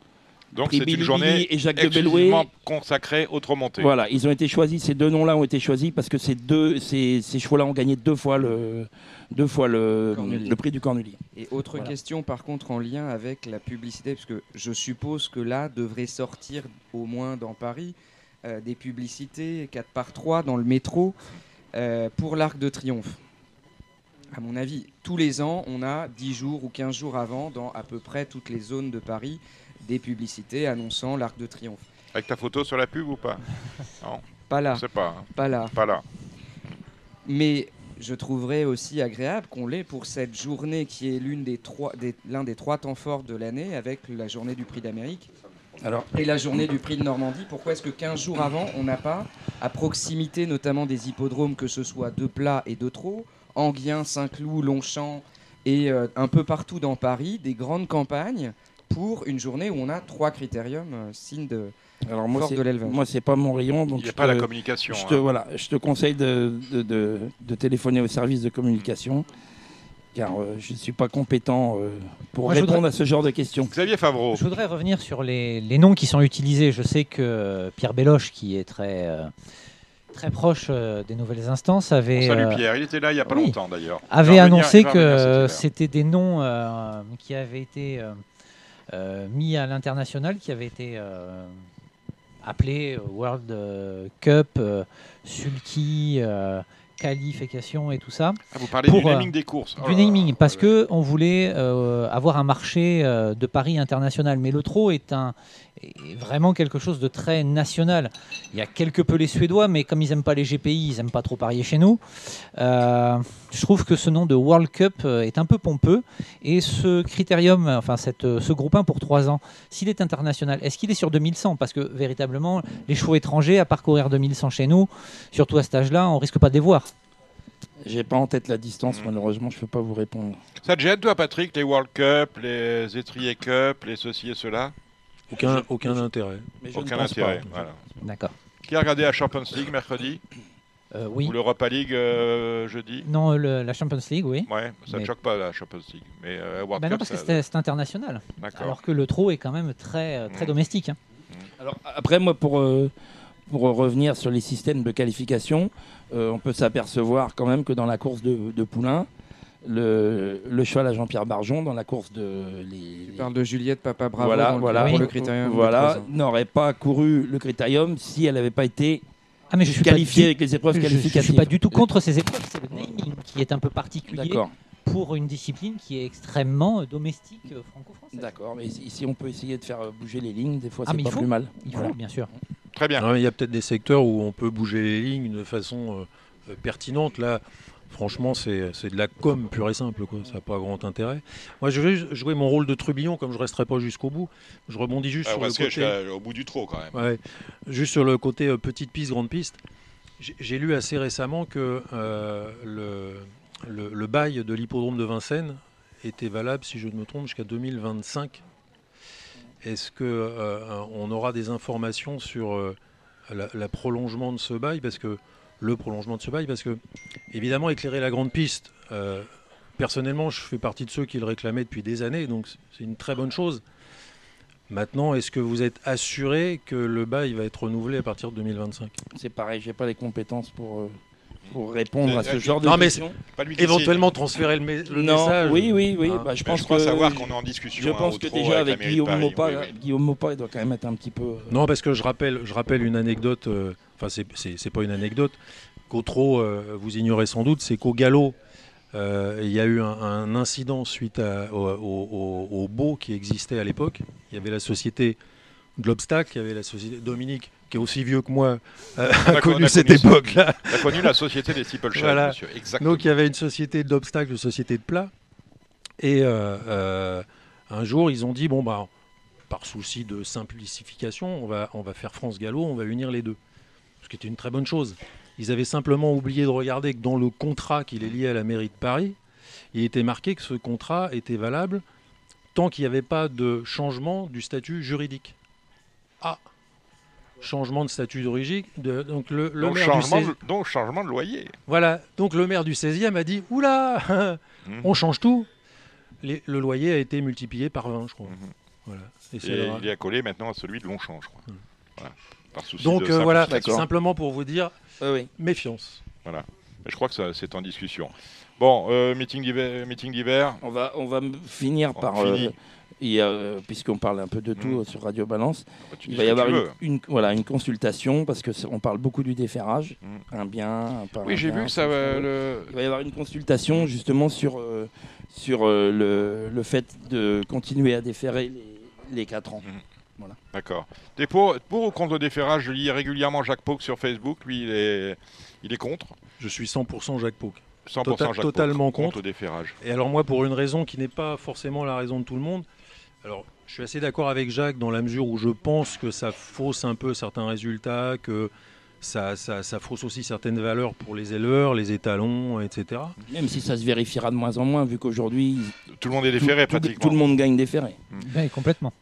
[0.52, 3.40] Donc c'est une journée et Jacques de consacrée aux.
[3.80, 6.78] Voilà, ils ont été choisis, ces deux noms-là ont été choisis parce que ces, deux,
[6.78, 8.86] ces, ces chevaux-là ont gagné deux fois le,
[9.30, 10.48] deux fois le, Cornulier.
[10.48, 11.16] le prix du Cornulier.
[11.36, 11.88] Et autre Voilà.
[11.88, 16.06] question par contre en lien avec la publicité, parce que je suppose que là devrait
[16.06, 17.94] sortir au moins dans Paris
[18.44, 21.14] euh, des publicités 4 par 3 dans le métro
[21.74, 23.16] euh, pour l'Arc de Triomphe.
[24.36, 27.70] À mon avis, tous les ans, on a 10 jours ou 15 jours avant, dans
[27.72, 29.40] à peu près toutes les zones de Paris,
[29.86, 31.78] des publicités annonçant l'Arc de Triomphe.
[32.14, 33.38] Avec ta photo sur la pub ou pas?
[34.02, 34.20] Non.
[34.48, 34.74] Pas là.
[34.74, 35.14] Je sais pas.
[35.18, 35.24] hein.
[35.36, 35.66] Pas là.
[35.74, 36.02] Pas là.
[37.26, 37.68] Mais
[38.00, 42.14] je trouverais aussi agréable qu'on l'ait pour cette journée qui est l'une des trois, des-
[42.28, 45.30] l'un des trois temps forts de l'année avec la journée du prix d'Amérique.
[45.84, 47.44] Alors, et la journée du prix de Normandie.
[47.48, 49.26] Pourquoi est-ce que 15 jours avant, on n'a pas,
[49.60, 53.24] à proximité notamment des hippodromes, que ce soit de Plat et de Trot,
[53.54, 55.22] Anguien, Saint-Cloud, Longchamp
[55.66, 58.52] et euh, un peu partout dans Paris, des grandes campagnes
[58.88, 61.70] pour une journée où on a trois critériums, euh, signe de,
[62.10, 62.90] Alors moi, de l'élevage.
[62.90, 63.86] moi, c'est pas mon rayon.
[63.86, 65.18] Donc Il y a pas te- la communication, Je te, hein.
[65.18, 69.24] voilà, je te conseille de, de, de- de téléphoner au service de communication,
[70.14, 71.90] car euh, je ne suis pas compétent euh,
[72.32, 73.64] pour Moi, répondre voudrais- à ce genre de questions.
[73.70, 74.36] Xavier Favreau.
[74.36, 76.72] Je voudrais revenir sur les, les noms qui sont utilisés.
[76.72, 79.26] Je sais que Pierre Belloche, qui est très, euh,
[80.14, 83.24] très proche euh, des nouvelles instances, avait, Salut Pierre, il était là il y a
[83.24, 84.00] pas oui, longtemps d'ailleurs.
[84.12, 88.00] Il avait annoncé que c'était des noms euh, qui avaient été
[89.30, 91.46] mis à l'international, qui avaient été euh,
[92.48, 94.84] appelés euh, World euh, Cup, euh,
[95.24, 96.62] Sulky, euh,
[96.98, 98.32] qualification et tout ça.
[98.52, 99.76] Ah, vous parlez du naming euh, des courses.
[99.80, 103.78] Oh du là, naming, parce que on voulait euh, avoir un marché euh, de paris
[103.78, 104.38] international.
[104.38, 105.34] Mais le trot est, un,
[105.82, 108.10] est vraiment quelque chose de très national.
[108.52, 110.96] Il y a quelque peu les Suédois, mais comme ils n'aiment pas les GPI, ils
[110.96, 111.98] n'aiment pas trop parier chez nous.
[112.58, 113.18] Euh,
[113.50, 116.02] je trouve que ce nom de World Cup euh, est un peu pompeux.
[116.42, 120.58] Et ce critérium, enfin cette, euh, ce groupe 1 pour 3 ans, s'il est international,
[120.62, 124.66] est-ce qu'il est sur 2100 Parce que véritablement, les chevaux étrangers à parcourir 2100 chez
[124.66, 124.88] nous,
[125.32, 126.84] surtout à cet âge-là, on risque pas de les voir.
[127.86, 130.36] J'ai pas en tête la distance, malheureusement, je peux pas vous répondre.
[130.62, 134.72] Ça te gêne toi Patrick, les World Cup, les Étrier Cup, les ceci et cela?
[135.32, 136.38] Aucun, aucun intérêt.
[136.62, 137.40] Mais je ne Aucun pense intérêt.
[137.40, 137.46] pas.
[137.52, 137.70] Voilà.
[138.02, 138.30] D'accord.
[138.62, 140.20] Qui a regardé la Champions League mercredi
[140.94, 141.26] Euh, oui.
[141.26, 144.46] Ou l'Europa League euh, jeudi Non, le- la Champions League, oui.
[144.50, 146.02] Ouais, ça ne Mais- choque pas la Champions League.
[146.22, 148.22] Mais euh, World Bah non, parce que ça- c'est c'est international.
[148.38, 148.62] D'accord.
[148.62, 150.48] Alors que le trot est quand même très, euh, très Mm.
[150.48, 150.88] domestique.
[150.88, 150.96] hein.
[151.60, 152.90] Alors après, moi, pour, euh,
[153.50, 155.70] pour revenir sur les systèmes de qualification,
[156.14, 159.04] euh, on peut s'apercevoir quand même que dans la course de, de Poulain,
[159.66, 162.62] le, le cheval à Jean-Pierre Barjon, dans la course de...
[162.70, 165.50] Les, Tu parles de Juliette Papa Bravo voilà, dans le- voilà, pour le critérium.
[165.52, 169.02] voilà, n'aurait pas couru le critérium si elle n'avait pas été
[169.50, 171.22] Ah, mais je suis qualifiée avec les épreuves je- qualificatives.
[171.22, 172.40] Je suis pas du tout contre ces épreuves.
[172.50, 174.50] C'est le naming qui est un peu particulier D'accord.
[174.84, 178.20] pour une discipline qui est extrêmement euh, domestique euh, franco-française.
[178.20, 180.92] D'accord, mais si on peut essayer de faire euh, bouger les lignes, des fois Ah,
[180.96, 181.18] c'est pas faut.
[181.18, 181.46] plus mal.
[181.66, 181.94] Il faut, Voilà.
[181.94, 182.28] bien sûr.
[182.74, 183.16] Très bien.
[183.16, 186.06] Il y a peut-être des secteurs où on peut bouger les lignes de façon
[186.48, 187.18] euh, pertinente.
[187.18, 187.40] Là,
[187.90, 188.60] franchement, c'est
[188.90, 190.06] de la com pure et simple.
[190.06, 190.20] Quoi.
[190.24, 191.20] Ça n'a pas grand intérêt.
[191.60, 194.28] Moi, je vais jouer mon rôle de trubillon, comme je ne resterai pas jusqu'au bout.
[194.68, 195.92] Je rebondis juste Ah, sur va le se cacher, côté...
[195.92, 196.94] euh, au bout du trot quand même.
[196.94, 197.18] Ouais.
[197.66, 199.56] Juste sur le côté euh, petite piste, grande piste.
[200.40, 203.12] J'ai- lu assez récemment que euh, le,
[203.68, 205.56] le, le bail de l'hippodrome de Vincennes
[206.04, 208.42] était valable, si je ne me trompe, jusqu'à 2025.
[209.64, 212.74] Est-ce que euh, on aura des informations sur
[213.30, 214.80] la, la prolongement de ce bail?
[214.80, 215.18] Parce que
[215.60, 216.76] le prolongement de ce bail, parce que
[217.32, 218.72] évidemment éclairer la grande piste.
[218.92, 219.22] euh,
[219.76, 222.46] personnellement, je fais partie de ceux qui le réclamaient depuis des années, donc
[222.76, 223.62] c'est une très bonne chose.
[224.70, 228.36] Maintenant, est-ce que vous êtes assuré que le bail va être renouvelé à partir de
[228.36, 230.90] 2025 C'est pareil, j'ai pas les compétences pour, euh,
[231.52, 233.12] pour répondre à ce Euh, genre de Non, mais questions.
[233.36, 235.50] Pas lui qui éventuellement transférer le, me- le non, message.
[235.52, 236.10] oui, oui, oui.
[236.10, 236.20] Hein.
[236.22, 238.18] bah, je Mais pense je crois que savoir qu'on est en discussion, Je hein, pense
[238.18, 239.78] que déjà avec Guillaume Mopa, oui, oui.
[239.80, 241.22] Guillaume Mopa, il doit quand même être un petit peu.
[241.22, 244.70] euh, Non, parce que je rappelle, je rappelle une anecdote, euh, enfin, c'est- c'est c'est
[244.70, 245.32] pas une anecdote,
[245.88, 248.34] qu'au trot, euh, vous ignorez sans doute, c'est qu'au galop,
[248.94, 252.96] euh, il y a eu un, un incident suite à- au, au, au- au beau
[252.96, 254.00] qui existait à l'époque.
[254.30, 255.16] Il y avait la société
[255.78, 258.58] de l'obstacle, il y avait la société Dominique, qui est aussi vieux que moi,
[258.98, 260.54] euh, a a connu cette époque-là.
[260.72, 262.28] A connu la société des steeplechase, Voilà.
[262.28, 262.48] monsieur.
[262.56, 262.90] Exactement.
[262.92, 265.10] Donc il y avait une société d'obstacles, une société de plat.
[266.00, 267.22] Et euh,
[267.70, 268.86] un jour, ils ont dit bon bah
[269.48, 273.22] par souci de simplification, on va on va faire France Gallo, on va unir les
[273.22, 273.36] deux.
[274.02, 274.96] Ce qui était une très bonne chose.
[275.38, 278.44] Ils avaient simplement oublié de regarder que dans le contrat qui est lié à la
[278.44, 279.14] mairie de Paris,
[279.74, 281.80] il était marqué que ce contrat était valable
[282.54, 285.34] tant qu'il n'y avait pas de changement du statut juridique.
[286.22, 286.38] Ah
[287.40, 288.64] changement de statut d'origine.
[288.78, 291.48] de- Donc le, le Donc, maire du changement 16 de, donc changement de loyer.
[291.68, 294.80] Voilà, donc le maire du 16e a dit Oula, Mhm.
[294.82, 295.46] on change tout.
[296.24, 298.26] Les- le loyer a été multiplié par 20, je crois.
[298.86, 299.02] Voilà.
[299.34, 299.38] Et
[299.80, 301.42] il est accolé maintenant à celui de Longchamp, je crois.
[301.96, 302.12] Voilà.
[302.52, 303.46] Par souci Donc de euh, voilà,
[303.76, 304.70] simplement pour vous dire
[305.38, 306.02] méfiance.
[306.24, 306.44] Voilà.
[306.86, 308.08] Je crois que ça, c'est en discussion.
[308.58, 309.86] Bon, euh, meeting d'hiver.
[309.86, 310.56] Meeting d'hiver.
[310.62, 312.14] On va, on va finir On par.
[312.16, 312.46] finit.
[312.46, 312.50] euh,
[313.22, 314.78] euh, puisqu'on parle un peu de tout Mm.
[314.80, 316.48] euh, sur Radio Balance, Bah, il va y avoir
[316.80, 319.96] une, voilà, une consultation parce que on parle beaucoup du déferrage,
[320.32, 322.18] un bien, un Oui, j'ai vu que ça va.
[322.18, 322.64] Le...
[322.70, 324.88] Il va y avoir une consultation justement sur, euh,
[325.28, 328.80] sur euh, le, le fait de continuer à déférer les,
[329.12, 329.62] les 4 ans.
[330.18, 330.34] Voilà.
[330.52, 330.86] D'accord.
[331.16, 334.38] T'es pour, pour ou contre le déferrage Je lis régulièrement Jacques Pauque sur Facebook.
[334.46, 335.16] Lui, il est,
[335.62, 336.06] il est contre.
[336.40, 337.54] Je suis 100% Jacques Pauque.
[337.88, 339.16] 100% Tota- Jacques Pauque, totalement contre contre.
[339.18, 339.74] le déferrage.
[339.84, 342.40] Et alors moi, pour une raison qui n'est pas forcément la raison de tout le
[342.42, 342.64] monde,
[343.24, 346.32] alors je suis assez d'accord avec Jacques dans la mesure où je pense que ça
[346.32, 348.50] fausse un peu certains résultats, que
[349.00, 353.00] ça, ça, ça fausse aussi certaines valeurs pour les éleveurs, les étalons, etc.
[353.32, 355.58] Même si ça se vérifiera de moins en moins, vu qu'aujourd'hui.
[356.00, 357.02] Tout le monde est déféré, tout, tout- pratiquement.
[357.02, 357.94] Tout le monde gagne déféré.
[358.34, 358.92] Ouais, complètement.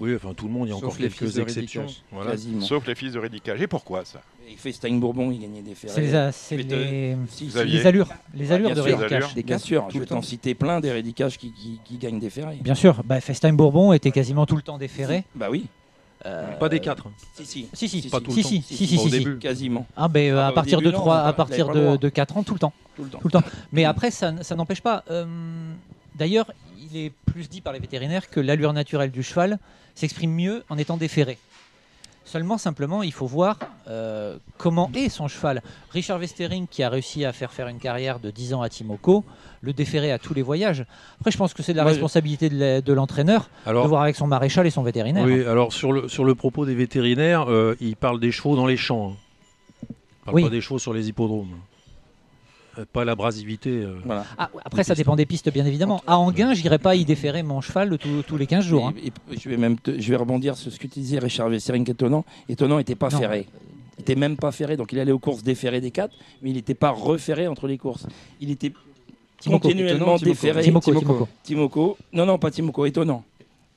[0.00, 1.80] Oui, enfin tout le monde, il y a Sauf encore les quelques fils de exceptions.
[1.82, 2.02] Rédicage.
[2.12, 2.30] Voilà.
[2.32, 2.60] Quasiment.
[2.60, 3.60] Sauf les fils de Rédicage.
[3.60, 4.20] Et pourquoi ça?
[4.50, 5.62] Et Festein Bourbon, il gagnait.
[5.74, 7.86] C'est les, a- c'est les, Si, les si.
[7.86, 8.80] Allures, les allures Bien de.
[8.80, 9.34] Rédicage.
[9.34, 10.14] Bien Bien sûr, tout je le vais temps.
[10.16, 12.56] t'en citer plein des rédicages qui, qui, qui gagnent déféré.
[12.62, 15.24] Bien sûr, bah, Festin Bourbon était quasiment tout le temps déféré.
[15.34, 15.66] Bah oui.
[16.60, 17.08] Pas des quatre.
[17.34, 17.68] Si, si.
[17.72, 18.48] Si, si, Pas tout le si, temps.
[18.48, 19.18] si, si, si, Pas au si, si.
[19.18, 19.38] début.
[19.38, 19.86] Quasiment.
[19.96, 21.66] Ah ben euh, Ah à bah, partir de début, non, 3, on à avait partir
[21.68, 21.96] pas le de, droit.
[21.98, 22.72] de 4 ans, tout le temps.
[22.96, 23.18] Tout le temps.
[23.18, 23.42] Tout le temps.
[23.72, 25.04] Mais après, ça n'empêche pas.
[25.10, 25.24] euh,
[26.16, 26.50] D'ailleurs,
[26.90, 29.58] il est plus dit par les vétérinaires que l'allure naturelle du cheval
[29.98, 31.38] s'exprime mieux en étant déféré.
[32.24, 35.62] Seulement, simplement, il faut voir euh, comment est son cheval.
[35.92, 39.24] Richard Westering, qui a réussi à faire faire une carrière de 10 ans à Timoko,
[39.62, 40.84] le déférait à tous les voyages.
[41.18, 44.26] Après, je pense que c'est de la responsabilité de l'entraîneur Alors- de voir avec son
[44.26, 45.24] maréchal et son vétérinaire.
[45.24, 48.66] Oui, alors sur le, sur le propos des vétérinaires, euh, ils parlent des chevaux dans
[48.66, 49.12] les champs.
[49.12, 49.16] hein.
[49.90, 49.94] Ils
[50.26, 50.42] parlent Oui.
[50.44, 51.56] pas des chevaux sur les hippodromes.
[52.78, 53.70] Euh, Pas l'abrasivité.
[53.70, 53.98] euh.
[54.04, 54.24] Voilà.
[54.36, 56.02] Ah, après, ça dépend des pistes, bien évidemment.
[56.06, 58.88] À Anguin, j'irai pas y déférer mon cheval tous- tous les 15 jours.
[58.88, 58.94] hein.
[59.02, 61.48] Et- et je vais même te- je vais rebondir sur ce que tu disais, Richard
[61.48, 62.24] Wessering, étonnant.
[62.48, 63.18] Étonnant n'était pas Non.
[63.18, 63.46] ferré.
[63.98, 66.54] Il était même pas ferré, donc il allait aux courses déféré des 4, mais il
[66.54, 68.06] n'était pas referré entre les courses.
[68.40, 68.72] Il était
[69.40, 69.68] Timoko.
[69.68, 70.24] continuellement Étonnant, Timoko.
[70.24, 70.62] déféré.
[70.62, 71.28] Timoko, Timoko.
[71.42, 71.96] Timoko.
[72.12, 73.24] Non, non, pas Timoko, étonnant.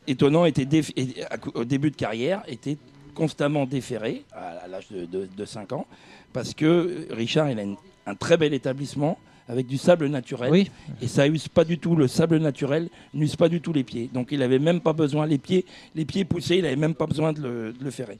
[0.08, 2.78] Étonnant était déf- et- à cou- au début de carrière, était
[3.16, 5.86] constamment déféré à, l'âge de, de, de 5 ans,
[6.34, 7.76] parce que Richard, il a une-
[8.06, 10.52] un très bel établissement avec du sable naturel.
[10.52, 10.72] Oui.
[11.02, 14.10] Et ça use pas du tout, le sable naturel n'use pas du tout les pieds.
[14.14, 17.08] Donc il avait même pas besoin, les pieds, les pieds poussés, il avait même pas
[17.08, 18.20] besoin de le, de le ferrer.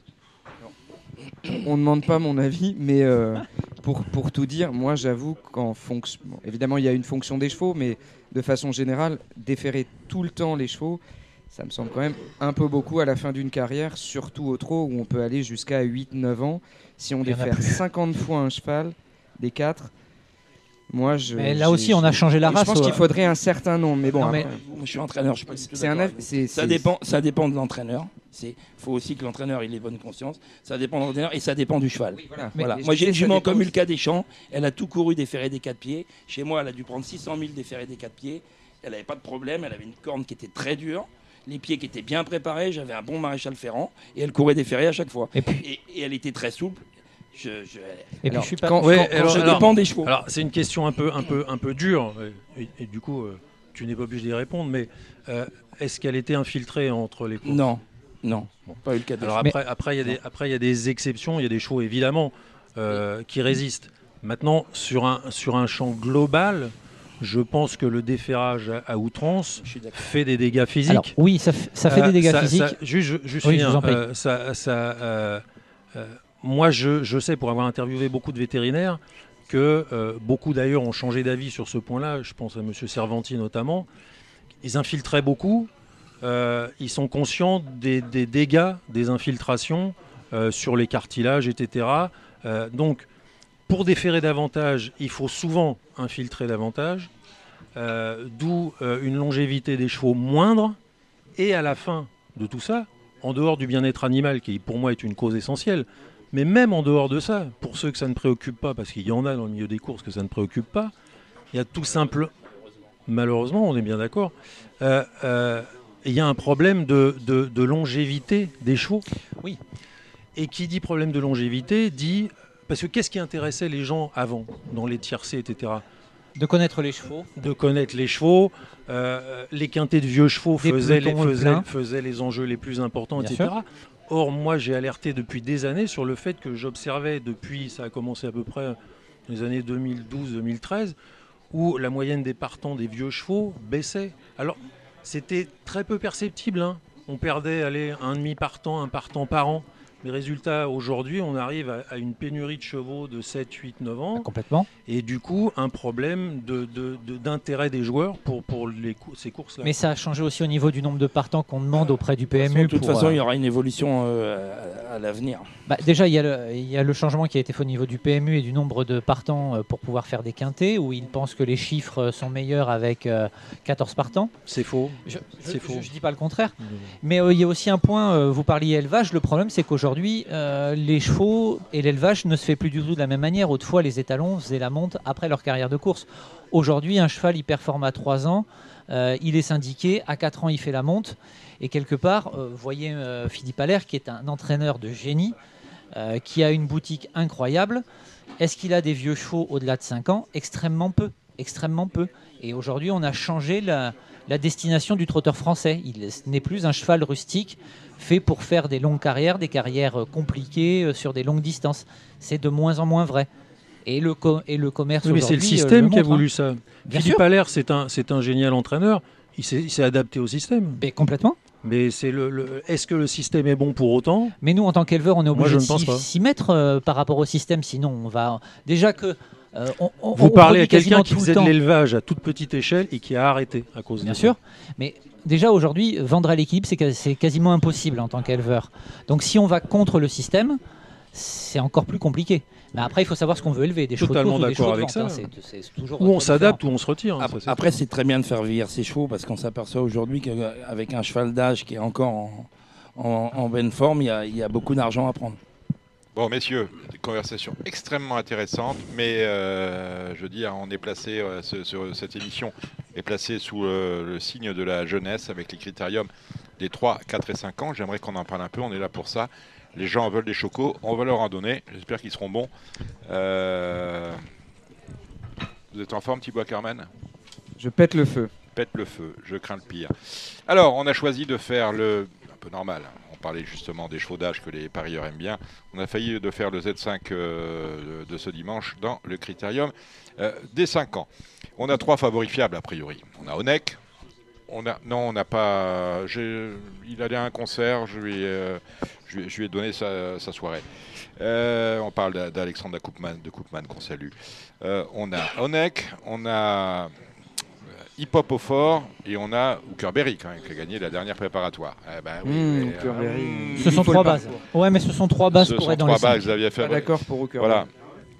[1.66, 3.36] On ne demande pas mon avis, mais euh,
[3.82, 6.20] pour, pour tout dire, moi j'avoue qu'en fonction.
[6.24, 7.96] bon, évidemment, il y a une fonction des chevaux, mais
[8.32, 11.00] de façon générale, déférer tout le temps les chevaux,
[11.48, 14.56] ça me semble quand même un peu beaucoup à la fin d'une carrière, surtout au
[14.56, 16.60] trot où on peut aller jusqu'à 8-9 ans.
[16.96, 17.62] Si on défère plus.
[17.62, 18.92] 50 fois un cheval,
[19.42, 19.90] des 4,
[20.92, 21.34] moi je.
[21.36, 22.64] Mais là aussi, on a changé la Je race.
[22.64, 24.24] pense qu'il au- faudrait un certain nombre, mais bon.
[24.24, 26.08] Non, mais- après, je suis entraîneur, je suis pas du tout c'est un
[26.46, 28.06] Ça dépend, ça dépend de l'entraîneur.
[28.42, 30.40] Il faut aussi que l'entraîneur ait bonne conscience.
[30.62, 32.16] Ça dépend de l'entraîneur et ça dépend du cheval.
[32.54, 32.76] voilà.
[32.78, 34.24] Moi, je j'ai une jument comme Ulka Deschamps.
[34.50, 36.06] Elle a tout couru déféré des quatre pieds.
[36.26, 38.40] Chez moi, elle a dû prendre 600 000 déférés des quatre pieds.
[38.82, 39.64] Elle n'avait pas de problème.
[39.64, 41.06] Elle avait une corne qui était très dure.
[41.46, 42.72] Les pieds qui étaient bien préparés.
[42.72, 43.90] J'avais un bon maréchal ferrant.
[44.16, 45.28] Et elle courait déféré à chaque fois.
[45.34, 46.80] Et puis, Et, et elle était très souple.
[47.34, 48.68] Je, je- et puis Alors, je suis pas.
[48.68, 50.06] quand- Ouais, quand alors- je alors- dépends des chevaux.
[50.06, 52.14] Alors, c'est une question un peu, un peu, un peu dure,
[52.58, 53.38] et, et du coup, euh,
[53.72, 54.88] tu n'es pas obligé d'y répondre, mais
[55.28, 55.46] euh,
[55.80, 57.54] est-ce qu'elle était infiltrée entre les courses?
[57.56, 57.78] Non,
[58.22, 58.74] non, Bon.
[58.84, 59.58] pas Ulka Alors Deschamps.
[59.58, 61.48] après, après, il y a des, après, il y a des exceptions, il y a
[61.48, 62.32] des chevaux évidemment
[62.76, 63.90] euh, qui résistent.
[64.22, 66.70] Maintenant, sur un, sur un champ global,
[67.22, 69.62] je pense que le déferrage à, outrance
[69.92, 70.90] fait des dégâts physiques.
[70.90, 72.62] Alors, oui, ça, ça fait Euh, des dégâts ça- physiques.
[72.62, 73.92] ça- juste, je- Oui, je vous en prie.
[73.94, 74.70] euh, ça, ça,
[75.00, 75.40] euh,
[76.42, 78.98] moi, je, sais, pour avoir interviewé beaucoup de vétérinaires,
[79.48, 82.22] que euh, beaucoup d'ailleurs ont changé d'avis sur ce point-là.
[82.22, 82.72] Je pense à M.
[82.72, 83.86] Servanti notamment.
[84.64, 85.68] Ils infiltraient beaucoup.
[86.22, 89.94] euh, ils sont conscients des, dégâts des infiltrations
[90.32, 91.86] euh, sur les cartilages, etc.
[92.72, 93.06] Donc,
[93.68, 97.10] pour déférer davantage, il faut souvent infiltrer davantage.
[97.76, 100.74] D'où une longévité des chevaux moindre.
[101.38, 102.86] Et à la fin de tout ça,
[103.22, 105.86] en dehors du bien-être animal, qui pour moi est une cause essentielle,
[106.32, 109.06] mais même en dehors de ça, pour ceux que ça ne préoccupe pas, parce qu'il
[109.06, 110.90] y en a dans le milieu des courses que ça ne préoccupe pas,
[111.52, 112.30] il y a tout simple,
[113.08, 114.32] malheureusement, on est bien d'accord,
[114.80, 115.62] euh, euh,
[116.04, 119.02] il y a un problème de, de- de longévité des chevaux.
[119.42, 119.58] Oui.
[120.36, 122.28] Et qui dit problème de longévité dit
[122.68, 125.70] parce que qu'est-ce qui intéressait les gens avant, dans les tiercés, etc
[126.36, 127.24] De connaître les chevaux.
[127.36, 128.50] de connaître les chevaux.
[128.88, 131.62] Euh, les quintés de vieux chevaux faisaient les, pelotons faisaient, pleins.
[131.62, 133.50] faisaient les enjeux les plus importants, Bien etc.
[134.14, 137.88] Or, moi, j'ai alerté depuis des années sur le fait que j'observais depuis, ça a
[137.88, 138.74] commencé à peu près
[139.30, 140.92] les années 2012-2013,
[141.54, 144.12] où la moyenne des partants des vieux chevaux baissait.
[144.36, 144.58] Alors,
[145.02, 146.60] c'était très peu perceptible.
[146.60, 146.78] hein.
[147.08, 149.64] On perdait allez, un demi partant, un partant par an.
[150.04, 154.00] Mais résultat, aujourd'hui, on arrive à, à une pénurie de chevaux de 7, 8, 9
[154.00, 154.20] ans.
[154.20, 154.66] Complètement.
[154.88, 159.14] Et du coup, un problème de- de- de- d'intérêt des joueurs pour, pour les cou-
[159.14, 159.64] ces courses-là.
[159.64, 162.26] Mais ça a changé aussi au niveau du nombre de partants qu'on demande auprès du
[162.26, 162.62] PMU.
[162.62, 165.40] De toute pour, façon, euh, il y aura une évolution euh, à, à l'avenir.
[165.68, 167.60] Bah, déjà, il y, a le, il y a le changement qui a été fait
[167.62, 170.78] au niveau du PMU et du nombre de partants euh, pour pouvoir faire des quintés,
[170.78, 173.28] où ils pensent que les chiffres sont meilleurs avec euh,
[173.64, 174.28] 14 partants.
[174.46, 174.90] C'est faux.
[175.06, 175.74] Je C'est faux.
[175.76, 176.54] ne dis pas le contraire.
[177.02, 179.62] Mais euh, il y a aussi un point, euh, vous parliez élevage, le problème c'est
[179.62, 183.20] qu'aujourd'hui, euh, les chevaux et l'élevage ne se fait plus du tout de la même
[183.20, 183.50] manière.
[183.50, 186.06] Autrefois, les étalons faisaient la monte après leur carrière de course.
[186.50, 188.44] Aujourd'hui, un cheval, il performe à 3 ans,
[188.90, 191.16] euh, il est syndiqué, à 4 ans, il fait la monte.
[191.60, 192.94] Et quelque part, euh, vous voyez
[193.28, 195.34] Philippe Allaire, qui est un entraîneur de génie,
[196.24, 197.82] qui a une boutique incroyable.
[198.40, 200.26] Est-ce qu'il a des vieux chevaux au-delà de 5 ans?
[200.32, 201.10] Extrêmement peu.
[201.38, 202.08] Extrêmement peu.
[202.40, 203.92] Et aujourd'hui, on a changé la,
[204.28, 205.80] la destination du trotteur français.
[205.84, 207.58] Il n'est plus un cheval rustique
[207.98, 211.86] fait pour faire des longues carrières, des carrières euh, compliquées euh, sur des longues distances.
[212.18, 213.28] C'est de moins en moins vrai.
[213.86, 214.14] Et le,
[214.46, 216.04] et le commerce Oui, mais c'est le euh, système qui a hein.
[216.04, 216.54] voulu ça.
[216.84, 217.20] Bien Philippe.
[217.20, 219.02] Allaire, c'est un, un génial entraîneur.
[219.38, 220.76] Il s'est adapté au système.
[220.82, 221.36] Mais complètement.
[221.64, 224.30] Mais c'est le, le- est-ce que le système est bon pour autant?
[224.42, 226.96] Mais nous, en tant qu'éleveurs, on est Moi, obligé je de s'y- mettre euh, par
[226.96, 227.62] rapport au système.
[227.62, 229.16] Sinon, on va déjà que
[229.56, 232.54] euh, on, on- Vous on parlez à quelqu'un qui faisait de l'élevage à toute petite
[232.54, 234.20] échelle et qui a arrêté à cause Bien de ça.
[234.20, 234.36] sûr,
[234.78, 234.94] mais
[235.26, 238.70] déjà aujourd'hui, vendre à l'équilibre, c'est quasi- c'est quasiment impossible en tant qu'éleveur.
[239.08, 240.58] Donc si on va contre le système,
[241.12, 242.42] c'est encore plus compliqué.
[242.74, 244.48] Mais après, il faut savoir ce qu'on veut élever, des chevaux de Totalement course ou
[244.48, 245.22] des d'accord chevaux de avec vente, ça.
[245.22, 247.16] hein, c'est- c'est toujours Ou on s'adapte ou on se retire.
[247.16, 249.36] hein, Ap- ça, c'est Après, c'est très bien de faire vieillir ses chevaux parce qu'on
[249.36, 252.46] s'aperçoit aujourd'hui qu'avec un cheval d'âge qui est encore en,
[252.96, 255.36] en- en bonne forme, il y a, il y a beaucoup d'argent à prendre.
[256.14, 261.40] Bon, messieurs, des conversations extrêmement intéressantes, mais euh, je veux dire, on est placé, euh,
[261.40, 262.52] ce- ce- cette émission
[262.94, 266.08] est placée sous euh, le signe de la jeunesse avec les critériums
[266.58, 267.72] des 3, 4 et 5 ans.
[267.72, 269.30] J'aimerais qu'on en parle un peu, on est là pour ça.
[269.74, 272.50] Les gens veulent des chocos, on va leur en donner, j'espère qu'ils seront bons.
[275.72, 276.86] Vous êtes en forme, Thibaut Carman
[277.58, 278.28] Je pète le feu.
[278.54, 279.88] Pète le feu, je crains le pire.
[280.46, 282.06] Alors, on a choisi de faire le.
[282.30, 282.82] un peu normal.
[282.84, 282.98] hein.
[283.22, 285.38] On parlait justement des chevaux d'âge que les parieurs aiment bien.
[285.72, 289.70] On a failli de faire le Z5 euh, de ce dimanche dans le critérium
[290.18, 291.06] euh, des 5 ans.
[291.56, 293.00] On a trois favoris fiables a priori.
[293.24, 293.76] On a Onek.
[294.48, 296.00] On a, non, on n'a pas.
[296.84, 300.62] Il allait à un concert, je lui, ai, euh, donné sa, soirée.
[301.20, 304.10] On parle d'A- d'Alexandre de Koopman, qu'on salue.
[304.62, 306.90] On a Onek, on a
[307.98, 311.14] Hip Hop au fort et on a Hookerberry quand même qui a gagné la dernière
[311.14, 311.76] préparatoire.
[311.86, 313.22] Eh ben, oui, Mmh, mais, Hookerberry.
[313.22, 314.28] euh, Ce sont trois bases.
[314.54, 316.08] Ouais, mais ce sont trois bases ce pour sont être dans trois les cinq.
[316.08, 316.70] bases, Xavier Pas Fabre.
[316.74, 317.38] d'accord pour Hooker.
[317.38, 317.66] Voilà.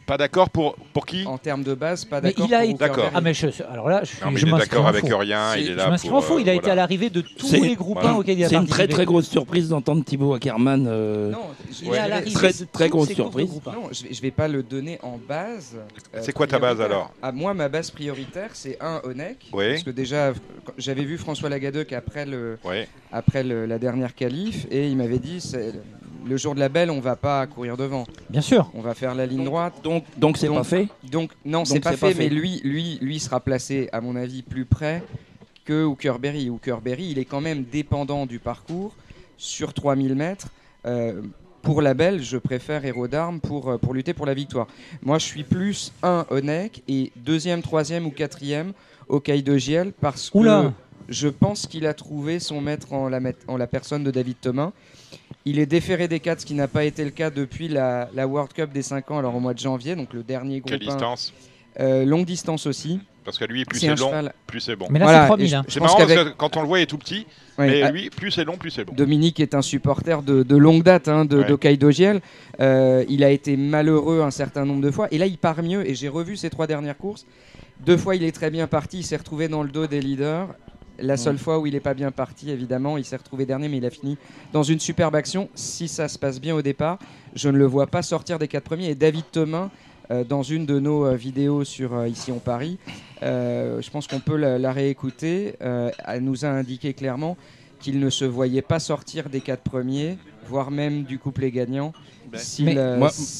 [0.04, 2.84] Pas d'accord pour, pour qui En termes de base, pas Mais d'accord il a été-.
[3.14, 5.16] Ah mais je, alors là, je, Non, je il est m'inscris d'accord en avec faux.
[5.18, 6.38] rien, il est Je là m'inscris pour, en faux.
[6.40, 8.18] Il a euh, été à l'arrivée de tous C'est- les groupins voilà.
[8.18, 10.86] auxquels il a C'est une très très grosse surprise d'entendre Thibaut Ackerman.
[10.88, 11.38] euh, Non,
[11.70, 13.48] je, Il je est à l'arrivée très- de très tous grosse surprise.
[13.48, 13.72] groupins.
[13.72, 15.76] non, je vais, je vais pas le donner en base.
[16.14, 19.50] euh, C'est quoi ta base, alors Ah, Moi, ma base prioritaire, c'est un Onek.
[19.52, 19.70] Oui.
[19.70, 20.32] Parce que déjà,
[20.78, 22.58] j'avais vu François Lagadec après, le,
[23.12, 25.74] après le- la dernière qualif et il m'avait dit c'est-
[26.26, 28.04] le jour de la belle, on va pas courir devant.
[28.30, 28.70] Bien sûr.
[28.74, 29.74] On va faire la ligne droite.
[29.82, 30.88] Donc donc c'est pas fait.
[31.10, 32.18] Donc non, c'est pas, fait, pas fait.
[32.18, 35.02] mais lui, lui, lui sera placé, à mon avis, plus près
[35.64, 36.50] que Hookerberry.
[36.50, 38.94] Hookerberry, il est quand même dépendant du parcours
[39.36, 40.48] sur 3000 mètres.
[40.86, 41.22] Euh,
[41.62, 44.66] pour la belle, je préfère Héros d'Armes pour, euh, pour lutter pour la victoire.
[45.02, 48.72] Moi, je suis plus un Onek et deuxième, troisième ou quatrième
[49.08, 50.72] au Caille de Giel parce que Oula.
[51.08, 54.72] je pense qu'il a trouvé son maître en la, en la personne de David Thomas.
[55.44, 58.26] Il est déféré des 4, ce qui n'a pas été le cas depuis la, la
[58.28, 60.82] World Cup des 5 ans, alors au mois de janvier, donc le dernier groupe Quelle
[60.88, 60.92] 1.
[60.92, 61.32] distance
[61.80, 63.00] Euh, longue distance aussi.
[63.24, 64.34] Parce que lui, plus C'est long, cheval.
[64.46, 64.88] plus c'est bon.
[64.90, 65.48] Mais là, Voilà, c'est et 3000.
[65.48, 65.64] je- hein.
[65.68, 67.24] C'est pense marrant parce qu'avec- que quand on le voit, il est tout petit,
[67.56, 68.92] Ouais, mais lui, plus c'est long, plus c'est bon.
[68.94, 71.92] Dominique est un supporter de, de longue date hein, de Ouais.
[71.92, 72.20] Giel.
[72.60, 75.06] Euh, il a été malheureux un certain nombre de fois.
[75.12, 75.88] Et là, il part mieux.
[75.88, 77.24] Et j'ai revu ses trois dernières courses.
[77.86, 78.98] Deux fois, il est très bien parti.
[78.98, 80.48] Il s'est retrouvé dans le dos des leaders.
[80.98, 83.78] La seule fois où il n'est pas bien parti, évidemment, il s'est retrouvé dernier, mais
[83.78, 84.18] il a fini
[84.52, 85.48] dans une superbe action.
[85.54, 86.98] Si ça se passe bien au départ,
[87.34, 88.90] je ne le vois pas sortir des quatre premiers.
[88.90, 89.70] Et David Thomas,
[90.10, 92.78] euh, dans une de nos euh, vidéos sur euh, Ici on Paris,
[93.22, 95.54] je pense qu'on peut la, la réécouter.
[95.60, 97.36] Elle nous a indiqué clairement
[97.78, 101.92] qu'il ne se voyait pas sortir des quatre premiers, voire même du couplet gagnant.
[102.38, 102.96] S'il, euh,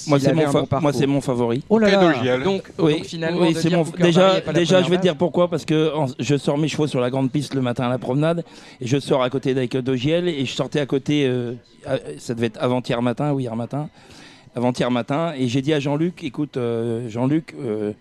[0.09, 1.62] moi, c'est mon, fa- bon mon favori.
[1.68, 2.22] Oh là là.
[2.45, 3.84] Donc, Oui, donc finalement, oui, de dire mon.
[4.05, 5.49] Déjà, déjà, je vais te dire pourquoi.
[5.49, 7.99] Parce que en- je sors mes chevaux sur la grande piste le matin à la
[7.99, 8.45] promenade
[8.80, 11.26] et je sors à côté d'Aike Dogiel et je sortais à côté.
[11.26, 11.55] euh,
[11.86, 13.88] à- ça devait être avant-hier matin ou hier matin.
[14.55, 17.93] Avant-hier matin et j'ai dit à Jean-Luc, écoute, euh, Jean-Luc, euh,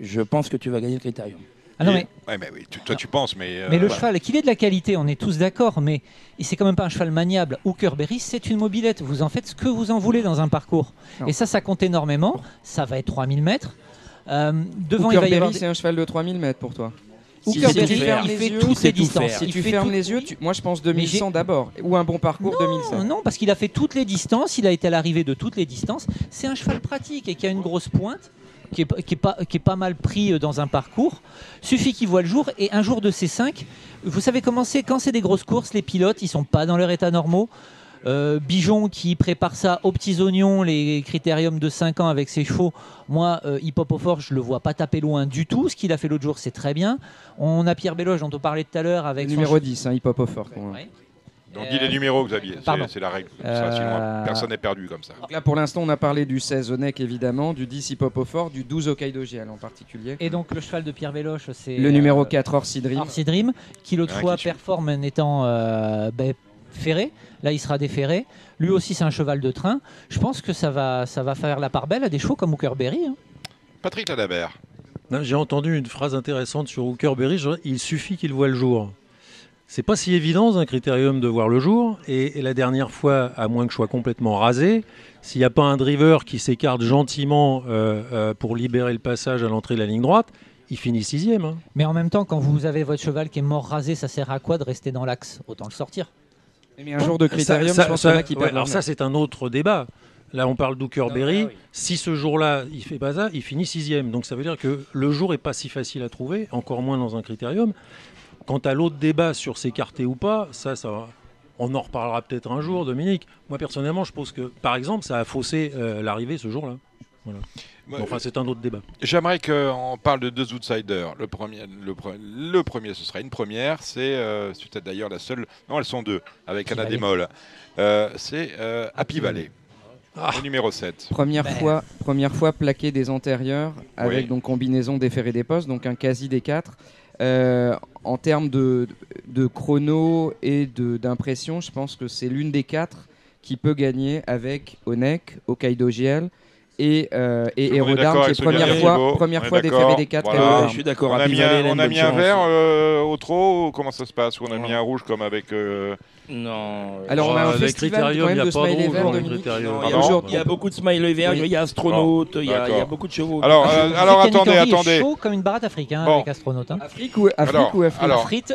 [0.00, 1.38] je pense que tu vas gagner le critérium.
[1.82, 3.58] Ah non, mais, Ouais, mais oui, tu- toi tu penses, mais.
[3.60, 3.94] euh, mais le voilà.
[4.00, 6.02] cheval, qu'il ait de la qualité, on est tous d'accord, mais
[6.40, 7.58] c'est quand même pas un cheval maniable.
[7.64, 9.02] Hooker Berry, c'est une mobilette.
[9.02, 10.92] Vous en faites ce que vous en voulez dans un parcours.
[11.20, 11.26] Non.
[11.26, 12.40] Et ça, ça compte énormément.
[12.62, 13.74] Ça va être 3000 mètres.
[14.28, 14.52] Euh,
[14.88, 15.40] devant, il Hooker va y avoir.
[15.50, 16.92] Berry, des- c'est un cheval de 3000 mètres pour toi.
[17.44, 19.32] Hooker Si- si Berry, tu fermes il les fait yeux, toutes les distances.
[19.32, 21.96] Si Il tu fermes tout- les yeux, tu- moi je pense 2100 j'ai- d'abord, ou
[21.96, 22.98] un bon parcours 2100.
[22.98, 25.34] Non, non, parce qu'il a fait toutes les distances, il a été à l'arrivée de
[25.34, 26.06] toutes les distances.
[26.30, 28.30] C'est un cheval pratique et qui a une grosse pointe,
[28.72, 31.22] qui est, pas- qui est pas, qui est pas mal pris euh, dans un parcours.
[31.60, 33.66] Suffit qu'il voit le jour et un jour de ces cinq,
[34.04, 34.82] vous savez comment c'est?
[34.82, 37.48] Quand c'est des grosses courses, les pilotes, ils sont pas dans leur état normaux.
[38.04, 42.44] Euh, Bijon qui prépare ça aux petits oignons, les critériums de 5 ans avec ses
[42.44, 42.72] chevaux.
[43.08, 45.68] Moi, euh, Hip Hop au Fort, je le vois pas taper loin du tout.
[45.68, 46.98] Ce qu'il a fait l'autre jour, c'est très bien.
[47.38, 49.92] On a Pierre Belloge, dont on parlait tout à l'heure, avec Numéro che- 10, hein,
[49.92, 50.48] hip hop fort.
[50.56, 50.88] Ouais.
[51.54, 52.54] Donc Euh, dis les numéros, Xavier.
[52.56, 52.86] c'est- pardon.
[52.88, 53.28] C'est la règle.
[53.42, 55.12] Ça, Euh, sinon, personne n'est perdu comme ça.
[55.20, 58.16] Donc là pour l'instant on a parlé du 16 Onek évidemment, du 10 hip hop
[58.16, 60.16] au fort, du 12 Hokkaido GL en particulier.
[60.20, 63.00] Et donc le cheval de Pierre Véloche, c'est Le numéro euh, 4 Orsi Dream.
[63.00, 63.52] Orsi Dream,
[63.84, 66.32] qui l'autre fois performe en étant euh, ben,
[66.70, 67.10] ferré.
[67.42, 68.24] Là, il sera déferré.
[68.58, 69.80] Lui aussi, c'est un cheval de train.
[70.08, 72.54] Je pense que ça va, ça va faire la part belle à des chevaux comme
[72.54, 73.00] Hooker Berry.
[73.06, 73.14] hein.
[73.82, 74.52] Patrick Ladabert.
[75.20, 77.36] J'ai entendu une phrase intéressante sur Hooker Berry.
[77.36, 78.90] je- Il suffit qu'il voit le jour.
[79.66, 81.98] C'est pas si évident dans un critérium de voir le jour.
[82.06, 84.84] Et, et la dernière fois, à moins que je sois complètement rasé,
[85.22, 89.42] s'il n'y a pas un driver qui s'écarte gentiment euh, euh, pour libérer le passage
[89.42, 90.28] à l'entrée de la ligne droite,
[90.68, 91.44] il finit sixième.
[91.44, 91.56] hein.
[91.74, 94.30] Mais en même temps, quand vous avez votre cheval qui est mort rasé, ça sert
[94.30, 95.40] à quoi de rester dans l'axe?
[95.46, 96.10] Autant le sortir.
[96.82, 99.14] Mais un jour de critérium, Ça- je pense ça- qui ouais, alors ça, c'est un
[99.14, 99.86] autre débat.
[100.34, 101.42] Là, on parle d'Hooker Berry.
[101.42, 101.56] ah oui.
[101.72, 104.10] Si ce jour-là, il fait pas ça, il finit sixième.
[104.10, 106.96] Donc ça veut dire que le jour est pas si facile à trouver, encore moins
[106.96, 107.74] dans un critérium.
[108.52, 110.74] Quant à l'autre débat sur s'écarter ou pas, ça.
[111.58, 113.26] On en reparlera peut-être un jour, Dominique.
[113.48, 116.76] Moi, personnellement, je pense que, par exemple, ça a faussé euh, l'arrivée ce jour-là.
[117.24, 117.40] Voilà.
[117.86, 118.80] Moi, Bon, enfin, c'est un autre débat.
[119.00, 121.14] J'aimerais qu'on parle de deux outsiders.
[121.18, 123.82] Le premier, le, pre- le premier, ce sera une première.
[123.82, 125.46] C'est euh, peut-être d'ailleurs la seule.
[125.70, 126.84] Non, elles sont deux, avec Anna.
[126.84, 127.28] Demol.
[127.78, 129.50] Euh, c'est euh, Happy Valley,
[130.14, 131.06] le numéro 7.
[131.10, 131.54] Première Ben.
[131.54, 134.26] fois, première fois plaqué des antérieurs avec Oui.
[134.26, 136.72] donc combinaison déféré des postes, donc un quasi des 4
[137.22, 138.86] en termes de,
[139.54, 143.08] chrono et d'impression, je pense que c'est l'une des quatre
[143.42, 146.28] qui peut gagner avec Onek, Hokkaido GL
[146.84, 147.80] et, euh, et qui est
[148.42, 150.66] première fois, première fois des 4 Voilà.
[150.66, 151.12] je suis d'accord.
[151.12, 154.04] On a mis un, on a mis un vert euh, au trop ou comment ça
[154.04, 155.52] se passe Ou on a mis un rouge comme avec.
[155.52, 155.94] euh,
[156.28, 156.98] Non.
[157.08, 158.86] Alors, on a un Euh, festival quand même il y a de pas de smiley
[158.86, 159.44] rouge vert, Dominique.
[159.46, 161.40] il, y a, beaucoup de smiley verts, Oui.
[161.44, 163.40] il y a astronaute, il y, a, beaucoup de chevaux.
[163.44, 163.90] Alors, euh,
[164.24, 164.98] attendez, attendez.
[164.98, 166.14] chaud comme une baratte africaine Bon.
[166.16, 166.70] avec astronaute.
[166.72, 166.78] hein.
[166.80, 167.60] Afrique ou, Afrique
[168.00, 168.54] Afrique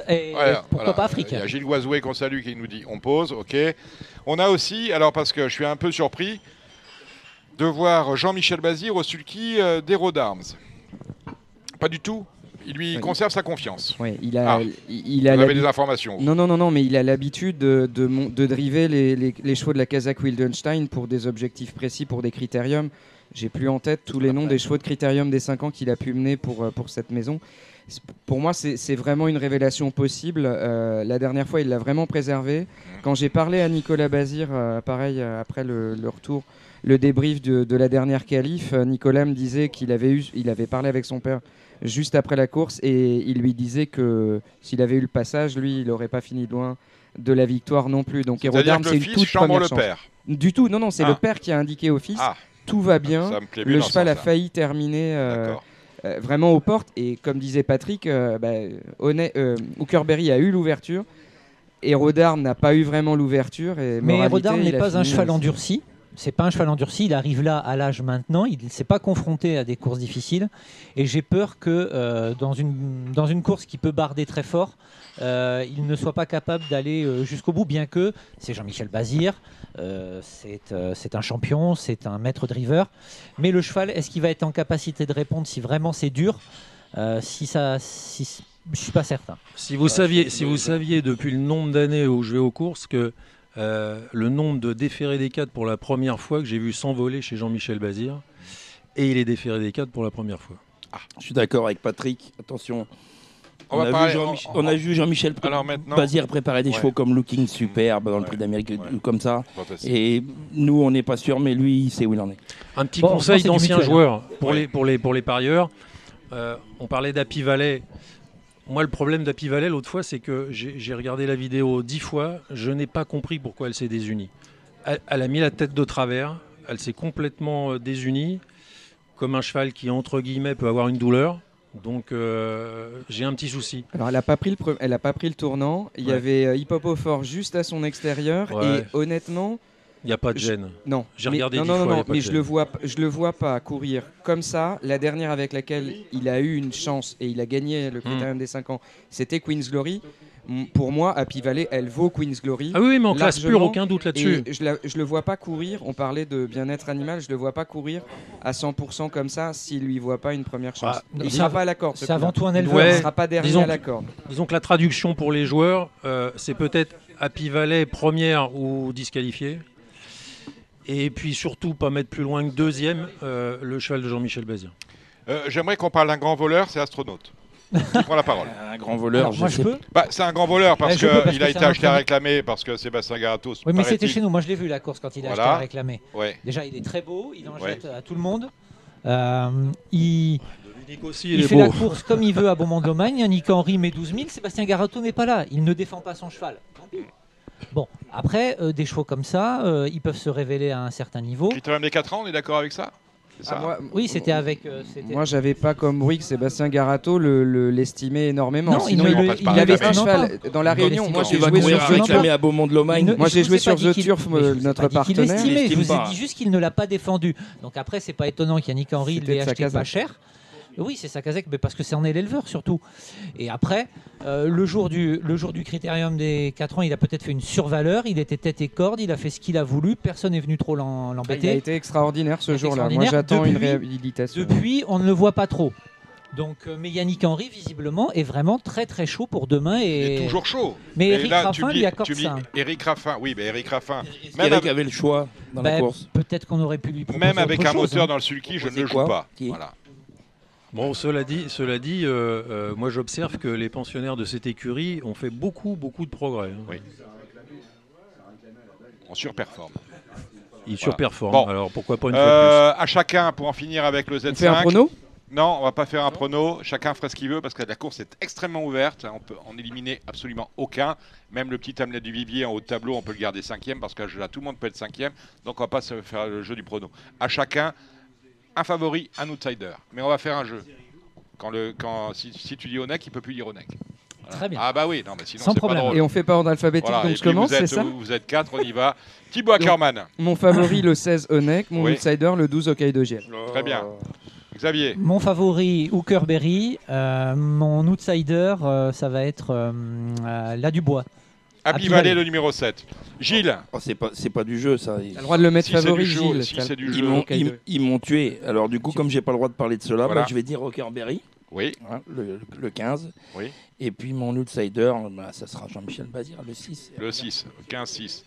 [0.69, 3.31] pourquoi pas Afrique Il y a Gilles Guazoué qu'on salue qui nous dit on pose,
[3.31, 3.55] ok.
[4.25, 6.41] On a aussi, alors parce que je suis un peu surpris,
[7.57, 10.55] de voir Jean-Michel Bazir au sulky euh, d'Hero d'Arms.
[11.79, 12.25] Pas du tout.
[12.65, 13.95] Il lui conserve sa confiance.
[13.97, 14.59] Ouais, il a, Ah.
[14.89, 16.17] il, il a Vous avez l'habi- des informations.
[16.19, 19.71] Non, non, non, non, mais il a l'habitude de, de, driver les, les- les chevaux
[19.73, 22.89] de la Kazakh Wildenstein pour des objectifs précis, pour des critériums.
[23.33, 25.89] J'ai plus en tête tous les noms des chevaux de critérium des 5 ans qu'il
[25.89, 27.39] a pu mener pour, euh, pour cette maison.
[28.25, 30.43] Pour moi, c'est vraiment une révélation possible.
[30.45, 32.67] Euh, la dernière fois, il l'a vraiment préservé.
[33.01, 36.43] Quand j'ai parlé à Nicolas Bazir, euh, pareil, après le, le retour,
[36.83, 40.49] le débrief de, de la dernière qualif, euh, Nicolas me disait qu'il avait, eu, il
[40.49, 41.39] avait parlé avec son père
[41.81, 45.81] juste après la course et il lui disait que s'il avait eu le passage, lui,
[45.81, 46.77] il n'aurait pas fini loin
[47.17, 48.21] de la victoire non plus.
[48.23, 49.77] Donc C'est-à-dire Hérodarm, que c'est le une toute première le chance.
[49.79, 49.97] père.
[50.27, 51.09] Du tout, non, non, c'est Ah.
[51.09, 52.17] le père qui a indiqué au fils.
[52.19, 53.29] Ah, Tout va bien.
[53.55, 55.53] Le cheval a failli terminer euh,
[56.05, 56.89] euh, vraiment aux portes.
[56.97, 59.55] Et comme disait Patrick, euh, bah, euh,
[60.31, 61.05] a eu l'ouverture.
[61.81, 63.79] Hérodarm n'a pas eu vraiment l'ouverture.
[63.79, 65.81] et Mais moralité, Hérodarm n'est pas un cheval endurci.
[66.17, 67.05] C'est pas un cheval endurci.
[67.05, 68.45] Il arrive là à l'âge maintenant.
[68.45, 70.49] Il ne s'est pas confronté à des courses difficiles.
[70.95, 74.77] Et j'ai peur que euh, dans, une, dans une course qui peut barder très fort,
[75.21, 79.39] euh, il ne soit pas capable d'aller euh, jusqu'au bout, bien que c'est Jean-Michel Bazir.
[79.77, 82.89] euh, c'est un champion, c'est un maître driver.
[83.37, 86.39] Mais le cheval, est-ce qu'il va être en capacité de répondre si vraiment c'est dur?
[87.21, 88.41] Si ça, si,
[88.73, 89.37] je suis pas certain.
[89.55, 92.87] Si vous, saviez, si vous saviez depuis le nombre d'années où je vais aux courses
[92.87, 93.13] que
[93.57, 97.21] euh, le nombre de déférés des 4 pour la première fois que j'ai vu s'envoler
[97.21, 98.19] chez Jean-Michel Bazir,
[98.95, 100.57] et il est déféré des 4 pour la première fois.
[101.19, 102.31] Je suis d'accord avec Patrick.
[102.39, 102.87] Attention,
[103.69, 105.33] On a, parler- vu on- Jean-Mich- on a vu Jean-Michel
[105.87, 106.75] Bazir préparer des Ouais.
[106.75, 108.27] chevaux comme Looking Superbe dans le Ouais.
[108.27, 108.77] prix d'Amérique, Ouais.
[109.01, 109.43] comme ça.
[109.83, 112.37] Et nous, on n'est pas sûr, mais lui, il sait où il en est.
[112.77, 113.43] Un petit Bon, conseil
[114.39, 114.55] pour, Ouais.
[114.55, 115.69] les, pour, les, pour les parieurs.
[116.33, 117.81] Euh, on parlait d'Happy Valley.
[118.69, 122.39] Moi, le problème d'Happy Valley l'autre fois, c'est que j'ai regardé la vidéo dix fois.
[122.51, 124.29] Je n'ai pas compris pourquoi elle s'est désunie.
[124.85, 126.37] Elle, elle a mis la tête de travers.
[126.67, 128.39] Elle s'est complètement euh, désunie,
[129.15, 131.39] comme un cheval qui, entre guillemets, peut avoir une douleur.
[131.83, 133.85] Donc, euh, j'ai un petit souci.
[133.93, 135.89] Alors, elle n'a pas, pris le pre- elle a pas pris le tournant.
[135.97, 138.51] Il y avait euh, Hip Hop au fort juste à son extérieur.
[138.51, 138.79] Ouais.
[138.79, 139.59] Et honnêtement,
[140.03, 140.69] Il n'y a pas de Je- gêne.
[140.85, 141.05] non.
[141.17, 143.07] J'ai Mais- regardé non, dix non, fois, non, non, mais je le vois, je le
[143.07, 144.79] vois pas courir comme ça.
[144.83, 147.93] La dernière avec laquelle il a eu une chance et il a gagné Hmm.
[147.95, 148.79] le critérium des 5 ans,
[149.09, 150.01] c'était Queen's Glory.
[150.73, 152.71] Pour moi, Happy Valley, elle vaut Queen's Glory.
[152.73, 154.43] Ah oui, mais en classe pure, aucun doute là-dessus.
[154.49, 155.81] Je, la- je le vois pas courir.
[155.85, 157.19] On parlait de bien-être animal.
[157.19, 158.01] Je le vois pas courir
[158.41, 160.95] à 100% comme ça s'il lui voit pas une première chance.
[160.99, 161.97] Ah, il c'est sera pas à la corde.
[161.97, 162.75] ce C'est avant tout un éleveur.
[162.77, 162.91] Ouais.
[162.95, 164.05] Il sera pas dernier Disons à la que- corde.
[164.29, 169.59] Disons que la traduction pour les joueurs, euh, c'est peut-être Happy Valley première ou disqualifié.
[170.87, 174.71] Et puis surtout pas mettre plus loin que deuxième euh, le cheval de Jean-Michel Bazir.
[175.27, 177.33] Euh, J'aimerais qu'on parle d'un grand voleur, c'est Astronaute.
[177.73, 180.47] Qui prend la parole Un grand voleur, Alors, moi, je peux bah, C'est un grand
[180.47, 183.61] voleur parce qu'il a été acheté à réclamer parce que Sébastien Garatos.
[183.65, 184.29] Oui, mais c'était chez nous.
[184.29, 185.55] Moi, je l'ai vu la course quand il a acheté Voilà.
[185.55, 186.01] à réclamer.
[186.13, 186.37] Ouais.
[186.45, 187.33] Déjà, il est très beau.
[187.37, 187.71] Il en Ouais.
[187.71, 188.49] jette à tout le monde.
[189.05, 189.49] Euh,
[189.91, 193.25] il, Dominique aussi, il fait la course comme il veut à Beaumont-de-Lomagne.
[193.27, 194.29] Nick Henry met 12 000.
[194.29, 195.45] Sébastien Garato n'est pas là.
[195.51, 196.57] Il ne défend pas son cheval.
[197.73, 201.21] Bon, après, euh, des chevaux comme ça, euh, ils peuvent se révéler à un certain
[201.21, 201.49] niveau.
[201.49, 202.91] Critérium des 4 ans, on est d'accord avec ça
[203.47, 204.65] Ah, moi- Oui, c'était avec.
[204.65, 208.71] euh, Moi, j'avais pas comme bruit que Sébastien Garato le- le- l'estimait énormément.
[208.71, 211.07] Non, Sinon, il il, il- le- il il avait un cheval dans la Réunion.
[211.11, 212.33] Moi, j'ai joué sur à The réclamer réclamer Turf.
[212.33, 212.99] à Beaumont de Lomagne.
[213.01, 215.25] Il ne- Moi, j'ai joué sur The Turf, notre partenaire.
[215.27, 217.35] l'estimait, Il Je vous ai dit juste qu'il ne l'a pas défendu.
[217.61, 220.19] Donc après, c'est pas étonnant qu'Yannick Henry l'ait acheté pas cher.
[220.77, 222.79] Oui, c'est sa casaque, mais parce que c'est en est l'éleveur surtout.
[223.37, 223.87] Et après,
[224.25, 227.31] euh, le, jour du, le jour du critérium des 4 ans, il a peut-être fait
[227.31, 228.03] une survaleur.
[228.05, 229.95] Il était tête et corde, il a fait ce qu'il a voulu.
[229.95, 231.55] Personne n'est venu trop Ah, Il a l'embêter.
[231.57, 232.89] été extraordinaire ce Il jour-là.
[232.89, 234.41] Moi, j'attends une Depuis- réhabilitation.
[234.41, 235.73] Depuis, on ne le voit pas trop.
[236.35, 239.79] Donc, euh, mais Yannick Henry, visiblement, est vraiment très très chaud pour demain.
[239.79, 240.15] Il Et...
[240.15, 240.75] est toujours chaud.
[240.95, 242.35] Mais Eric là, Raffin lui accorde ça.
[242.55, 244.03] Eric Raffin, oui, mais Eric Raffin,
[244.37, 247.25] Même avec- avait le choix dans Bah, la course Peut-être qu'on aurait pu lui proposer
[247.25, 248.07] même avec autre un chose, moteur hein.
[248.07, 249.27] dans le sulky, je ne le joue pas.
[249.39, 249.73] Voilà.
[250.73, 254.99] Bon, cela dit, cela dit euh, euh, moi j'observe que les pensionnaires de cette écurie
[255.03, 256.49] ont fait beaucoup, beaucoup de progrès.
[256.49, 256.65] hein.
[256.69, 256.77] Oui.
[259.09, 259.71] On surperforme.
[260.67, 261.31] Ils surperforment.
[261.31, 261.45] Bon.
[261.47, 264.31] Alors pourquoi pas une fois Euh, à chacun, pour en finir avec le Z5.
[264.31, 264.91] On fait un prono?
[265.31, 266.59] Non, on va pas faire un prono.
[266.63, 269.05] Chacun fera ce qu'il veut parce que la course est extrêmement ouverte.
[269.13, 270.95] On peut en éliminer absolument aucun.
[271.31, 273.79] Même le petit Hamlet du Vivier en haut de tableau, on peut le garder cinquième
[273.79, 275.11] parce que là, tout le monde peut être cinquième.
[275.45, 276.89] Donc on va pas se faire le jeu du prono.
[277.19, 277.73] À chacun,
[278.57, 279.71] un favori, un outsider.
[279.93, 280.63] Mais on va faire un jeu.
[281.37, 283.67] Quand le, quand, si, si tu dis Onek, il peut plus dire Onek.
[284.23, 284.37] Voilà.
[284.37, 284.59] Très bien.
[284.61, 285.83] Ah bah oui, non, mais sinon Sans c'est pas problème.
[285.85, 285.97] drôle.
[285.97, 287.83] Et on fait pas ordre alphabétique, Voilà, et donc je commence, vous êtes, c'est ça
[287.83, 288.95] Vous êtes quatre, on y va.
[289.31, 290.05] Thibaut Ackermann.
[290.17, 291.69] Mon favori, le 16 Onek.
[291.71, 291.91] Mon Oui.
[291.93, 293.23] outsider, le 12 Hokkaido Giel.
[293.53, 293.83] Très bien.
[294.55, 294.95] Xavier.
[294.97, 296.79] Mon favori, Hookerberry.
[296.89, 299.71] Euh, mon outsider, euh, ça va être euh,
[300.25, 301.03] euh, La Dubois.
[301.67, 302.13] Happy Valley, Valley.
[302.15, 302.85] le numéro 7.
[303.19, 303.57] Gilles.
[303.71, 304.97] Oh, c'est pas, c'est pas du jeu, ça.
[304.97, 306.43] T'as le droit de le mettre Si favori, du jeu, Gilles.
[306.43, 306.91] si du
[307.67, 308.39] ils m'ont, tué.
[308.45, 310.21] Alors du coup, comme j'ai pas le droit de parler de cela, Voilà.
[310.21, 311.71] bah, je vais dire Rockerberry, Oui.
[311.89, 313.11] hein, le, le 15.
[313.35, 313.51] Oui.
[313.79, 316.91] Et puis mon outsider, bah, ça sera Jean-Michel Bazir, le 6.
[316.99, 317.45] Le 6.
[317.69, 318.23] 15-6.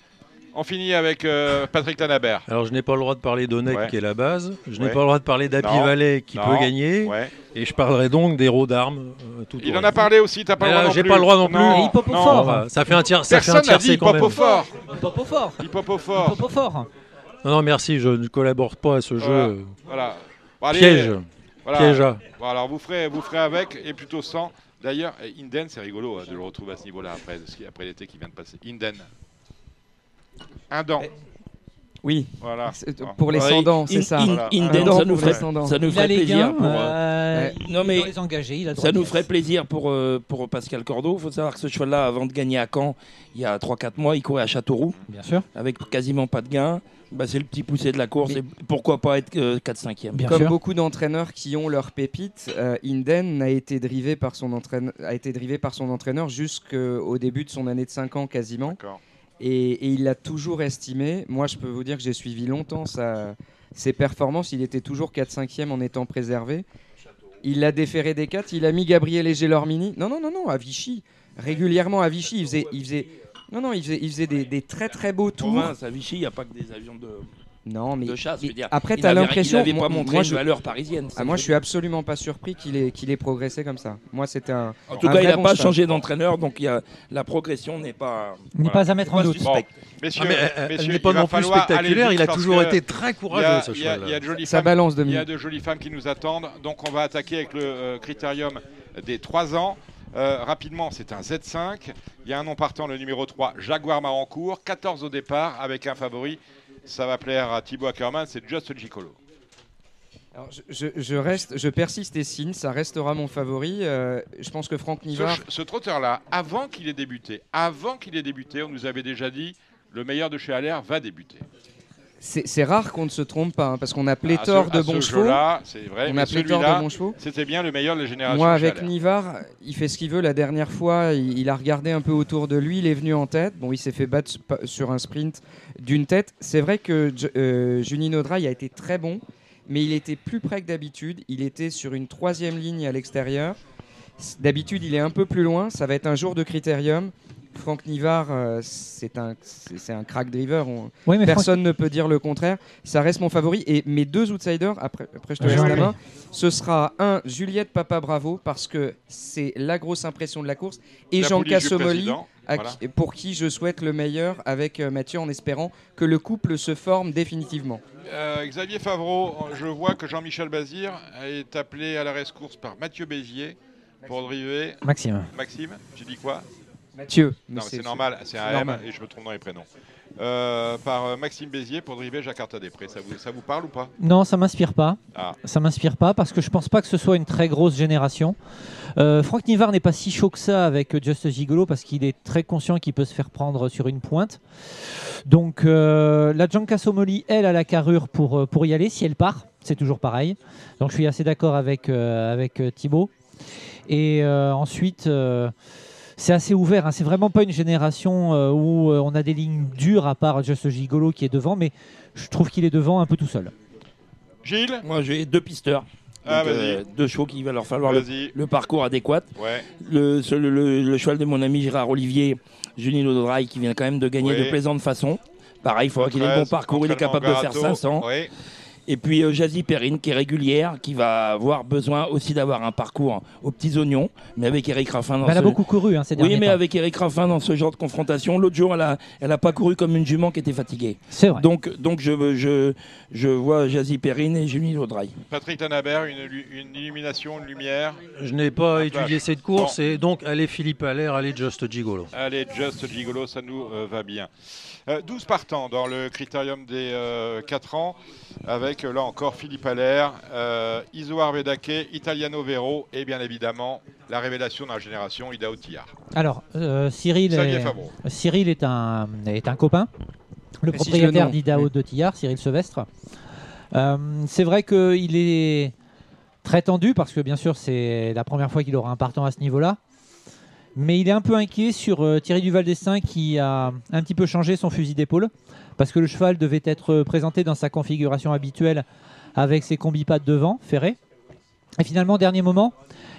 [0.54, 2.42] On finit avec euh, Patrick Tanabert.
[2.48, 3.86] Alors je n'ai pas le droit de parler d'Onek Ouais.
[3.88, 4.52] qui est la base.
[4.68, 4.92] Je n'ai Ouais.
[4.92, 5.68] pas le droit de parler d'Happy.
[5.78, 6.44] Valley qui Non.
[6.44, 7.04] peut gagner.
[7.04, 7.30] Ouais.
[7.54, 9.12] Et je parlerai donc des héros d'armes.
[9.40, 11.14] euh, Il en a parlé aussi, t'as pas Mais le droit là, non j'ai pas
[11.16, 11.56] le droit non plus.
[11.56, 12.22] Non, Et hip-hop au non.
[12.24, 12.44] fort.
[12.46, 14.16] Bah, ça fait un tiers, ça fait un Personne n'a dit quand même.
[14.16, 14.66] hip-hop au fort.
[14.92, 15.52] Hip-hop au fort.
[15.62, 16.26] Hip-hop au fort.
[16.32, 16.86] Hip-hop au fort.
[17.44, 19.46] Non, non, merci, je ne collabore pas à ce Voilà.
[19.46, 19.64] jeu.
[19.86, 20.16] Voilà.
[20.60, 21.10] Bon, allez, Piège.
[21.64, 21.78] Voilà.
[21.78, 22.02] Piège.
[22.40, 24.50] Bon, alors vous ferez, vous ferez avec et plutôt sans.
[24.82, 27.38] D'ailleurs, Inden, c'est rigolo hein, de le retrouver à ce niveau-là après,
[27.68, 28.58] après l'été qui vient de passer.
[28.66, 28.94] Inden.
[30.70, 31.02] Un dent.
[32.02, 32.72] Oui, Voilà.
[33.18, 34.20] pour les Ouais, sans-dents, in- c'est ça.
[34.20, 34.24] ça
[35.04, 36.36] nous ferait, ça nous Il a ferait les plaisir.
[36.38, 36.52] gains.
[36.52, 38.56] pour, Non, mais les engager.
[38.56, 41.16] Il a le Ça nous ferait plaisir pour, euh, pour Pascal Cordeau.
[41.18, 42.96] Il faut savoir que ce cheval-là, avant de gagner à Caen,
[43.34, 45.42] il y a 3-4 mois, il courait à Châteauroux Bien sûr.
[45.54, 46.80] avec quasiment pas de gain.
[47.12, 48.32] Bah, c'est le petit poussé de la course.
[48.32, 50.48] Mais- Et pourquoi pas être euh, 4-5e Bien Comme sûr.
[50.48, 55.12] beaucoup d'entraîneurs qui ont leur pépite, euh, Inden a été drivé par son entraîneur, a
[55.12, 58.68] été drivé par son entraîneur jusqu'au début de son année de 5 ans quasiment.
[58.70, 59.00] D'accord.
[59.40, 61.24] Et, il l'a toujours estimé.
[61.28, 62.84] Moi, je peux vous dire que j'ai suivi longtemps
[63.74, 64.52] ses performances.
[64.52, 66.64] Il était toujours 4-5e en étant préservé.
[67.42, 68.52] Il l'a déféré des 4.
[68.52, 69.94] Il a mis Gabriel et Gélormini.
[69.96, 71.02] Non, non, non, non, à Vichy.
[71.38, 72.40] Régulièrement à Vichy.
[72.72, 73.06] Il faisait,
[73.52, 75.52] non, non, il faisait, des très très beaux tours.
[75.52, 77.08] Province, à Vichy, il n'y a pas que des avions de.
[77.72, 78.40] Non, mais, de chasse.
[78.40, 78.68] je mais veux dire.
[78.70, 79.62] après, tu as l'impression.
[79.64, 81.08] Il n'avait pas montré moi, une valeur parisienne.
[81.16, 83.96] Ah, moi, je suis absolument pas surpris qu'il ait, qu'il ait progressé comme ça.
[84.12, 84.74] Moi, c'était un.
[84.88, 87.24] En tout un cas, il n'a bon pas changé d'entraîneur, donc il y a, la
[87.24, 88.34] progression n'est pas.
[88.58, 89.38] N'est pas à mettre en doute.
[90.02, 92.26] Messieurs, Ah, mais elle- elle messieurs, n'est pas non plus falloir aller spectaculaire, il a
[92.26, 94.00] toujours été très courageux, il y a- ce cheval.
[94.06, 95.26] Il y a de jolies Ça femmes- balance de Il y a mi.
[95.26, 98.52] de jolies femmes qui nous attendent, donc on va attaquer avec le euh, critérium
[99.04, 99.76] des 3 ans.
[100.16, 101.92] Euh, rapidement, c'est un Z5.
[102.24, 104.64] Il y a un nom partant, le numéro 3, Jaguar Marancourt.
[104.64, 106.38] 14 au départ avec un favori.
[106.84, 109.14] Ça va plaire à Thibaut Ackermann, c'est Just Gicolo.
[110.34, 113.78] Alors, je, je- je reste, je persiste et signe, ça restera mon favori.
[113.82, 115.36] Euh, je pense que Franck Nivard.
[115.48, 119.56] ce trotteur-là, avant qu'il ait débuté, avant qu'il ait débuté, on nous avait déjà dit
[119.92, 121.38] le meilleur de chez Allaire va débuter.
[122.22, 125.00] C'est rare qu'on ne se trompe pas, hein, parce qu'on a pléthore ce- de bons
[125.00, 125.24] chevaux.
[125.64, 126.10] c'est vrai.
[126.12, 127.14] On a pléthore de bons chevaux.
[127.16, 128.36] C'était bien le meilleur de la génération.
[128.36, 128.82] Moi, avec.
[128.82, 130.20] Nivard, il fait ce qu'il veut.
[130.20, 133.14] La dernière fois, il, il a regardé un peu autour de lui, il est venu
[133.14, 133.56] en tête.
[133.58, 134.32] Bon, il s'est fait battre
[134.64, 135.40] sur un sprint
[135.80, 136.34] d'une tête.
[136.40, 139.20] C'est vrai que euh, Junino Dry a été très bon,
[139.68, 141.22] mais il était plus près que d'habitude.
[141.28, 143.56] Il était sur une troisième ligne à l'extérieur.
[144.38, 145.70] D'habitude, il est un peu plus loin.
[145.70, 147.10] Ça va être un jour de critérium.
[147.54, 150.68] Franck Nivard, euh, c'est un, c'est un crack driver.
[150.68, 152.58] On- Oui, mais Personne ne peut dire le contraire.
[152.84, 153.64] Ça reste mon favori.
[153.66, 155.94] Et mes deux outsiders, après, après je te laisse la main,
[156.30, 160.78] ce sera un Juliette Papa Bravo parce que c'est la grosse impression de la course
[161.10, 162.08] et La Jean Cassomoli
[162.46, 162.70] à voilà.
[162.70, 166.58] qui- pour qui je souhaite le meilleur avec euh, Mathieu en espérant que le couple
[166.58, 167.80] se forme définitivement.
[168.12, 170.92] Euh, Xavier Favreau, je vois que Jean-Michel Bazir
[171.24, 173.56] est appelé à la rescourse par Mathieu Bézier
[174.06, 174.76] pour driver.
[174.82, 175.24] Maxime.
[175.36, 176.42] Maxime, tu dis quoi?
[176.96, 177.34] Mathieu.
[177.48, 179.64] Non, c'est normal, c'est un M et je me trompe dans les prénoms.
[180.20, 182.88] Euh, par euh, Maxime Bézier pour driver Jakarta des Prés.
[182.88, 183.88] Ça vous, ça vous parle ou pas?
[184.00, 184.96] Non, ça m'inspire pas.
[185.14, 185.32] Ah.
[185.44, 188.34] Ça m'inspire pas parce que je pense pas que ce soit une très grosse génération.
[188.98, 192.16] Euh, Franck Nivard n'est pas si chaud que ça avec Just Gigolo parce qu'il est
[192.24, 194.40] très conscient qu'il peut se faire prendre sur une pointe.
[195.26, 199.16] Donc euh, la Gianca Somoli, elle, a la carrure pour, pour y aller si elle
[199.16, 199.46] part.
[199.62, 200.36] C'est toujours pareil.
[200.80, 203.10] Donc je suis assez d'accord avec, avec Thibaut.
[203.88, 205.08] Et ensuite,
[206.20, 206.86] c'est assez ouvert.
[206.86, 206.92] hein.
[206.92, 210.42] C'est vraiment pas une génération euh, où euh, on a des lignes dures à part
[210.42, 211.72] Just Gigolo qui est devant, mais
[212.14, 213.50] je trouve qu'il est devant un peu tout seul.
[214.44, 214.80] Gilles?
[214.84, 215.84] Moi, j'ai deux pisteurs.
[216.26, 219.22] Ah, euh, deux chevaux qui va leur falloir le, parcours adéquat.
[219.40, 219.62] Ouais.
[219.90, 222.36] Le, ce- le- le- le cheval de mon ami Gérard Olivier,
[222.76, 225.18] Junino Dodrai, qui vient quand même de gagner de plaisante façon.
[225.62, 227.74] Pareil, il faudra qu'il ait le bon 13, parcours, il est capable de faire entraînement
[227.74, 228.00] 500.
[228.00, 228.06] gâteau.
[228.86, 228.92] Oui.
[228.92, 232.72] Et puis euh, Jazzy Perrine, qui est régulière, qui va avoir besoin aussi d'avoir un
[232.72, 235.96] parcours aux petits oignons, mais avec Eric Raffin dans Mais elle a ce- beaucoup couru
[235.96, 236.52] hein, ces Oui, derniers mais temps.
[236.52, 238.38] avec Eric Raffin dans ce genre de confrontation.
[238.38, 240.96] L'autre jour, elle a, elle a pas couru comme une jument qui était fatiguée.
[241.08, 241.40] C'est vrai.
[241.42, 242.72] Donc, donc je, je,
[243.12, 245.10] je vois Jazzy Perrine et Julie Laudrail.
[245.30, 247.94] Patrick Tanabert, une, lu- une illumination, une lumière.
[248.22, 252.06] Je n'ai pas étudié cette course et donc allez Philippe Allaire, allez Just Gigolo.
[252.12, 254.28] Allez, Just Gigolo, ça nous euh, va bien.
[254.90, 256.92] Euh, 12 partants dans le critérium des
[257.46, 257.94] 4 ans,
[258.46, 264.18] avec euh, là encore Philippe Allaire, euh, Isoar Vedake, Italiano Vero et bien évidemment la
[264.18, 265.86] révélation de la génération, Ida Otillard.
[266.16, 267.64] Alors, euh, Cyril, est.
[268.08, 269.86] Cyril est un, est un copain,
[270.62, 271.30] le Précise propriétaire le nom.
[271.30, 271.70] d'Idao Oui.
[271.72, 272.86] de Tillard, Cyril Sevestre.
[273.76, 275.72] Euh, c'est vrai qu'il est
[276.42, 279.30] très tendu parce que bien sûr c'est la première fois qu'il aura un partant à
[279.30, 279.76] ce niveau-là.
[280.82, 284.14] Mais il est un peu inquiet sur euh, Thierry Duval d'Estaing qui a un petit
[284.14, 285.28] peu changé son fusil d'épaule
[285.76, 288.84] parce que le cheval devait être présenté dans sa configuration habituelle
[289.34, 290.96] avec ses combipads devant, ferrés.
[291.78, 292.72] Et finalement, dernier moment,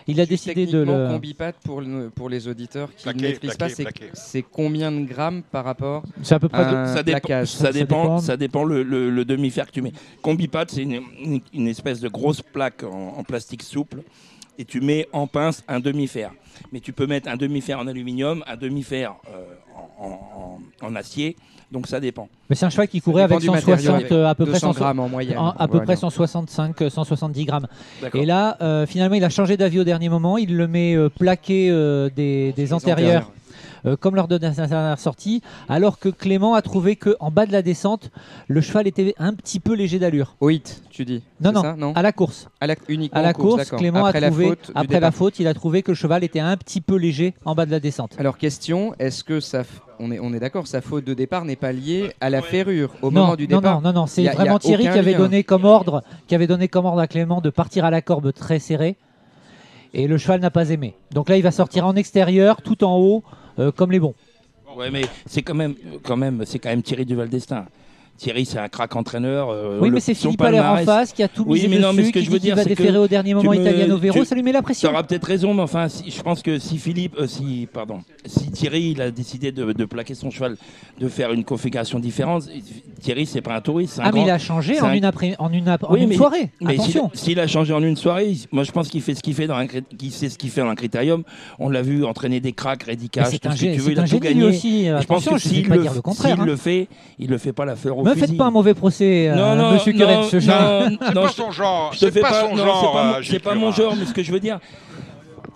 [0.07, 1.07] il a Juste décidé de le.
[1.09, 5.05] combipat pour, le- pour les auditeurs qui Plaqué, ne maîtrisent pas, plaqué, c'est- combien de
[5.05, 6.63] grammes par rapport C'est à peu près.
[6.63, 8.17] à de- ça, dépend, plaquage ça, Ça dépend, dépend.
[8.19, 9.93] ça dépend le, le- le demi-fer que tu mets.
[10.23, 14.01] Combipat, c'est une, une- une espèce de grosse plaque en, en plastique souple
[14.61, 16.29] et tu mets en pince un demi-fer.
[16.71, 19.43] Mais tu peux mettre un demi-fer en aluminium, un demi-fer euh,
[19.99, 20.09] en, en-
[20.83, 21.35] en- en acier,
[21.71, 22.29] donc ça dépend.
[22.49, 24.53] Mais c'est un cheval qui courait avec du matériau, 160, avec euh, à peu près
[24.53, 25.37] 200 100 grammes en moyenne.
[25.39, 25.99] en- à peu près dire.
[25.99, 27.67] 165, euh, 170 grammes.
[28.01, 28.21] D'accord.
[28.21, 30.37] Et là, euh, finalement, il a changé d'avis au dernier moment.
[30.37, 33.31] Il le met euh, plaqué euh, des, antérieurs,
[33.85, 37.45] euh, comme lors de la dernière sortie, alors que Clément a trouvé que en bas
[37.45, 38.11] de la descente,
[38.47, 40.35] le cheval était un petit peu léger d'allure.
[40.39, 42.49] Au hit, tu dis Non, c'est non, ça non à la course.
[42.59, 43.71] À la, uniquement À la course.
[43.71, 46.23] Clément après a trouvé, la faute après la faute, il a trouvé que le cheval
[46.23, 48.15] était un petit peu léger en bas de la descente.
[48.19, 49.63] Alors question, est-ce que ça,
[49.99, 52.93] on est, on est d'accord, sa faute de départ n'est pas liée à la ferrure
[53.01, 54.89] au non, moment du non, départ non, non, non, c'est y a vraiment Thierry qui
[54.89, 55.17] avait lien.
[55.19, 58.33] donné comme ordre, qui avait donné comme ordre à Clément de partir à la corbe
[58.33, 58.95] très serrée.
[59.93, 60.95] Et le cheval n'a pas aimé.
[61.11, 64.15] Donc là, il va sortir en extérieur, tout en haut, euh, comme les bons.
[64.75, 67.65] Ouais, mais c'est quand même, quand même, c'est quand même Thierry Duval d'Estaing.
[68.21, 69.49] Thierry, c'est un crack entraîneur.
[69.49, 71.91] euh, Oui, mais c'est Philippe Allaire en face qui a tout Oui, misé mais non,
[71.91, 73.97] mais ce que qui je veux dire, va que déférer au dernier moment me- Italiano
[73.97, 74.87] Vero, tu- ça lui met la pression.
[74.89, 78.01] Tu auras peut-être raison, mais enfin, si- je pense que si Philippe, euh, si, pardon,
[78.27, 80.55] si Thierry, il a décidé de, de plaquer son cheval,
[80.99, 82.43] de faire une configuration différente,
[83.01, 83.97] Thierry, c'est pas un touriste.
[83.99, 86.09] un Ah, mais grand- il a changé en un- une, après, en une, en une
[86.09, 86.51] mais- soirée.
[86.61, 87.09] Mais s'il- Attention.
[87.15, 89.55] s'il a changé en une soirée, moi je pense qu'il fait ce qu'il fait dans
[89.55, 91.23] un, qu'il sait ce qu'il fait dans un critérium.
[91.57, 92.95] On l'a vu entraîner des cracks, Mais
[93.25, 94.51] c'est tout ce que tu veux, il a tout gagné.
[94.53, 96.45] je pense que s'il le, hein.
[96.45, 96.87] le fait,
[97.17, 98.27] il le fait pas la fleur au Me fusil.
[98.27, 100.61] faites pas un mauvais procès, euh, Non, non, monsieur Curel, ce genre.
[100.61, 102.91] non, C'est non, pas je- son genre, c'est fais pas pas- son non, genre, c'est
[102.93, 104.59] pas mon- euh, C'est pas mon Gilles genre, mais ce que je veux dire,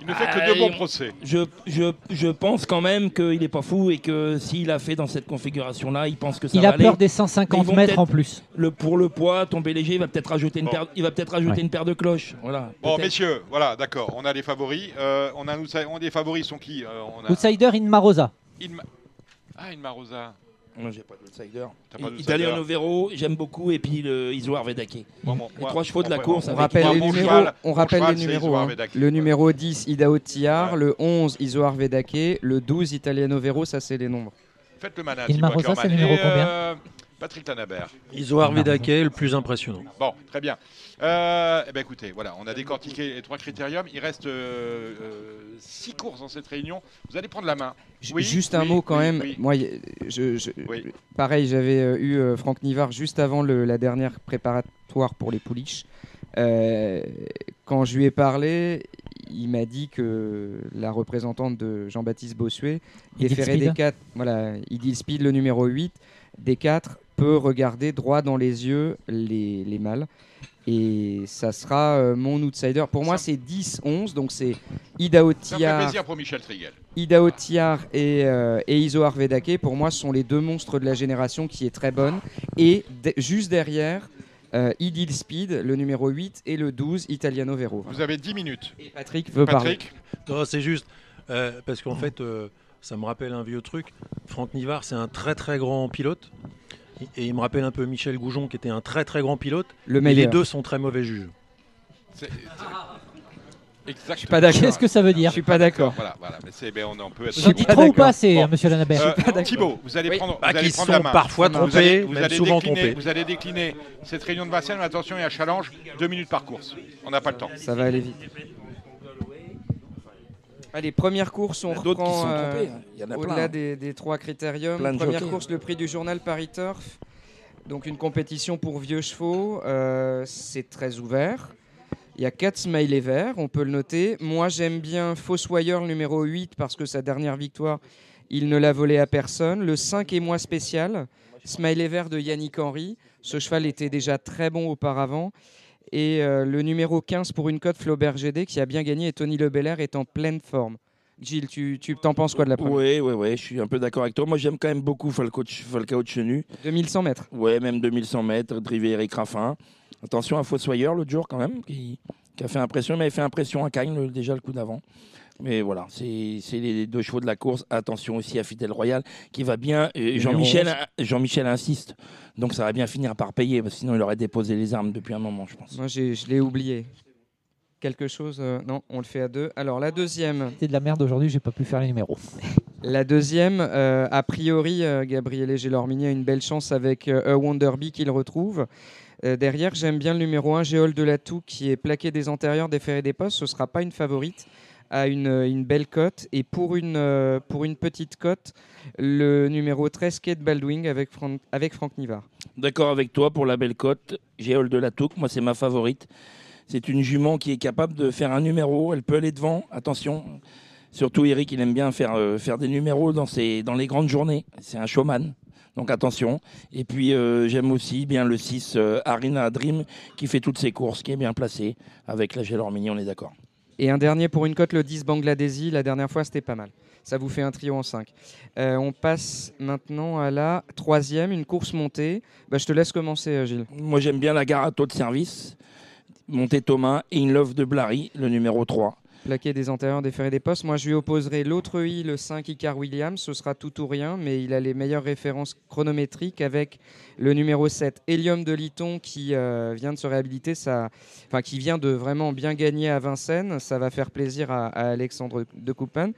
[0.07, 1.11] Il ne fait que Ah, de bons il- procès.
[1.23, 4.95] je, je, je pense quand même qu'il est pas fou et que s'il a fait
[4.95, 6.98] dans cette configuration-là, il pense que ça Il va a peur aller.
[6.98, 8.44] des Mais 150 ils vont mètres en plus.
[8.56, 11.32] Le, pour le poids, tomber léger, il va peut-être rajouter une paire, il va peut-être
[11.32, 11.61] rajouter Ouais.
[11.61, 12.36] une paire de cloches.
[12.44, 12.69] Voilà.
[12.84, 14.90] Bon, messieurs, voilà, d'accord, on a les favoris.
[14.99, 16.88] Euh, on a outside- on- les favoris sont qui Euh,
[17.19, 18.30] on a Outsider in Marosa.
[18.61, 18.84] Inma-
[19.57, 20.36] Ah, Inmarosa.
[20.77, 21.65] Moi, j'ai pas d'outsider.
[21.89, 25.06] T'as pas d'outsider Italiano Vero, j'aime beaucoup, et puis le Iso Arvedake.
[25.23, 26.49] Bon, bon, les moi- trois chevaux de la course.
[26.49, 27.14] On rappelle les numéros.
[27.30, 28.47] cheval- on rappelle les numéros.
[28.47, 28.85] Isoar hein.
[28.93, 30.73] Le numéro 10, Idao Tiar.
[30.73, 30.80] Ouais.
[30.80, 32.39] Le 11, Isoar Vedake.
[32.41, 33.64] Le 12, Italiano Vero.
[33.64, 34.34] Ça, c'est les nombres.
[34.80, 35.27] Faites le manage.
[35.27, 35.34] C'est
[35.88, 36.76] le numéro combien euh,
[37.19, 37.88] Patrick Tanabert.
[38.11, 39.84] Isoar Vedake, le plus impressionnant.
[39.99, 40.57] Bon, très bien.
[41.02, 43.86] Euh, eh ben écoutez, voilà, on a décortiqué les trois critériums.
[43.94, 46.82] Il reste euh, euh, six courses dans cette réunion.
[47.10, 47.74] Vous allez prendre la main.
[48.14, 49.20] Oui, juste un oui, mot quand oui, même.
[49.22, 49.36] oui.
[49.38, 50.86] Moi, y- je, je- Oui.
[51.18, 55.86] pareil, j'avais eu euh, Franck Nivard juste avant le- la dernière préparatoire pour les pouliches.
[56.38, 57.02] Euh,
[57.66, 58.84] quand je lui ai parlé,
[59.30, 62.80] il m'a dit que la représentante de Jean-Baptiste Bossuet
[63.20, 63.70] déférait Speed.
[63.70, 63.98] des 4.
[64.16, 65.94] Voilà, Idil Speed, le numéro 8,
[66.38, 70.06] des 4, peut regarder droit dans les yeux les, les mâles.
[70.68, 72.86] Et ça sera euh, mon outsider.
[72.92, 74.56] Pour moi, c'est 10-11, donc c'est
[74.98, 75.82] Idao Ça me fait Tiar.
[75.84, 76.72] plaisir pour Michel Triguel.
[76.96, 80.94] Idao Tiar et, euh, et Isoar Vedake, pour moi, sont les deux monstres de la
[80.96, 82.20] génération qui est très bonne.
[82.58, 84.10] Et de- juste derrière,
[84.56, 87.86] euh, Idil Speed, le numéro 8, et le 12, Italiano Vero.
[87.88, 88.74] Vous avez 10 minutes.
[88.80, 89.78] Et Patrick veut parler.
[89.78, 89.94] Patrick,
[90.30, 90.88] Non, c'est juste
[91.30, 92.48] euh, parce qu'en fait, euh,
[92.82, 93.88] ça me rappelle un vieux truc.
[94.26, 96.32] Franck Nivard, c'est un très très grand pilote.
[97.18, 99.68] Et il me rappelle un peu Michel Goujon, qui était un très très grand pilote.
[99.86, 101.28] Le les deux sont très mauvais juges.
[102.14, 102.30] c'est-
[103.88, 104.14] Exactement.
[104.16, 104.62] Je suis pas d'accord.
[104.62, 105.94] Qu'est-ce que ça veut Je dire suis pas d'accord.
[105.96, 106.40] Voilà, voilà.
[106.44, 107.40] Mais c'est, ben, on, on peut être.
[107.40, 108.48] J'en dis pas trop ou pas, c'est Bon.
[108.48, 110.18] monsieur Lanabert Euh, Thibaut, vous allez Oui.
[110.18, 111.12] prendre, Bah, vous allez qui prendre sont la main.
[111.12, 112.94] parfois Vous trompés, allez, vous même allez souvent décliner, trompés.
[112.96, 116.30] Vous allez décliner cette réunion de Vincennes, mais attention, il y a challenge, deux minutes
[116.30, 116.76] par course.
[117.06, 117.52] On n'a pas le temps.
[117.58, 118.16] Ça va aller vite.
[120.76, 122.65] Allez, première course, on reprend euh,
[122.99, 123.15] hein.
[123.15, 123.47] Au-delà hein.
[123.47, 124.77] des, des trois critériums.
[124.77, 126.99] De Première course, le prix du journal Paris Turf.
[127.65, 129.61] Donc une compétition pour vieux chevaux.
[129.64, 131.56] euh, c'est très ouvert.
[132.18, 134.18] Il y a 4 smileys verts, on peut le noter.
[134.19, 137.80] Moi, j'aime bien Fossoyeur numéro 8 parce que sa dernière victoire,
[138.30, 139.65] il ne l'a volé à personne.
[139.65, 141.07] Le 5 est moins spécial.
[141.45, 142.97] Smiley vert de Yannick Henry.
[143.22, 145.31] Ce cheval était déjà très bon auparavant.
[145.91, 149.14] Et euh, le numéro 15 pour une cote Flaubert GD qui a bien gagné et
[149.14, 150.78] Tony Lebelair est en pleine forme.
[151.22, 152.76] Gilles, tu, tu t'en penses quoi de la première?
[152.76, 154.26] Oui, oui, oui, je suis un peu d'accord avec toi.
[154.26, 156.45] Moi, j'aime quand même beaucoup Falcao, Falcao de Chenu.
[156.64, 157.28] 2100 mètres.
[157.32, 159.56] Ouais, même 2100 mètres, drivé Eric Raffin.
[160.03, 161.99] Attention à Fossoyeur l'autre jour quand même, qui,
[162.36, 164.82] qui a fait impression, mais il avait fait impression à Cagnes déjà le coup d'avant.
[165.41, 167.66] Mais voilà, c'est c'est les deux chevaux de la course.
[167.70, 169.90] Attention aussi à Fidel Royal qui va bien.
[169.94, 171.95] Et Jean-Michel Jean-Michel insiste.
[172.38, 174.91] Donc ça va bien finir par payer, parce que sinon il aurait déposé les armes
[174.91, 175.78] depuis un moment, je pense.
[175.78, 176.86] Moi, j'ai- je l'ai oublié.
[177.82, 179.52] Quelque chose euh, Non, on le fait à deux.
[179.56, 180.52] Alors, la deuxième.
[180.60, 182.18] C'est de la merde aujourd'hui, j'ai pas pu faire les numéros.
[182.84, 187.36] La deuxième, euh, a priori, euh, Gabriele Gelormini a une belle chance avec euh, A
[187.36, 188.68] Wonder Bee qu'il retrouve.
[189.24, 192.30] Euh, derrière, j'aime bien le numéro 1, Géol de la Toux, qui est plaqué des
[192.30, 193.38] antérieurs, des ferrés des postes.
[193.40, 194.45] Ce ne sera pas une favorite,
[195.04, 196.28] une, belle cote.
[196.32, 197.40] Et pour une, euh,
[197.80, 198.54] petite cote,
[198.98, 201.10] le numéro 13, Kate Baldwin, avec,
[201.52, 202.24] avec Franck Nivard.
[202.58, 204.20] D'accord avec toi pour la belle cote.
[204.40, 206.08] Géol de la Touque, moi c'est ma favorite.
[206.68, 208.94] C'est une jument qui est capable de faire un numéro.
[208.94, 209.64] Elle peut aller devant.
[209.72, 210.24] Attention.
[210.92, 214.46] Surtout Eric, il aime bien faire, euh, faire des numéros dans, les grandes journées.
[214.62, 215.34] C'est un showman.
[215.76, 216.40] Donc attention.
[216.72, 219.84] Et puis euh, j'aime aussi bien le 6 euh, Arina Dream
[220.16, 221.76] qui fait toutes ses courses, qui est bien placé.
[222.08, 223.34] Avec la Gelormini, on est d'accord.
[223.77, 225.72] Et un dernier pour une cote, le 10 Bangladeshi.
[225.72, 226.69] La dernière fois, c'était pas mal.
[227.06, 228.07] Ça vous fait un trio en 5.
[228.57, 232.23] on passe maintenant à la troisième, une course montée.
[232.49, 233.65] Bah, je te laisse commencer, euh, Gilles.
[233.80, 235.56] Moi j'aime bien la Garato de service.
[236.27, 238.97] Monté Thomas et In Love de Blary, le numéro 3.
[239.26, 240.65] Plaqué des antérieurs, des des postes.
[240.65, 243.19] Moi, je lui opposerai l'autre I, le 5 Icar Williams.
[243.19, 246.77] Ce sera tout ou rien, mais il a les meilleures références chronométriques avec
[247.18, 251.80] le numéro 7, Helium de Liton, qui euh, vient de se réhabiliter, enfin, qui vient
[251.80, 253.60] de vraiment bien gagner à Vincennes.
[253.60, 256.14] Ça va faire plaisir à, Alexandre de Coupen,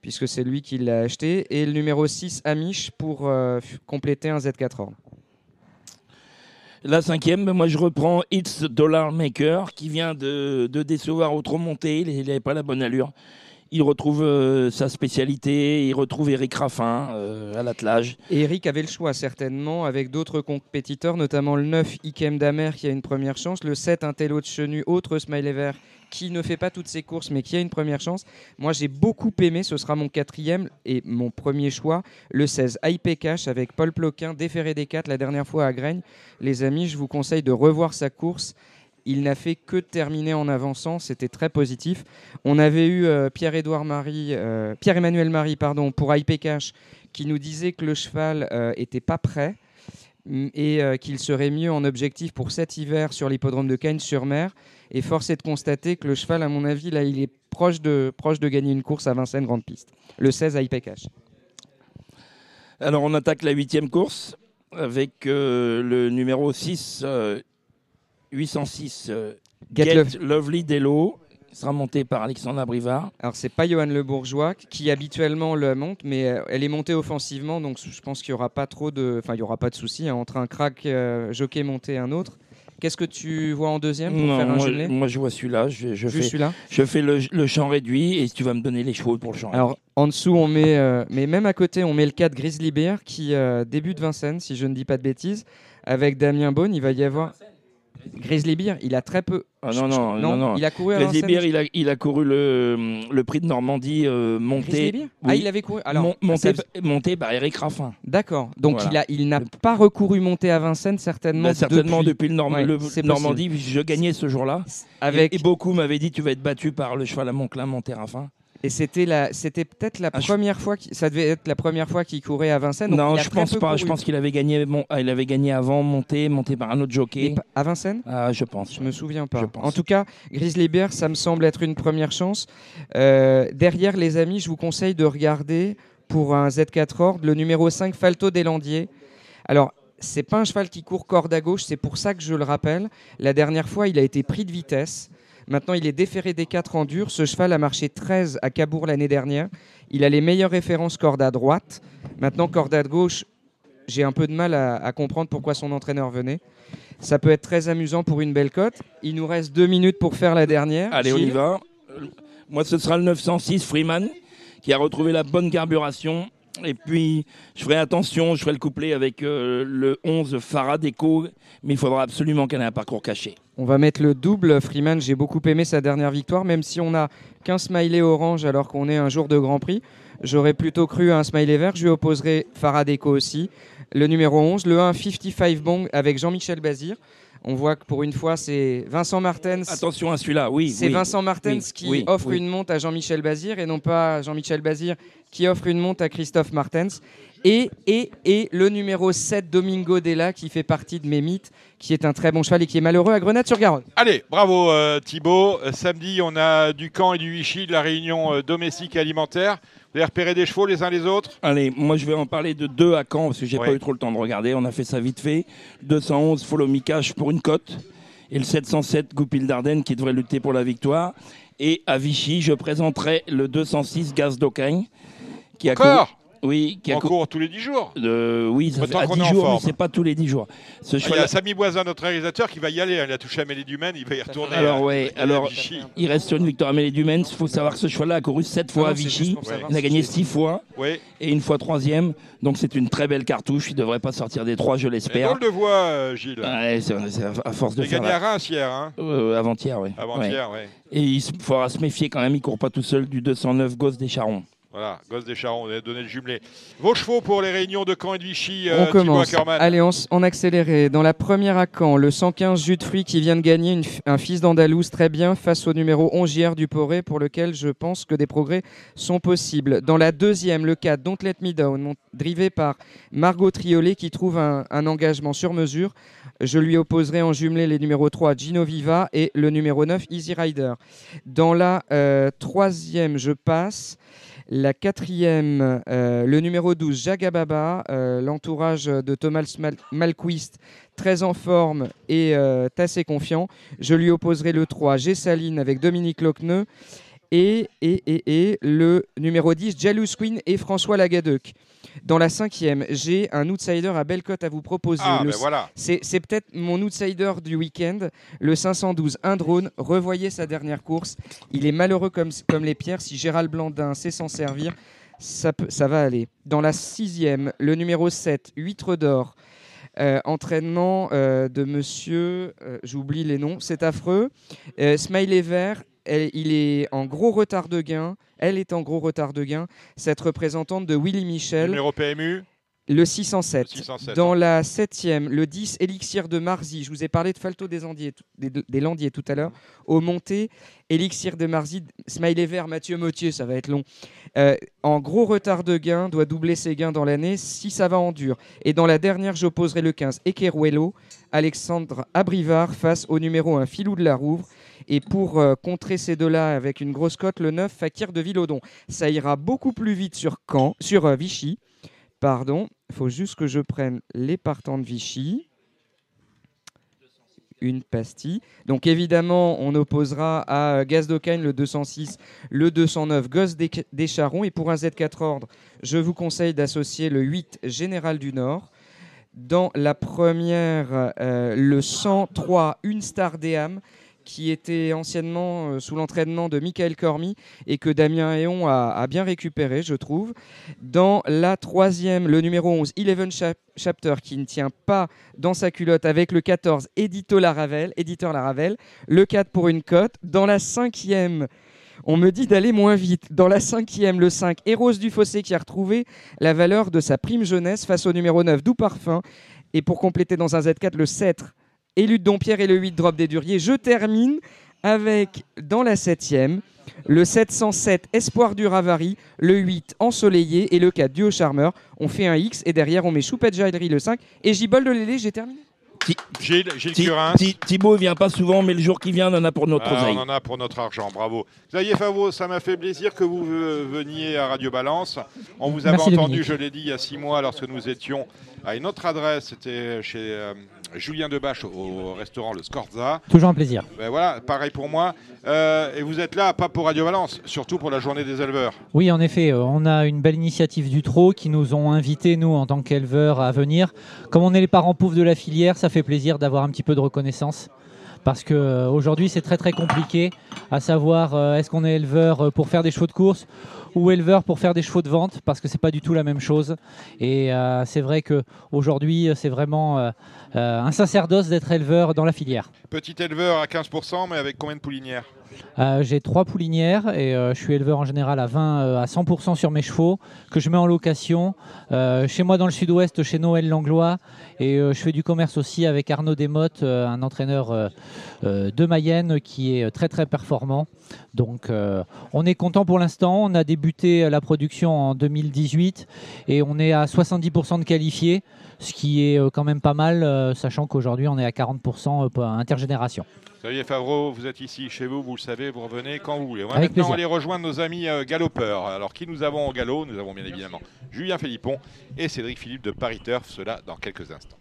[0.00, 1.46] puisque c'est lui qui l'a acheté.
[1.50, 4.94] Et le numéro 6, Amish, pour euh, compléter un Z4 Horn.
[6.86, 11.56] La cinquième, moi je reprends It's Dollar Maker qui vient de, de décevoir au trop
[11.56, 12.00] monté.
[12.00, 13.10] Il n'avait pas la bonne allure.
[13.70, 18.18] Il retrouve euh, sa spécialité, il retrouve Eric Raffin euh, à l'attelage.
[18.30, 22.90] Eric avait le choix certainement avec d'autres compétiteurs, notamment le 9 Ikem Damer qui a
[22.90, 25.76] une première chance, le 7 Intello de Chenu, autre smiley vert
[26.14, 28.24] qui ne fait pas toutes ses courses mais qui a une première chance.
[28.58, 33.18] Moi j'ai beaucoup aimé, ce sera mon quatrième et mon premier choix, le 16 IP
[33.18, 36.02] Cash avec Paul Ploquin, déféré des 4 la dernière fois à Graigne.
[36.40, 38.54] Les amis, je vous conseille de revoir sa course.
[39.06, 42.04] Il n'a fait que terminer en avançant, c'était très positif.
[42.44, 46.72] On avait eu euh, Pierre-Édouard Marie, euh, Pierre-Emmanuel Marie, pardon, pour IP Cash,
[47.12, 49.56] qui nous disait que le cheval euh, était pas prêt
[50.26, 54.54] mm, et euh, qu'il serait mieux en objectif pour cet hiver sur l'hippodrome de Cagnes-sur-Mer.
[54.96, 57.80] Et force est de constater que le cheval, à mon avis, là, il est proche
[57.80, 59.88] de, proche de gagner une course à Vincennes Grande Piste.
[60.18, 61.06] Le 16 à IP Cash.
[62.80, 64.36] Alors on attaque la huitième course
[64.72, 67.40] avec euh, le numéro 6, euh,
[68.32, 69.32] 806, euh,
[69.72, 71.18] Get Get, Love- Lovely Dello.
[71.50, 73.12] Il sera monté par Alexandre Brivard.
[73.20, 76.94] Alors c'est pas Johan Le Bourgeois qui habituellement le monte, mais euh, elle est montée
[76.94, 79.70] offensivement, donc je pense qu'il y aura pas trop de, enfin il y aura pas
[79.70, 82.38] de souci hein, entre un crack euh, jockey monté et un autre.
[82.84, 85.68] Qu'est-ce que tu vois en deuxième pour Non, faire un moi, je vois celui-là.
[85.70, 86.52] Je, fais, celui-là?
[86.68, 89.38] je fais le, le champ réduit et tu vas me donner les chevaux pour le
[89.38, 92.34] champ Alors en dessous on met, euh, mais même à côté on met le 4
[92.34, 95.46] Grizzly Bear qui euh, débute Vincennes si je ne dis pas de bêtises,
[95.84, 96.74] avec Damien Beaune.
[96.74, 97.32] Il va y avoir
[98.16, 98.76] Grizzly Bear.
[98.82, 99.44] Il a très peu.
[99.62, 100.56] Ah non, non, non, non.
[100.56, 101.22] Il a couru Grizzly.
[101.22, 104.70] Bear, il a, il a couru le, le prix de Normandie euh, monté.
[104.70, 105.80] Grizzly Bear Ah, il avait couru.
[105.84, 106.52] Alors, Mon- monté,
[106.82, 107.94] monté par Eric Raffin.
[108.06, 108.50] D'accord.
[108.58, 108.90] Donc Voilà.
[108.90, 111.48] il a, il n'a pas recouru monter à Vincennes certainement.
[111.48, 114.64] Bah, certainement depuis, le, Norm- Ouais, le Normandie, je gagnais ce jour-là.
[115.00, 117.66] Avec- Et, et beaucoup m'avaient dit tu vas être battu par le cheval à Montclin,
[117.66, 118.28] monté Raffin.
[118.64, 121.54] Et c'était la, c'était peut-être la Ah, je- première fois, qu'il- ça devait être la
[121.54, 122.88] première fois qu'il courait à Vincennes.
[122.90, 123.76] donc Non, je pense pas.
[123.76, 124.64] Je pense qu'il avait gagné.
[124.64, 127.34] Bon, ah, il avait gagné avant, monté, monté par un autre jockey.
[127.54, 128.00] À Vincennes?
[128.06, 128.74] Ah, je pense.
[128.74, 129.42] Je me souviens pas.
[129.56, 132.46] En tout cas, Grizzly Bear, ça me semble être une première chance.
[132.96, 135.76] Euh, derrière, les amis, je vous conseille de regarder
[136.08, 138.88] pour un Z4 Horde le numéro 5 Falto des Landiers.
[139.46, 142.34] Alors, c'est pas un cheval qui court corde à gauche, c'est pour ça que je
[142.34, 142.88] le rappelle.
[143.18, 145.10] La dernière fois, il a été pris de vitesse.
[145.48, 147.10] Maintenant, il est déféré des 4 en dur.
[147.10, 149.48] Ce cheval a marché 13 à Cabourg l'année dernière.
[149.90, 151.82] Il a les meilleures références corde à droite.
[152.18, 153.24] Maintenant, corde à gauche,
[153.86, 156.40] j'ai un peu de mal à, à comprendre pourquoi son entraîneur venait.
[157.00, 158.74] Ça peut être très amusant pour une belle cote.
[159.02, 160.92] Il nous reste deux minutes pour faire la dernière.
[160.94, 161.60] Allez, on y va.
[162.48, 164.08] Moi, ce sera le 906 Freeman
[164.62, 166.26] qui a retrouvé la bonne carburation.
[166.62, 167.26] Et puis,
[167.56, 171.26] je ferai attention, je ferai le couplet avec euh, le 11 Farah Deco,
[171.62, 173.34] mais il faudra absolument qu'elle ait un parcours caché.
[173.56, 174.60] On va mettre le double.
[174.60, 177.08] Freeman, j'ai beaucoup aimé sa dernière victoire, même si on a
[177.42, 179.82] qu'un smiley orange alors qu'on est un jour de Grand Prix.
[180.22, 181.74] J'aurais plutôt cru à un smiley vert.
[181.74, 183.50] Je lui opposerai Faradeco aussi.
[183.92, 186.96] Le numéro 11, le 1 55 Bong avec Jean-Michel Bazir.
[187.46, 189.70] On voit que pour une fois, c'est Vincent Martens.
[189.70, 190.70] Attention à celui-là, oui.
[190.70, 193.80] C'est oui, Vincent Martens oui, qui oui, offre une monte à Jean-Michel Bazir et non
[193.80, 194.96] pas Jean-Michel Bazir
[195.30, 197.02] qui offre une monte à Christophe Martens.
[197.44, 201.52] Et, et, et le numéro 7, Domingo Della, qui fait partie de mes mythes,
[201.84, 203.82] qui est un très bon cheval et qui est malheureux à Grenade-sur-Garonne.
[203.96, 205.58] Allez, bravo euh, Thibaut.
[205.62, 209.00] Euh, samedi, on a du camp et du Vichy, de la réunion euh, domestique et
[209.00, 209.58] alimentaire.
[209.92, 211.32] Vous avez repéré des chevaux les uns les autres?
[211.42, 213.66] Allez, moi je vais en parler de deux à Caen parce que j'ai Ouais.
[213.66, 214.54] pas eu trop le temps de regarder.
[214.54, 215.44] On a fait ça vite fait.
[215.82, 217.76] 211 Follow Me Cash pour une cote
[218.30, 221.12] et le 707 Goupil d'Ardenne qui devrait lutter pour la victoire.
[221.60, 224.86] Et à Vichy, je présenterai le 206 Gaz d'Ocagne
[225.58, 226.06] qui a Encore?
[226.06, 227.92] couru- Oui, qui a En cou- cours tous les 10 jours.
[227.96, 229.60] Euh, oui, ça fait Autant à qu'on 10 est en jours, forme.
[229.64, 230.46] c'est pas tous les 10 jours.
[230.82, 233.00] Ce Ah, Il y a Samy Boisin, notre réalisateur, qui va y aller.
[233.00, 233.06] hein.
[233.08, 234.54] Il a touché Amélie Dumaine, il va y retourner.
[234.54, 234.82] Alors hein.
[234.82, 235.80] ouais, alors Vichy.
[235.96, 237.26] il reste sur une victoire Amélie Dumens.
[237.30, 239.34] Il faut savoir que ce cheval-là a couru 7 fois Ah à non, c'est Vichy.
[239.34, 241.00] pour savoir Il a si gagné c'est- 6 fois Oui.
[241.20, 242.12] et une fois troisième.
[242.42, 243.70] Donc c'est une très belle cartouche.
[243.70, 245.28] Il devrait pas sortir des 3, je Et l'espère.
[245.28, 246.40] drôle de voix, euh, Gilles.
[246.40, 248.70] Ouais, c'est c'est à à force de Il a faire gagné à Reims hier.
[248.70, 248.92] Hein.
[248.98, 249.90] Euh, avant-hier, oui.
[249.96, 250.68] Avant-hier, ouais.
[250.92, 252.34] Et il faudra se méfier quand même.
[252.36, 254.42] Il court pas tout seul du 209 Gosse des Charons.
[254.74, 256.40] Voilà, Gosse des Charons, on a donné le jumelé.
[256.80, 259.32] Vos chevaux pour les réunions de Caen et de Vichy, On euh, Thibaut commence.
[259.46, 260.88] Allez, en, en accéléré.
[260.88, 263.84] Dans la première à Caen, le 115 jus de fruits qui vient de gagner une
[264.04, 267.68] un fils d'Andalouse très bien face au numéro 11 JR du Poré pour lequel je
[267.68, 268.62] pense que des progrès
[268.96, 269.80] sont possibles.
[269.80, 272.74] Dans la deuxième, le 4 Don't Let Me Down, drivé par
[273.12, 275.94] Margot Triolet qui trouve un, un engagement sur mesure.
[276.40, 280.34] Je lui opposerai en jumelé les numéros 3 Gino Viva et le numéro 9 Easy
[280.34, 280.72] Rider.
[281.26, 283.98] Dans la euh, troisième, je passe.
[284.50, 290.58] La quatrième, euh, le numéro 12, Jagababa, euh, l'entourage de Thomas Mal- Malquist,
[290.96, 293.48] très en forme et euh, assez confiant.
[293.78, 296.66] Je lui opposerai le 3, Gessaline avec Dominique Locneux.
[297.36, 301.52] Et, et, et, et le numéro 10, Jealous Queen et François Lagadec.
[302.04, 305.02] Dans la cinquième, j'ai un outsider à belle cote à vous proposer.
[305.04, 305.68] Ah, ben voilà.
[305.74, 307.98] C'est c'est peut-être mon outsider du week-end,
[308.40, 309.70] le 512, un drone.
[309.76, 311.16] Revoyez sa dernière course.
[311.50, 313.00] Il est malheureux comme, comme les pierres.
[313.00, 314.72] Si Gérald Blandin sait s'en servir,
[315.18, 316.28] ça, peut- ça va aller.
[316.46, 319.34] Dans la sixième, le numéro 7, huître d'or.
[320.00, 324.30] Euh, entraînement euh, de monsieur, euh, j'oublie les noms, c'est affreux.
[324.96, 328.16] Smiley Vert, elle- il est en gros retard de gain.
[328.38, 329.66] Elle est en gros retard de gain.
[329.96, 331.70] Cette représentante de Willy Michel.
[331.70, 332.42] Numéro PMU
[332.86, 333.68] Le 607.
[333.68, 336.84] 607, Dans la septième, le 10, Élixir de Marzy.
[336.84, 339.52] Je vous ai parlé de Falto des, Andiers, tout- des, des Landiers tout à l'heure.
[339.86, 340.50] Au monté,
[340.90, 343.84] Élixir de Marzy, Smiley Vert, Mathieu Mottier, ça va être long.
[344.36, 347.98] Euh, en gros retard de gain, doit doubler ses gains dans l'année si ça va
[347.98, 348.36] en dur.
[348.66, 350.92] Et dans la dernière, j'opposerai le 15, Ekeruelo,
[351.32, 354.46] Alexandre Abrivard face au numéro 1, Filou de la Rouvre.
[354.88, 358.60] Et pour euh, contrer ces deux-là avec une grosse cote, le 9, Fakir de Villaudon.
[358.88, 361.58] Ça ira beaucoup plus vite sur, Caen, sur euh, Vichy.
[362.20, 365.48] Pardon, il faut juste que je prenne les partants de Vichy.
[367.60, 368.40] Une pastille.
[368.66, 372.18] Donc évidemment, on opposera à euh, le 206,
[372.50, 374.44] le 209 Gosse des, des Charons.
[374.44, 375.48] Et pour un Z4 ordre,
[375.82, 378.70] je vous conseille d'associer le 8 Général du Nord.
[379.34, 383.80] Dans la première, euh, le 103 Une Star Déam,
[384.24, 387.34] qui était anciennement euh, sous l'entraînement de Michael Cormy
[387.66, 390.32] et que Damien Héon a, bien récupéré, je trouve.
[390.80, 395.70] Dans la troisième, le numéro 11, Eleven Chap- Chapter, qui ne tient pas dans sa
[395.70, 398.76] culotte avec le 14, Édito Laravel, éditeur Laravel.
[399.08, 400.14] Le 4 pour une cote.
[400.22, 401.48] Dans la cinquième,
[402.04, 403.32] on me dit d'aller moins vite.
[403.32, 406.04] Dans la cinquième, le 5, Eros du Fossé qui a retrouvé
[406.40, 409.22] la valeur de sa prime jeunesse face au numéro 9, Doux Parfum.
[409.72, 411.42] Et pour compléter dans un Z4, le 7,
[411.96, 413.58] Élu de Dompierre et le 8, Drop des Duriers.
[413.58, 414.40] Je termine
[414.82, 416.60] avec, dans la septième,
[417.06, 421.72] le 707, Espoir du Ravary, le 8, Ensoleillé et le 4, Duo Charmeur.
[421.98, 424.90] On fait un X et derrière on met Choupette Jaillerie le 5 et Gibol de
[424.90, 425.60] Lélé, j'ai terminé.
[426.40, 427.32] Gilles, Gilles Thi- Curin.
[427.36, 429.86] Thi- Thibaut vient pas souvent, mais le jour qui vient, on en a pour notre
[429.88, 430.14] Ah, oseille.
[430.16, 431.46] on en a pour notre argent, bravo.
[431.70, 435.18] Xavier Favreau, ça m'a fait plaisir que vous euh, veniez à Radio Balance.
[435.58, 436.42] On vous avait Merci, entendu, Dominique.
[436.44, 438.26] je l'ai dit, il y a six mois, lorsque nous étions
[438.64, 440.54] à une autre adresse, c'était chez euh,
[440.94, 443.20] Julien Debache au restaurant Le Scorza.
[443.30, 443.82] Toujours un plaisir.
[443.98, 445.14] Ben voilà, pareil pour moi.
[445.46, 448.72] Euh, et vous êtes là, pas pour Radio Balance, surtout pour la journée des éleveurs.
[448.94, 452.36] Oui, en effet, euh, on a une belle initiative du Trot qui nous ont invités,
[452.36, 453.92] nous, en tant qu'éleveurs, à venir.
[454.30, 456.82] Comme on est les parents poufs de la filière, ça fait plaisir d'avoir un petit
[456.82, 457.68] peu de reconnaissance.
[458.24, 460.30] Parce qu'aujourd'hui, c'est très très compliqué
[460.70, 463.46] à savoir euh, est-ce qu'on est éleveur euh, pour faire des chevaux de course
[463.94, 466.24] ou éleveur pour faire des chevaux de vente, parce que c'est pas du tout la
[466.24, 466.76] même chose.
[467.20, 470.10] Et euh, c'est vrai qu'aujourd'hui, c'est vraiment euh,
[470.56, 472.70] euh, un sacerdoce d'être éleveur dans la filière.
[472.90, 475.24] Petit éleveur à 15%, mais avec combien de poulinières?
[475.78, 479.06] Euh, j'ai trois poulinières et euh, je suis éleveur en général à 20 euh, à
[479.06, 480.18] 100% sur mes chevaux
[480.50, 481.54] que je mets en location
[481.90, 484.18] chez moi dans le sud-ouest chez Noël Langlois
[484.60, 487.90] et je fais du commerce aussi avec Arnaud Desmottes, un entraîneur
[488.42, 490.86] de Mayenne qui est très très performant.
[491.34, 491.70] Donc
[492.32, 493.44] on est content pour l'instant.
[493.44, 496.06] On a débuté la production en 2018
[496.48, 498.42] et on est à 70% de qualifiés,
[498.84, 502.30] ce qui est euh, quand même pas mal, euh, sachant qu'aujourd'hui on est à 40%
[502.30, 503.24] pour intergénération.
[503.60, 506.64] Xavier Favreau, vous êtes ici chez vous, vous le savez, vous revenez quand vous voulez.
[506.64, 507.14] On va Avec maintenant plaisir.
[507.14, 508.84] aller rejoindre nos amis euh, galopeurs.
[508.84, 510.04] Alors, qui nous avons au galop?
[510.04, 510.80] Nous avons bien évidemment
[511.10, 511.78] Julien Philippon
[512.18, 514.58] et Cédric Philippe de Paris Turf, cela dans quelques instants.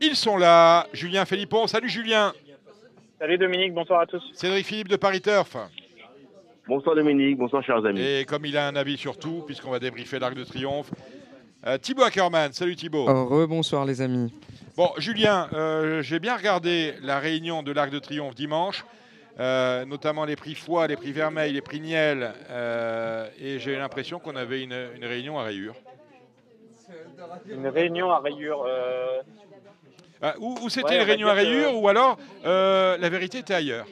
[0.00, 1.66] Ils sont là, Julien Philippon.
[1.66, 2.32] Salut Julien.
[3.18, 4.22] Salut Dominique, bonsoir à tous.
[4.34, 5.56] Cédric Philippe de Paris Turf.
[6.68, 8.00] Bonsoir Dominique, bonsoir chers amis.
[8.00, 10.90] Et comme il a un avis sur tout, puisqu'on va débriefer l'Arc de Triomphe,
[11.66, 12.52] euh, Thibaut Ackermann.
[12.52, 13.06] Salut Thibaut.
[13.08, 14.32] Oh, Rebonsoir les amis.
[14.76, 18.84] Bon, Julien, euh, j'ai bien regardé la réunion de l'Arc de Triomphe dimanche,
[19.38, 23.78] euh, notamment les prix foie, les prix vermeil, les prix niel, euh, et j'ai eu
[23.78, 25.76] l'impression qu'on avait une, une réunion à rayures.
[27.48, 28.64] Une réunion à rayures.
[28.66, 29.20] euh,
[30.20, 33.54] Ah, ou ou c'était Ouais, une réunion à rayures, ou alors euh, la vérité était
[33.54, 33.86] ailleurs.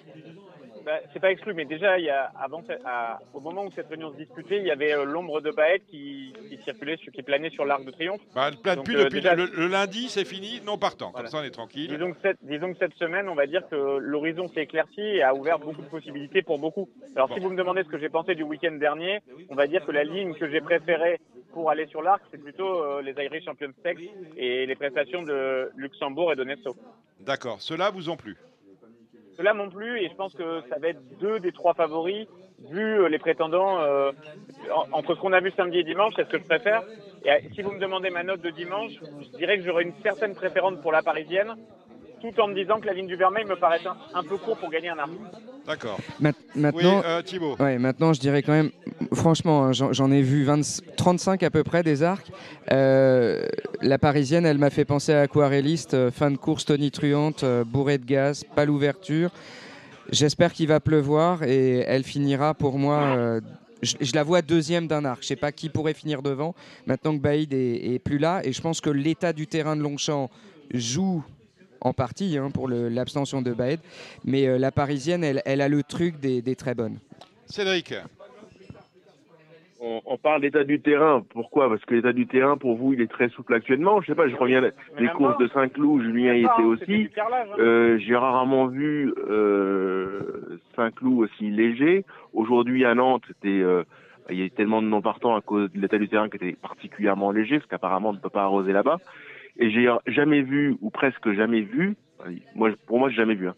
[0.84, 3.88] Bah, c'est pas exclu, mais déjà, il y a, avant, à- au moment où cette
[3.88, 7.50] réunion se disputait, il y avait euh, l'ombre de Baët qui, qui circulait, qui planait
[7.50, 8.20] sur l'Arc de Triomphe.
[8.34, 11.12] Bah, Donc, euh, depuis déjà- le, le lundi, c'est fini, non partant.
[11.12, 11.88] Comme ça, on est tranquille.
[11.88, 15.22] Disons que, cette, disons que cette semaine, on va dire que l'horizon s'est éclairci et
[15.22, 16.88] a ouvert beaucoup de possibilités pour beaucoup.
[17.16, 19.84] Alors, si vous me demandez ce que j'ai pensé du week-end dernier, on va dire
[19.86, 21.20] que la ligne que j'ai préférée
[21.52, 24.00] pour aller sur l'arc, c'est plutôt euh, les Irish Champions Sex
[24.36, 26.76] et les prestations de Luxembourg et de Nesso.
[27.20, 28.36] D'accord, ceux-là vous ont plu.
[29.36, 32.26] Cela non plus, et je pense que ça va être deux des trois favoris,
[32.70, 34.12] vu euh, les prétendants, euh,
[34.72, 36.82] en- entre ce qu'on a vu samedi et dimanche, c'est ce que je préfère.
[37.24, 38.92] Et euh, si vous me demandez ma note de dimanche,
[39.22, 41.54] je dirais que j'aurais une certaine préférence pour la parisienne,
[42.32, 44.56] tout en me disant que la ligne du vermeil me paraît un, un peu court
[44.56, 45.10] pour gagner un arc.
[45.66, 45.98] D'accord.
[46.20, 47.56] Ma- maintenant, Oui, euh, Thibaut.
[47.58, 48.70] ouais, maintenant, je dirais quand même,
[49.12, 52.30] franchement, hein, j'en ai vu 20 35 à peu près des arcs.
[52.72, 53.46] Euh,
[53.82, 58.04] la parisienne, elle m'a fait penser à aquarelliste, euh, fin de course tonitruante, bourrée de
[58.06, 59.30] gaz, pas l'ouverture.
[60.10, 62.98] J'espère qu'il va pleuvoir et elle finira pour moi.
[63.16, 63.40] euh,
[63.82, 65.22] je, je la vois deuxième d'un arc.
[65.22, 66.54] Je sais pas qui pourrait finir devant.
[66.86, 69.82] Maintenant que Baïd est, est plus là, et je pense que l'état du terrain de
[69.82, 70.30] Longchamp
[70.72, 71.22] joue
[71.84, 73.80] en partie hein, pour l'abstention de Baed.
[74.24, 76.98] Mais euh, la parisienne, elle, elle a le truc des, des très bonnes.
[77.46, 77.94] Cédric.
[79.80, 81.22] On, on parle d'état du terrain.
[81.28, 81.68] Pourquoi?
[81.68, 84.00] Parce que l'état du terrain, pour vous, il est très souple actuellement.
[84.00, 87.10] Je sais pas, je reviens des courses de Saint-Cloud, Julien y pas, était aussi.
[87.18, 87.44] hein.
[87.58, 92.06] Euh, J'ai rarement vu euh, Saint-Cloud aussi léger.
[92.32, 93.82] Aujourd'hui, à Nantes, c'était, euh,
[94.30, 96.52] il y a eu tellement de non-partants à cause de l'état du terrain qui était
[96.52, 99.00] particulièrement léger, parce qu'apparemment, on ne peut pas arroser là-bas.
[99.58, 101.96] Et j'ai jamais vu, ou presque jamais vu,
[102.54, 103.54] moi, pour moi, j'ai jamais vu, hein,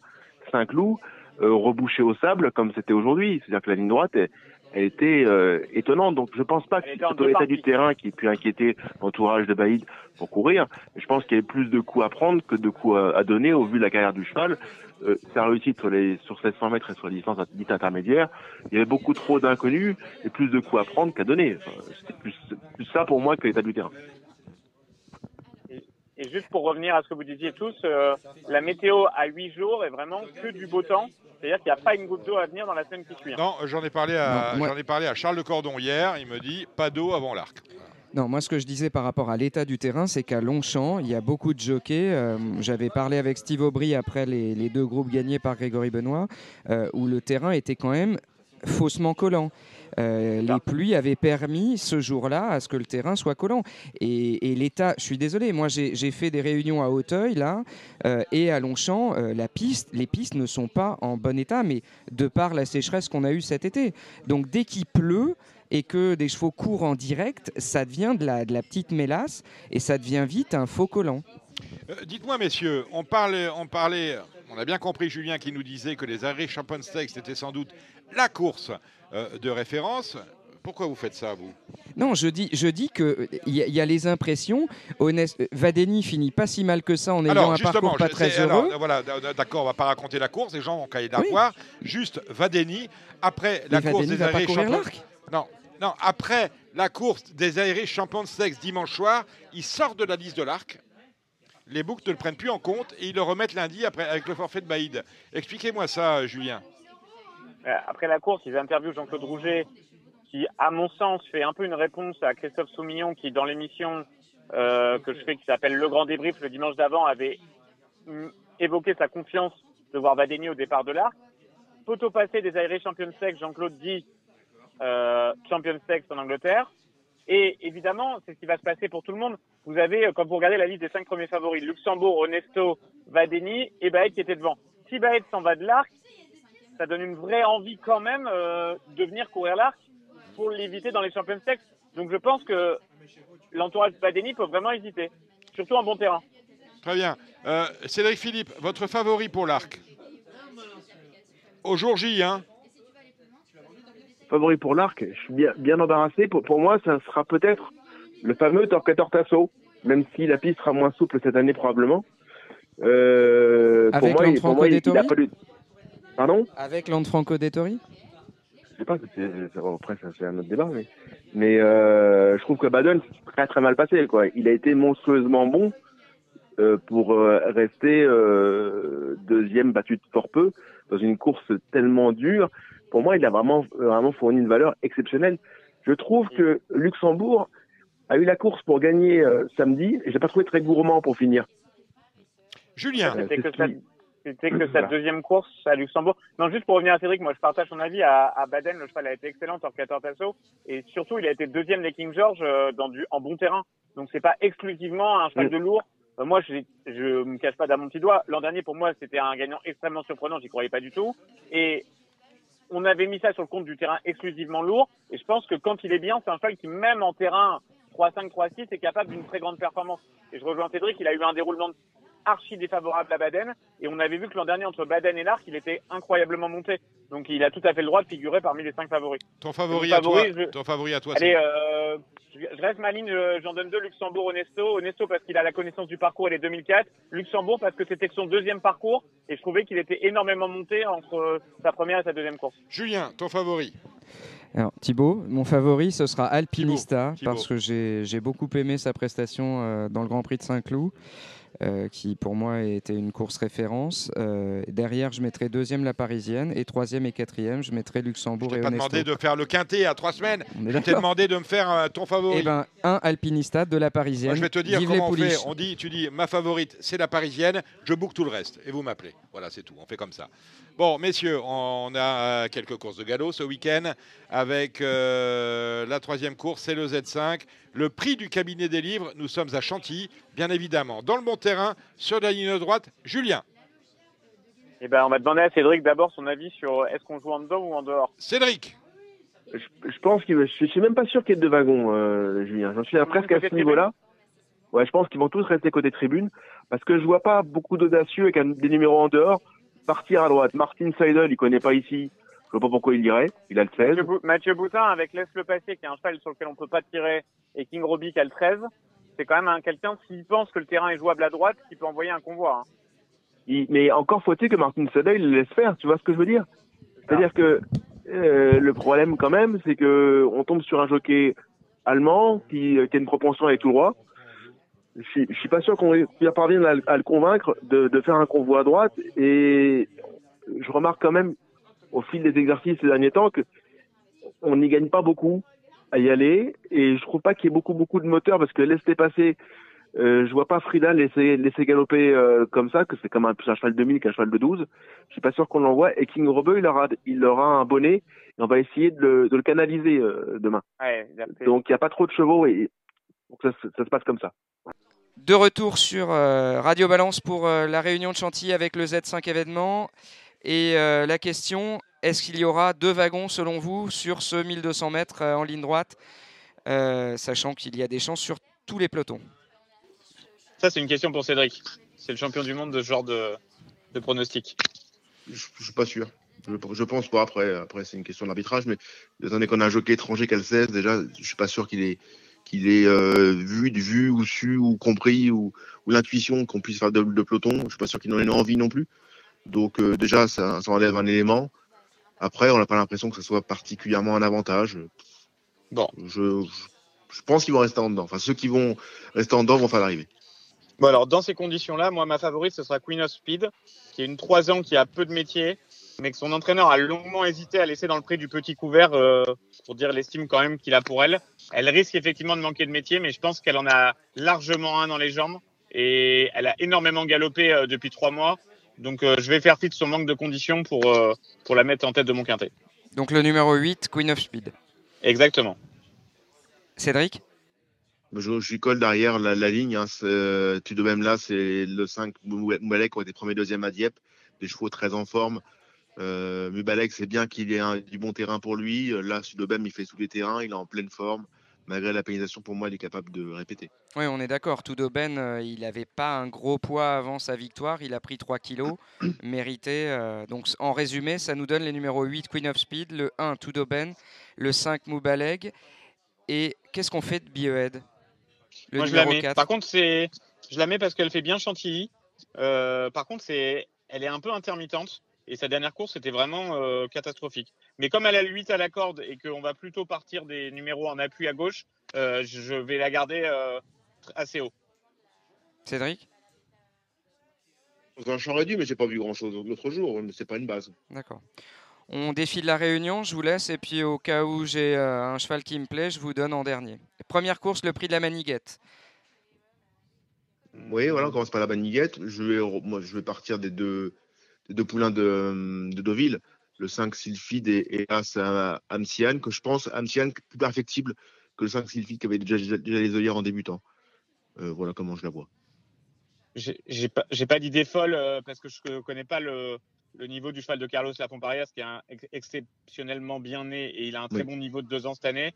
[0.52, 0.97] Saint-Cloud
[1.43, 3.40] euh, rebouché au sable comme c'était aujourd'hui.
[3.40, 4.31] C'est-à-dire que la ligne droite, elle,
[4.73, 6.14] elle était euh, étonnante.
[6.14, 9.55] Donc, je pense pas que c'est l'état du terrain qui ait pu inquiéter l'entourage de
[9.55, 9.85] Baïd
[10.18, 10.66] pour courir.
[10.97, 13.24] Je pense qu'il y avait plus de coups à prendre que de coups à, à
[13.24, 14.56] donner au vu de la carrière du cheval.
[15.02, 18.28] Euh, sa réussite sur les sur 700 mètres et sur les distances dites intermédiaires,
[18.70, 19.94] il y avait beaucoup trop d'inconnus
[20.24, 21.59] et plus de coups à prendre qu'à donner.
[21.59, 22.35] Enfin, C'était plus,
[22.77, 23.90] plus ça pour moi que l'état du terrain.
[26.18, 28.16] Et juste pour revenir à ce que vous disiez tous, euh,
[28.48, 31.06] la météo à 8 jours est vraiment que du beau temps.
[31.40, 33.34] C'est-à-dire qu'il n'y a pas une goutte d'eau à venir dans la semaine qui suit.
[33.34, 33.36] hein.
[33.38, 36.16] Non, j'en ai parlé à Non, moi- j'en ai parlé à Charles de Cordon hier.
[36.18, 37.59] Il me dit pas d'eau avant l'arc.
[38.14, 41.01] Non, moi ce que je disais par rapport à l'état du terrain, c'est qu'à Longchamp,
[41.01, 42.14] il y a beaucoup de jockeys.
[42.14, 46.26] Euh, J'avais parlé avec Steve Aubry après les, les deux groupes gagnés par Grégory Benoît,
[46.70, 48.16] euh, où le terrain était quand même
[48.64, 49.51] faussement collant.
[49.99, 53.63] Euh, les pluies avaient permis ce jour-là à ce que le terrain soit collant.
[54.01, 57.63] Et, et l'état, je suis désolé, moi j'ai fait des réunions à Hauteuil là
[58.05, 61.63] euh, et à Longchamp, euh, la piste, les pistes ne sont pas en bon état,
[61.63, 63.95] mais de par la sécheresse qu'on a eue cet été.
[64.27, 65.35] Donc dès qu'il pleut
[65.71, 69.43] et que des chevaux courent en direct, ça devient de la, de la petite mélasse
[69.71, 71.23] et ça devient vite un faux collant.
[71.91, 74.19] Euh, Dites-moi, messieurs, on parlait, on parlait,
[74.51, 77.53] on a bien compris Julien qui nous disait que les Irish Champion Stakes c'était sans
[77.53, 77.71] doute
[78.15, 78.71] la course
[79.12, 80.16] de référence.
[80.62, 81.53] Pourquoi vous faites ça, vous?
[81.97, 84.66] Non, je dis, je dis que il y, a- il y a les impressions.
[84.99, 88.07] Honnête, Vadeni finit pas si mal que ça en ayant Alors, un justement, parcours pas
[88.09, 88.66] je- très heureux.
[88.66, 89.03] alors, voilà,
[89.37, 91.27] d'accord, on va pas raconter la course, les gens ont qu'à y la Oui.
[91.31, 91.53] voir.
[91.83, 92.89] Juste Vadeni,
[93.23, 94.70] après la Mais course Vadeni des courir Champions...
[94.73, 95.03] l'arc.
[95.31, 95.47] Non,
[95.81, 99.24] non, après la course des Irish Champions Stakes dimanche soir,
[99.55, 100.81] il sort de la liste de l'arc.
[101.69, 104.27] Les boucs ne le prennent plus en compte et ils le remettent lundi après avec
[104.27, 105.05] le forfait de Baïd.
[105.33, 106.61] Expliquez-moi ça, euh, Julien.
[107.66, 109.66] Euh, Après la course, ils interviewent Jean-Claude Rouget,
[110.30, 114.05] qui, à mon sens, fait un peu une réponse à Christophe Soumillon, qui, dans l'émission
[114.55, 117.38] euh, que je fais, qui s'appelle Le Grand Débrief, le dimanche d'avant, avait
[118.06, 118.28] mm,
[118.60, 119.52] évoqué sa confiance
[119.93, 121.16] de voir Vadeni au départ de l'arc.
[121.84, 124.05] Photo passé des Irish Champions Stakes, Jean-Claude dit
[124.80, 126.70] euh, Champions Stakes en Angleterre.
[127.28, 129.36] Et évidemment, c'est ce qui va se passer pour tout le monde.
[129.64, 132.78] Vous avez, euh, quand vous regardez la liste des cinq premiers favoris, Luxembourg, Onesto,
[133.09, 134.56] Vadeni et Baët qui était devant.
[134.88, 135.90] Si Baët s'en va de l'arc,
[136.78, 139.77] ça donne une vraie envie quand même euh, de venir courir l'arc
[140.35, 141.61] pour l'éviter dans les Champions Stakes.
[141.97, 142.78] Donc je pense que
[143.53, 145.11] l'entourage de Vadeni peut vraiment hésiter,
[145.55, 146.23] surtout en bon terrain.
[146.82, 147.16] Très bien.
[147.47, 149.81] Euh, Cédric Philippe, votre favori pour l'arc
[151.65, 152.43] Au jour J, hein
[154.28, 156.27] favori pour l'arc, je suis bien, bien embarrassé.
[156.27, 157.73] Pour, pour moi, ça sera peut-être
[158.24, 159.51] le fameux Torquator Tasso,
[159.85, 162.05] même si la piste sera moins souple cette année probablement.
[162.82, 165.31] Euh, Avec pour moi, il- Lanfranco pour moi, il- il a fallu-
[166.16, 167.78] Pardon Avec Lanfranco Dettori
[168.72, 170.86] Je sais pas, c'est- c'est- après ça, c'est un autre débat, mais,
[171.34, 174.06] mais euh, je trouve que Baden c'est très très mal passé.
[174.06, 174.26] Quoi.
[174.34, 175.72] Il a été monstrueusement bon
[176.59, 180.52] euh, pour euh, rester euh, deuxième battu de fort peu
[180.90, 182.51] dans une course tellement dure.
[182.90, 185.38] Pour moi, il a vraiment vraiment fourni une valeur exceptionnelle.
[185.86, 187.48] Je trouve que Luxembourg
[188.09, 191.16] a eu la course pour gagner euh, samedi et j'ai pas trouvé très gourmand pour
[191.16, 191.47] finir.
[192.76, 193.14] Julien.
[193.16, 193.48] Euh, C'était que,
[194.27, 196.16] c'était que sa deuxième course à Luxembourg.
[196.40, 198.03] Non, juste pour revenir à Cédric, moi je partage son avis.
[198.03, 200.35] À, à Baden, le cheval a été excellent, Torquator Tasso.
[200.66, 203.62] Et surtout, il a été deuxième des King George euh, dans du, en bon terrain.
[203.94, 205.82] Donc c'est pas exclusivement un cheval de lourd.
[206.19, 208.24] Euh, moi, je, je me cache pas d'un mon petit doigt.
[208.27, 210.40] L'an dernier, pour moi, c'était un gagnant extrêmement surprenant.
[210.40, 211.15] J'y croyais pas du tout.
[211.53, 211.85] Et
[212.70, 214.89] on avait mis ça sur le compte du terrain exclusivement lourd.
[215.11, 217.61] Et je pense que quand il est bien, c'est un cheval qui, même en terrain
[217.97, 220.01] 3-5, 3-6, est capable d'une très grande performance.
[220.32, 221.74] Et je rejoins Cédric, il a eu un déroulement de
[222.27, 223.55] archi défavorable à Baden.
[223.81, 226.81] Et on avait vu que l'an dernier, entre Baden et l'Arc, il était incroyablement monté.
[227.11, 229.20] Donc il a tout à fait le droit de figurer parmi les cinq favoris.
[229.40, 231.97] Ton favori, à toi, je- ton favori à toi, Allez, euh,
[232.35, 233.11] je reste ma ligne,
[233.43, 234.77] j'en donne deux, Luxembourg, Onesto.
[234.77, 236.86] Onesto parce qu'il a la connaissance du parcours et les 2004.
[237.11, 241.15] Luxembourg parce que c'était son deuxième parcours et je trouvais qu'il était énormément monté entre
[241.15, 242.57] euh, sa première et sa deuxième course.
[242.69, 243.73] Julien, ton favori
[244.55, 247.31] Alors, Thibaut, mon favori, ce sera Alpinista, Thibaut.
[247.31, 250.90] parce que j'ai j'ai beaucoup aimé sa prestation euh, dans le Grand Prix de Saint-Cloud,
[251.62, 254.11] euh, qui pour moi était une course référence.
[254.16, 258.57] Euh, derrière, je mettrai deuxième la Parisienne, et troisième et quatrième, je mettrai Luxembourg Je
[258.57, 258.89] et t'ai pas Onesto.
[258.89, 260.45] demandé de faire le quintet à trois semaines.
[260.66, 262.39] Je t'ai demandé de me faire euh, ton favori.
[262.41, 264.31] Eh ben, un Alpinista, de la Parisienne.
[264.31, 265.37] Moi, je vais te dire Vive comment on fait.
[265.47, 267.62] On dit, tu dis, ma favorite, c'est la parisienne.
[267.85, 269.15] Je boucle tout le reste et vous m'appelez.
[269.37, 269.75] Voilà, c'est tout.
[269.79, 270.29] On fait comme ça.
[270.79, 273.93] Bon, messieurs, on a euh, quelques courses de galop ce week-end
[274.31, 277.43] avec euh, la troisième course, c'est le Z5.
[277.75, 279.13] Le prix du cabinet des livres.
[279.15, 282.89] Nous sommes à Chantilly, bien évidemment, dans le bon terrain, sur la ligne droite.
[283.05, 283.43] Julien,
[284.81, 287.33] Et ben, on va demander à Cédric d'abord son avis sur euh, est-ce qu'on joue
[287.33, 288.11] en dedans ou en dehors?
[288.17, 288.79] Cédric.
[289.53, 292.47] Je, je pense qu'il, je suis même pas sûr qu'il y ait deux wagons, euh,
[292.47, 292.73] Julien.
[292.75, 293.93] J'en suis presque à ce niveau-là.
[294.72, 296.30] Ouais, je pense qu'ils vont tous rester côté tribune
[296.70, 299.40] parce que je vois pas beaucoup d'audacieux avec un- des numéros en dehors
[299.86, 300.55] partir à droite.
[300.55, 302.10] Martin Seidel, il connaît pas ici.
[302.47, 303.30] Je vois pas pourquoi il irait.
[303.51, 303.88] Il a le 16.
[303.88, 306.55] Mathieu, Bou- Mathieu Boutin avec Laisse le passer, qui est un cheval sur lequel on
[306.55, 307.24] peut pas tirer,
[307.55, 308.59] et King Robbie qui a le 13.
[309.16, 311.76] C'est quand même un, quelqu'un, s'il pense que le terrain est jouable à droite, qui
[311.76, 312.60] peut envoyer un convoi.
[312.60, 312.70] hein.
[313.47, 315.76] Il- mais encore faut-il que Martin Seidel le laisse faire.
[315.76, 316.44] Tu vois ce que je veux dire?
[317.06, 317.60] C'est-à-dire que
[318.09, 321.34] euh, le problème quand même, c'est que on tombe sur un jockey
[321.84, 323.94] allemand qui, qui a une propension à aller tout droit.
[324.97, 327.89] Je suis, je suis pas sûr qu'on qu'on parvienne à, le- à le convaincre de,
[327.89, 328.93] de faire un convoi à droite.
[329.16, 329.89] Et
[330.60, 331.35] je remarque quand même
[331.93, 333.43] au fil des exercices ces derniers temps que
[334.43, 335.43] on n'y gagne pas beaucoup
[335.93, 336.55] à y aller.
[336.70, 339.36] Et je trouve pas qu'il y ait beaucoup beaucoup de moteurs parce que laisser passer.
[339.98, 343.32] Euh, je vois pas Frida laisser, laisser galoper euh, comme ça, que c'est comme un,
[343.47, 344.66] un cheval de 1000 qu'un cheval de 12.
[345.09, 345.98] Je suis pas sûr qu'on l'envoie.
[345.98, 348.02] Et King Robeux, il aura, il aura un bonnet et
[348.43, 350.60] on va essayer de le, de le canaliser euh, demain.
[350.81, 351.06] Ouais,
[351.47, 352.68] Donc il n'y a pas trop de chevaux et
[353.31, 354.32] donc ça, se- ça se passe comme ça.
[355.16, 359.28] De retour sur euh, Radio Balance pour euh, la réunion de Chantilly avec le Z5
[359.28, 359.90] événement.
[360.43, 364.90] Et euh, la question, est-ce qu'il y aura deux wagons selon vous sur ce 1200
[364.90, 365.97] mètres euh, en ligne droite,
[366.69, 368.36] euh, sachant qu'il y a des chances sur
[368.66, 369.20] tous les pelotons?
[370.59, 371.62] Ça, c'est une question pour Cédric.
[371.97, 373.35] C'est le champion du monde de ce genre de,
[373.94, 374.57] de pronostic.
[375.28, 376.09] Je, je suis pas sûr.
[376.47, 377.23] Je, je pense pas.
[377.23, 378.77] Après, après c'est une question d'arbitrage, mais
[379.20, 381.48] étant donné qu'on a un jockey étranger qui a le 16, déjà, je suis pas
[381.48, 381.98] sûr qu'il ait
[382.47, 385.52] qu'il ait euh, vu, vu ou su ou compris ou,
[385.86, 387.60] ou l'intuition qu'on puisse faire de, de peloton.
[387.64, 388.86] Je suis pas sûr qu'il en ait envie non plus.
[389.44, 391.51] Donc euh, déjà, ça, ça enlève un élément.
[392.18, 394.78] Après, on n'a pas l'impression que ce soit particulièrement un avantage.
[395.73, 395.89] Bon.
[395.98, 398.05] Je, je, je pense qu'ils vont rester en dedans.
[398.05, 398.77] Enfin, ceux qui vont
[399.14, 400.09] rester en dedans vont faire l'arrivée.
[400.78, 403.48] Bon, alors, dans ces conditions-là, moi, ma favorite, ce sera Queen of Speed,
[403.93, 405.59] qui est une 3 ans qui a peu de métier,
[406.01, 408.93] mais que son entraîneur a longuement hésité à laisser dans le prix du petit couvert
[408.93, 409.24] euh,
[409.64, 411.20] pour dire l'estime quand même qu'il a pour elle.
[411.52, 414.89] Elle risque effectivement de manquer de métier, mais je pense qu'elle en a largement un
[414.89, 415.39] dans les jambes
[415.73, 418.36] et elle a énormément galopé euh, depuis trois mois.
[418.78, 421.14] Donc, euh, je vais faire fi de son manque de conditions pour, euh,
[421.44, 422.51] pour la mettre en tête de mon quintet.
[422.94, 424.52] Donc le numéro 8, Queen of Speed.
[425.02, 425.56] Exactement.
[426.77, 427.20] Cédric?
[428.12, 429.77] Je, je lui colle derrière la, la ligne.
[429.77, 433.64] Hein, c'est- tout de même là, c'est le 5 Moubalek qui ont été premier deuxième
[433.64, 433.98] à Dieppe.
[434.40, 435.40] Des chevaux très en forme.
[435.98, 438.90] Euh, Mubalek, c'est bien qu'il ait un- du bon terrain pour lui.
[439.02, 440.43] Là, Sudobem, il fait tous les terrains.
[440.43, 441.24] Il est en pleine forme.
[441.68, 443.70] Malgré la pénalisation, pour moi, il est capable de répéter.
[443.97, 444.62] Oui, on est d'accord.
[444.62, 447.82] Tudoben, euh, il n'avait pas un gros poids avant sa victoire.
[447.82, 448.74] Il a pris 3 kilos,
[449.22, 449.88] mérité.
[449.88, 453.36] euh, donc, en résumé, ça nous donne les numéros 8, Queen of Speed, le 1,
[453.36, 453.94] Tudoben,
[454.36, 455.52] le 5, Moubaleg.
[456.28, 457.82] Et qu'est-ce qu'on fait de Biohead
[458.70, 459.22] Le Moi, je la numéro mets.
[459.22, 459.34] 4.
[459.34, 460.10] Par contre, c'est,
[460.51, 461.90] je la mets parce qu'elle fait bien Chantilly.
[462.38, 465.02] Euh, par contre, c'est, elle est un peu intermittente.
[465.28, 467.53] Et sa dernière course était vraiment euh, catastrophique.
[467.78, 470.51] Mais comme elle a le 8 à la corde et qu'on va plutôt partir des
[470.51, 473.61] numéros en appui à gauche, euh, je vais la garder euh,
[474.15, 474.53] assez haut.
[475.65, 476.09] Cédric?
[478.05, 480.01] J'en aurais dû, mais j'ai pas vu grand-chose l'autre jour.
[480.12, 480.70] C'est pas une base.
[480.90, 481.23] D'accord.
[481.89, 483.48] On défile la réunion, je vous laisse.
[483.48, 486.32] Et puis, au cas où j'ai euh, un cheval qui me plaît, je vous donne
[486.32, 486.78] en dernier.
[487.09, 488.59] Première course, le prix de la maniguette.
[490.70, 492.05] Oui, voilà, on commence par la baniguette.
[492.05, 493.94] Je vais, moi, je vais partir des deux,
[494.48, 496.20] des deux poulains de, de Deauville,
[496.59, 498.16] le 5 Sylphide et, et As
[498.68, 500.94] Amsian, que je pense Amsian plus perfectible
[501.36, 503.60] que le 5 Sylphide qui avait déjà, les œillères en débutant.
[504.39, 505.28] Euh, voilà comment je la vois.
[506.35, 509.59] J'ai pas, pas d'idée folle euh, parce que je connais pas le,
[509.98, 513.89] le niveau du cheval de Carlos Lafomparias qui est un ex- exceptionnellement bien né et
[513.89, 514.24] il a un très Oui.
[514.24, 515.32] bon niveau de deux ans cette année.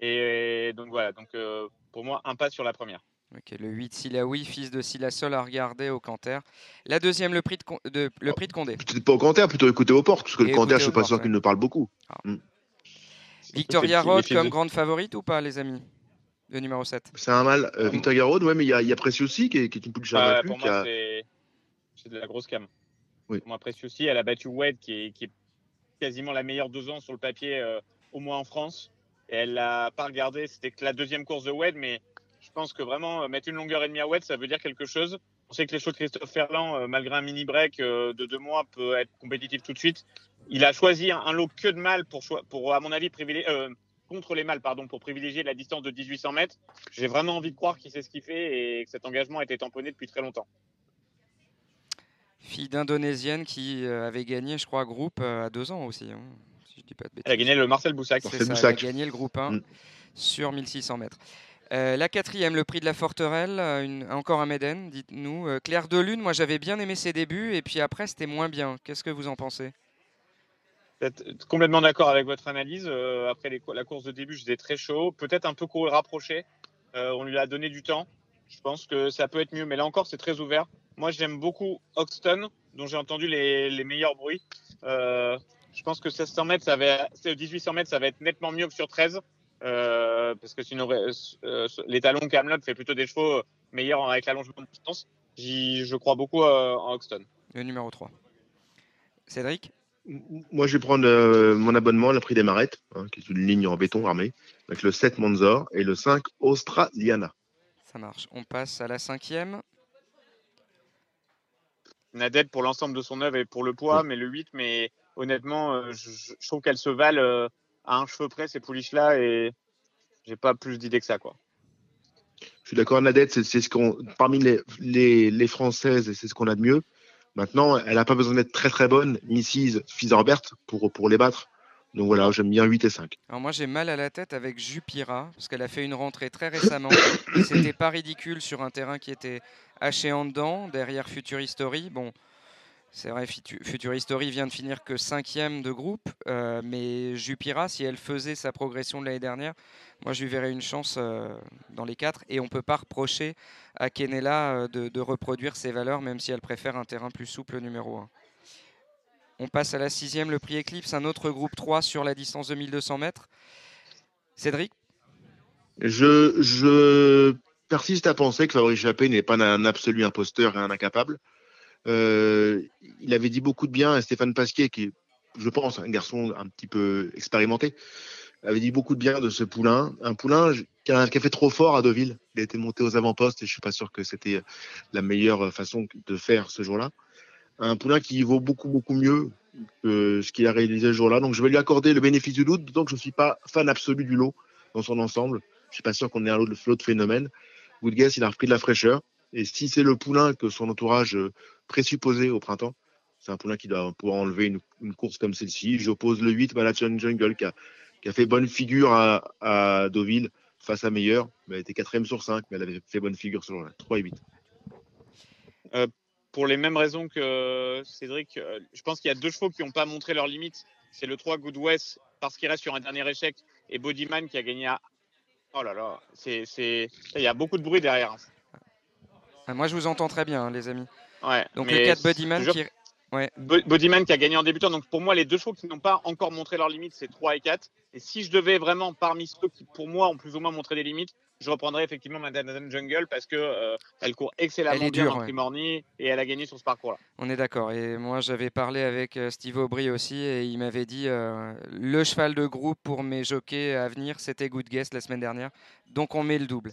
[0.00, 3.00] Et donc voilà, donc euh, pour moi, un pas sur la première.
[3.34, 6.38] Ok, le 8 Silaoui, fils de Silasol à regarder au Canter.
[6.86, 8.76] La deuxième, le prix de, Con- de- le prix de Condé.
[8.76, 10.88] Peut-être pas au Canter, plutôt écouter aux portes, parce que Et le Canter, je suis
[10.88, 11.22] aux pas portes, sûr ouais.
[11.22, 11.90] qu'il ne parle beaucoup.
[12.24, 12.36] Mm.
[13.54, 15.82] Victoria fils comme de- grande favorite ou pas, les amis
[16.50, 17.10] Le numéro 7.
[17.16, 17.70] C'est un mal.
[17.76, 19.78] Euh, Victor Garrod, ouais, mais il y a, il y a Preciously qui est, qui
[19.78, 22.66] est une Bah, invaincue, pour moi, a- c'est de la grosse cam.
[23.28, 23.38] Oui.
[23.40, 25.30] Pour moi, Precious elle a battu Wed, qui est, qui est
[26.00, 27.80] quasiment la meilleure deux ans sur le papier, euh,
[28.12, 28.92] au moins en France.
[29.28, 30.46] Et elle l'a pas regardé.
[30.46, 32.00] C'était que la deuxième course de Wed, mais
[32.56, 34.86] pense que vraiment euh, mettre une longueur et demie à Wed, ça veut dire quelque
[34.86, 35.18] chose.
[35.50, 38.24] On sait que les chevaux de Christophe Ferland, euh, malgré un mini break euh, de
[38.24, 40.06] deux mois, peut être compétitif tout de suite.
[40.48, 43.68] Il a choisi un, lot que de mâles pour, à mon avis, privilégier, euh,
[44.08, 46.56] contre les mâles, pardon, pour privilégier la distance de 1800 mètres.
[46.92, 49.44] J'ai vraiment envie de croire qu'il sait ce qu'il fait et que cet engagement a
[49.44, 50.46] été tamponné depuis très longtemps.
[52.40, 56.10] Fille d'indonésienne qui avait gagné, je crois, groupe à deux ans aussi.
[56.10, 56.20] hein,
[56.72, 58.24] si je dis pas de Elle a gagné le Marcel Boussac.
[58.24, 58.82] Marcel ça, Boussac.
[58.82, 59.62] Elle a gagné le groupe 1 Mm.
[60.14, 61.18] sur 1600 mètres.
[61.72, 65.48] Euh, la quatrième, le prix de la Forterelle, euh, encore un Méden, dites-nous.
[65.48, 68.48] Euh, Claire de Lune, moi j'avais bien aimé ses débuts et puis après c'était moins
[68.48, 68.76] bien.
[68.84, 69.72] Qu'est-ce que vous en pensez?
[71.48, 72.88] Complètement d'accord avec votre analyse.
[73.28, 75.12] Après la course de début, j'étais très chaud.
[75.12, 76.46] Peut-être un peu rapproché.
[76.94, 78.06] On lui a donné du temps.
[78.48, 79.66] Je pense que ça peut être mieux.
[79.66, 80.66] Mais là encore, c'est très ouvert.
[80.96, 84.40] Moi, j'aime beaucoup Hoxton, dont j'ai entendu les, meilleurs bruits.
[84.82, 88.66] Je pense que 1600 mètres, ça va, c'est 1800 mètres, ça va être nettement mieux
[88.66, 89.20] que sur 13.
[89.62, 93.42] Euh, parce que sinon, euh, les talons Camelot fait plutôt des chevaux
[93.72, 95.08] meilleurs avec l'allongement de distance.
[95.36, 97.24] Je crois beaucoup euh, en Hoxton.
[97.54, 98.10] Le numéro 3.
[99.26, 99.72] Cédric
[100.52, 103.46] Moi, je vais prendre euh, mon abonnement, le prix des Marettes, hein, qui est une
[103.46, 104.34] ligne en béton armé,
[104.68, 107.32] avec le 7 Monzor et le 5 Australiana.
[107.84, 108.28] Ça marche.
[108.32, 109.62] On passe à la cinquième.
[112.12, 115.92] Nadette pour l'ensemble de son œuvre et pour le poids, mais le 8, mais honnêtement,
[115.92, 116.10] je,
[116.40, 117.48] je trouve qu'elles se valent euh,
[117.86, 119.52] à un cheveu près, ces pouliches-là, et
[120.26, 121.36] j'ai pas plus d'idées que ça, quoi.
[122.64, 126.34] Je suis d'accord, Nadette, c'est c'est ce qu'on, parmi les, les, les Françaises, c'est ce
[126.34, 126.82] qu'on a de mieux.
[127.34, 129.82] Maintenant, elle n'a pas besoin d'être très très bonne, Mrs.
[129.86, 131.48] Fizerbert, pour, pour les battre.
[131.94, 133.14] Donc voilà, j'aime bien 8 et 5.
[133.30, 136.28] Alors moi j'ai mal à la tête avec Jupira parce qu'elle a fait une rentrée
[136.28, 136.90] très récemment.
[137.48, 139.40] C'était pas ridicule sur un terrain qui était
[139.80, 141.88] haché en dedans, derrière Future History.
[141.88, 142.12] Bon,
[142.90, 147.98] c'est vrai, History vient de finir que cinquième de groupe, euh, mais Jupira, si elle
[147.98, 149.52] faisait sa progression de l'année dernière,
[150.04, 151.28] moi je lui verrais une chance euh,
[151.70, 152.24] dans les quatre.
[152.28, 153.34] Et on peut pas reprocher
[153.74, 157.26] à Kenella euh, de, de reproduire ses valeurs, même si elle préfère un terrain plus
[157.26, 158.08] souple numéro 1.
[159.38, 162.48] On passe à la sixième, le prix Eclipse, un autre groupe 3 sur la distance
[162.48, 163.28] de 1200 mètres.
[164.34, 164.72] Cédric?
[165.78, 167.36] Je, je
[167.68, 171.18] persiste à penser que Fabrice Chappé n'est pas un absolu imposteur et un incapable.
[171.86, 172.62] Euh,
[173.00, 174.92] il avait dit beaucoup de bien à Stéphane Pasquier, qui
[175.38, 177.74] je pense, un garçon un petit peu expérimenté,
[178.42, 179.94] avait dit beaucoup de bien de ce poulain.
[180.02, 180.52] Un poulain
[180.84, 182.16] qui a, fait trop fort à Deauville.
[182.34, 184.42] Il a été monté aux avant-postes et je suis pas sûr que c'était
[184.92, 186.90] la meilleure façon de faire ce jour-là.
[187.58, 189.30] Un poulain qui vaut beaucoup, beaucoup mieux
[189.82, 191.20] que ce qu'il a réalisé ce jour-là.
[191.20, 193.68] Donc je vais lui accorder le bénéfice du doute, donc je ne suis pas fan
[193.68, 194.34] absolu du lot
[194.74, 195.40] dans son ensemble.
[195.70, 197.28] Je suis pas sûr qu'on ait un lot de flot de phénomène.
[197.82, 199.02] Woodguess, il a repris de la fraîcheur.
[199.36, 201.30] Et si c'est le poulain que son entourage euh,
[201.68, 202.74] présupposait au printemps,
[203.18, 204.46] c'est un poulain qui doit pouvoir enlever
[204.80, 205.78] une, course comme celle-ci.
[205.78, 207.52] J'oppose le 8, Malachian Jungle, qui a,
[208.12, 211.28] fait bonne figure à, à Deauville face à Meilleur.
[211.50, 214.14] Elle était quatrième sur 5, mais elle avait fait bonne figure sur 3 et 8.
[215.74, 215.86] Euh,
[216.32, 219.62] pour les mêmes raisons que Cédric, euh, je pense qu'il y a deux chevaux qui
[219.62, 220.64] n'ont pas montré leurs limites.
[220.92, 223.36] C'est le 3 Good West, parce qu'il reste sur un dernier échec,
[223.68, 224.80] et Bodyman qui a gagné à.
[225.52, 226.44] Oh là là, c'est,
[227.14, 228.16] il y a beaucoup de bruit derrière.
[229.46, 230.86] Ah, Moi, je vous entends très bien, hein, les amis.
[231.22, 232.64] Ouais, Donc le 4 c'est- Bodyman qui...
[233.12, 233.30] Ouais.
[233.36, 234.68] Bo- Bodyman qui a gagné en débutant.
[234.68, 237.36] Donc pour moi, les deux chevaux qui n'ont pas encore montré leurs limites, c'est 3
[237.36, 237.70] et 4.
[237.94, 240.74] Et si je devais vraiment, parmi ceux qui pour moi ont plus ou moins montré
[240.74, 241.10] des limites,
[241.40, 245.12] je reprendrais effectivement Madame Jungle parce que euh, elle court excellemment Elle est bien dure,
[245.12, 245.24] dans ouais.
[245.24, 246.98] Primorny et elle a gagné sur ce parcours-là.
[247.18, 247.70] On est d'accord.
[247.72, 252.02] Et moi, j'avais parlé avec euh, Steve Aubry aussi, et il m'avait dit euh, le
[252.04, 255.50] cheval de groupe pour mes jockeys à venir, c'était Good Guess la semaine dernière.
[255.92, 256.72] Donc, on met le double.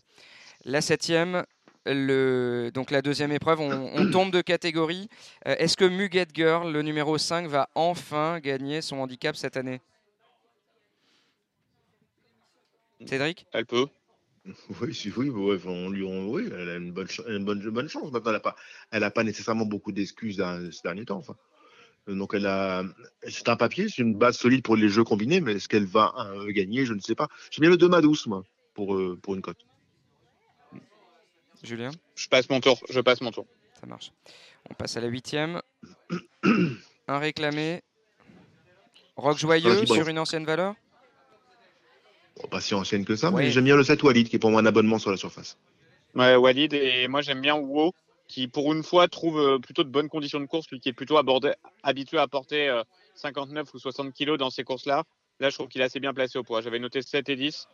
[0.66, 1.45] La septième,
[1.85, 2.72] le...
[2.73, 5.10] donc la deuxième épreuve, on, on tombe de catégorie.
[5.47, 9.81] Euh, Est-ce que Muget Girl, le numéro 5, va enfin gagner son handicap cette année?
[13.05, 13.45] Cédric?
[13.53, 13.88] Elle peut.
[14.81, 17.61] Oui, si, oui, oui, on lui, on- oui, elle a une bonne, ch- une bonne,
[17.61, 18.11] une bonne chance.
[18.11, 18.55] Maintenant, elle n'a pas,
[18.91, 21.18] elle a pas nécessairement beaucoup d'excuses ces derniers temps.
[21.19, 21.38] Enfin.
[22.10, 22.84] Euh, Donc, elle a,
[23.30, 26.14] c'est un papier, c'est une base solide pour les jeux combinés, mais est-ce qu'elle va
[26.18, 26.85] euh, gagner?
[26.85, 27.30] Je ne sais pas.
[27.51, 28.43] J'aime bien le 2 douce, moi,
[28.73, 29.65] pour, euh, pour une cote.
[31.64, 32.80] Julien Je passe mon tour.
[32.90, 33.45] Je passe mon tour.
[33.80, 34.11] Ça marche.
[34.69, 35.61] On passe à la huitième.
[37.07, 37.81] Un réclamé.
[39.15, 40.76] Rock joyeux sur une ancienne valeur
[42.41, 43.44] Bon, pas si ancienne que ça, Ouais.
[43.44, 45.57] mais j'aime bien le 7 Walid, qui est pour moi un abonnement sur la surface.
[46.15, 47.94] Ouais, Walid et moi j'aime bien Wo
[48.27, 50.94] qui pour une fois trouve euh, plutôt de bonnes conditions de course, lui qui est
[50.94, 51.53] plutôt abordé-
[51.84, 52.81] habitué à porter euh,
[53.15, 55.03] 59 ou 60 kilos dans ces courses-là.
[55.40, 56.61] Là, je trouve qu'il est assez bien placé au poids.
[56.61, 57.68] J'avais noté 7 et 10.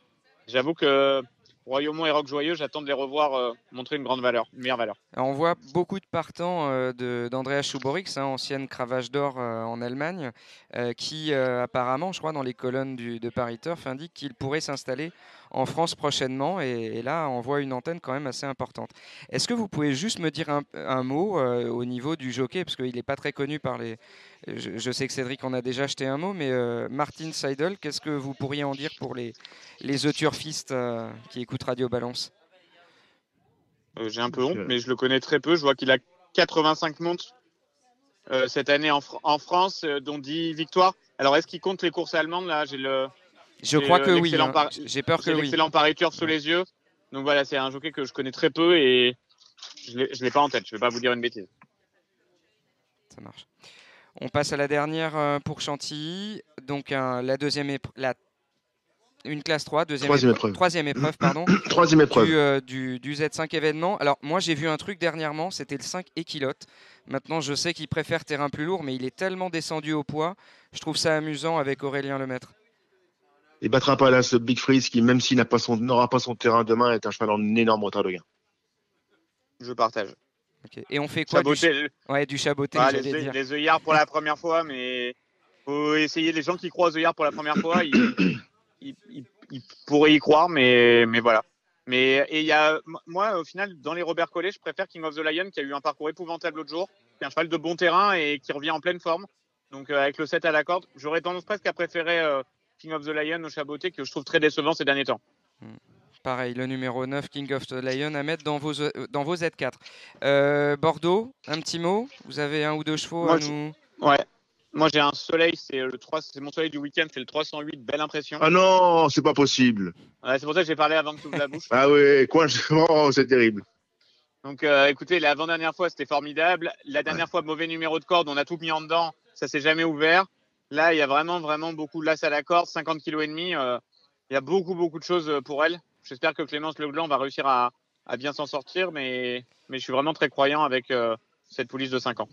[0.48, 1.22] J'avoue que
[1.70, 4.78] Royaumont et Rock Joyeux, j'attends de les revoir euh, montrer une grande valeur, une meilleure
[4.78, 4.96] valeur.
[5.16, 10.32] On voit beaucoup de partants euh, d'Andreas Schuborix, hein, ancienne cravache d'or euh, en Allemagne,
[10.76, 15.12] euh, qui apparemment, je crois, dans les colonnes de Paris Turf, indique qu'il pourrait s'installer
[15.52, 16.62] en France prochainement.
[16.62, 18.90] Et, et là, on voit une antenne quand même assez importante.
[19.30, 22.64] Est-ce que vous pouvez juste me dire un, un mot euh, au niveau du jockey,
[22.66, 23.98] parce qu'il n'est pas très connu par les...
[24.48, 27.78] Je, je sais que Cédric en a déjà acheté un mot, mais euh, Martin Seidel,
[27.78, 29.34] qu'est-ce que vous pourriez en dire pour les,
[29.82, 32.32] les euturfistes euh, qui écoutent Radio Balance?
[34.00, 35.56] Euh, J'ai un peu honte, mais je le connais très peu.
[35.56, 35.98] Je vois qu'il a
[36.34, 37.34] 85 montes
[38.32, 40.94] euh, cette année en, Fr- en France, euh, dont 10 victoires.
[41.18, 42.46] Alors, est-ce qu'il compte les courses allemandes?
[42.46, 43.08] Là J'ai le.
[43.64, 44.50] Je crois que oui, hein.
[44.50, 45.42] Par- J'ai peur que oui.
[45.42, 46.64] l'excellent Paris Turf sous les yeux.
[47.12, 49.18] Donc voilà, c'est un jockey que je connais très peu et
[49.88, 50.64] je ne l'ai pas en tête.
[50.68, 51.48] Je ne vais pas vous dire une bêtise.
[53.14, 53.48] Ça marche.
[54.22, 56.42] On passe à la dernière euh, pour Chantilly.
[56.64, 58.14] Donc un- la deuxième épreuve, la...
[59.26, 60.54] une classe 3, deuxième Troisième épreuve, épreuve.
[60.54, 61.46] troisième épreuve, pardon.
[61.70, 62.26] Troisième épreuve.
[62.28, 63.98] Du, euh, du, du Z5 événement.
[63.98, 66.66] Alors moi j'ai vu un truc dernièrement, c'était le 5 équilote.
[67.08, 70.36] Maintenant je sais qu'il préfère terrain plus lourd, mais il est tellement descendu au poids.
[70.74, 72.54] Je trouve ça amusant avec Aurélien Lemaître.
[73.62, 76.20] Il battra pas là ce Big Freeze qui, même s'il n'a pas son- n'aura pas
[76.20, 78.24] son terrain demain, est un cheval en énorme retard de gain.
[79.60, 80.10] Je partage.
[80.90, 83.32] Et on fait quoi du, Chaboté, ch- ouais, du chaboté, Ah, les, dire.
[83.34, 85.16] les œillards pour la première fois, mais
[85.66, 86.32] faut essayer.
[86.32, 87.94] Les gens qui croient aux œillards pour la première fois, ils,
[88.82, 91.44] ils- ils- ils pourraient y croire, mais, mais voilà.
[91.88, 95.04] Mais et il y a, moi, au final, dans les Robert Collet, je préfère King
[95.04, 96.88] of the Lion, qui a eu un parcours épouvantable l'autre jour,
[97.18, 99.26] qui est un cheval de bon terrain et qui revient en pleine forme.
[99.72, 102.44] Donc euh, avec le 7 à la corde, j'aurais tendance presque à préférer euh,
[102.80, 105.20] King of the Lion au Chaboté, que je trouve très décevant ces derniers temps.
[106.24, 109.36] Pareil, le numéro 9, King of the Lion, à mettre dans vos, euh, dans vos
[109.36, 109.74] Z4.
[110.24, 112.08] Euh, Bordeaux, un petit mot?
[112.26, 113.74] Vous avez un ou deux chevaux Moi, à nous?
[114.00, 114.26] Ouais.
[114.72, 117.84] Moi, j'ai un soleil, c'est le 3, c'est mon soleil du week-end, c'est le 308,
[117.84, 118.38] belle impression.
[118.42, 119.94] Ah non, c'est pas possible.
[120.24, 121.68] Ouais, c'est pour ça que j'ai parlé avant que tu ouvres la bouche.
[121.72, 123.64] Ah ouais, quoi, oh, c'est terrible.
[124.44, 126.72] Donc, euh, écoutez, l'avant-dernière fois, c'était formidable.
[126.86, 129.60] La dernière fois, mauvais numéro de corde, on a tout mis en dedans, ça s'est
[129.60, 130.28] jamais ouvert.
[130.72, 133.28] Là, il y a vraiment, vraiment beaucoup de lasse à la corde, 50 kg et
[133.28, 133.56] demi.
[133.56, 133.78] euh,
[134.30, 135.80] il y a beaucoup, beaucoup de choses euh, pour elle.
[136.04, 137.72] J'espère que Clémence Legland va réussir à,
[138.06, 141.16] à bien s'en sortir, mais, mais je suis vraiment très croyant avec euh,
[141.50, 142.30] cette police de 5 ans.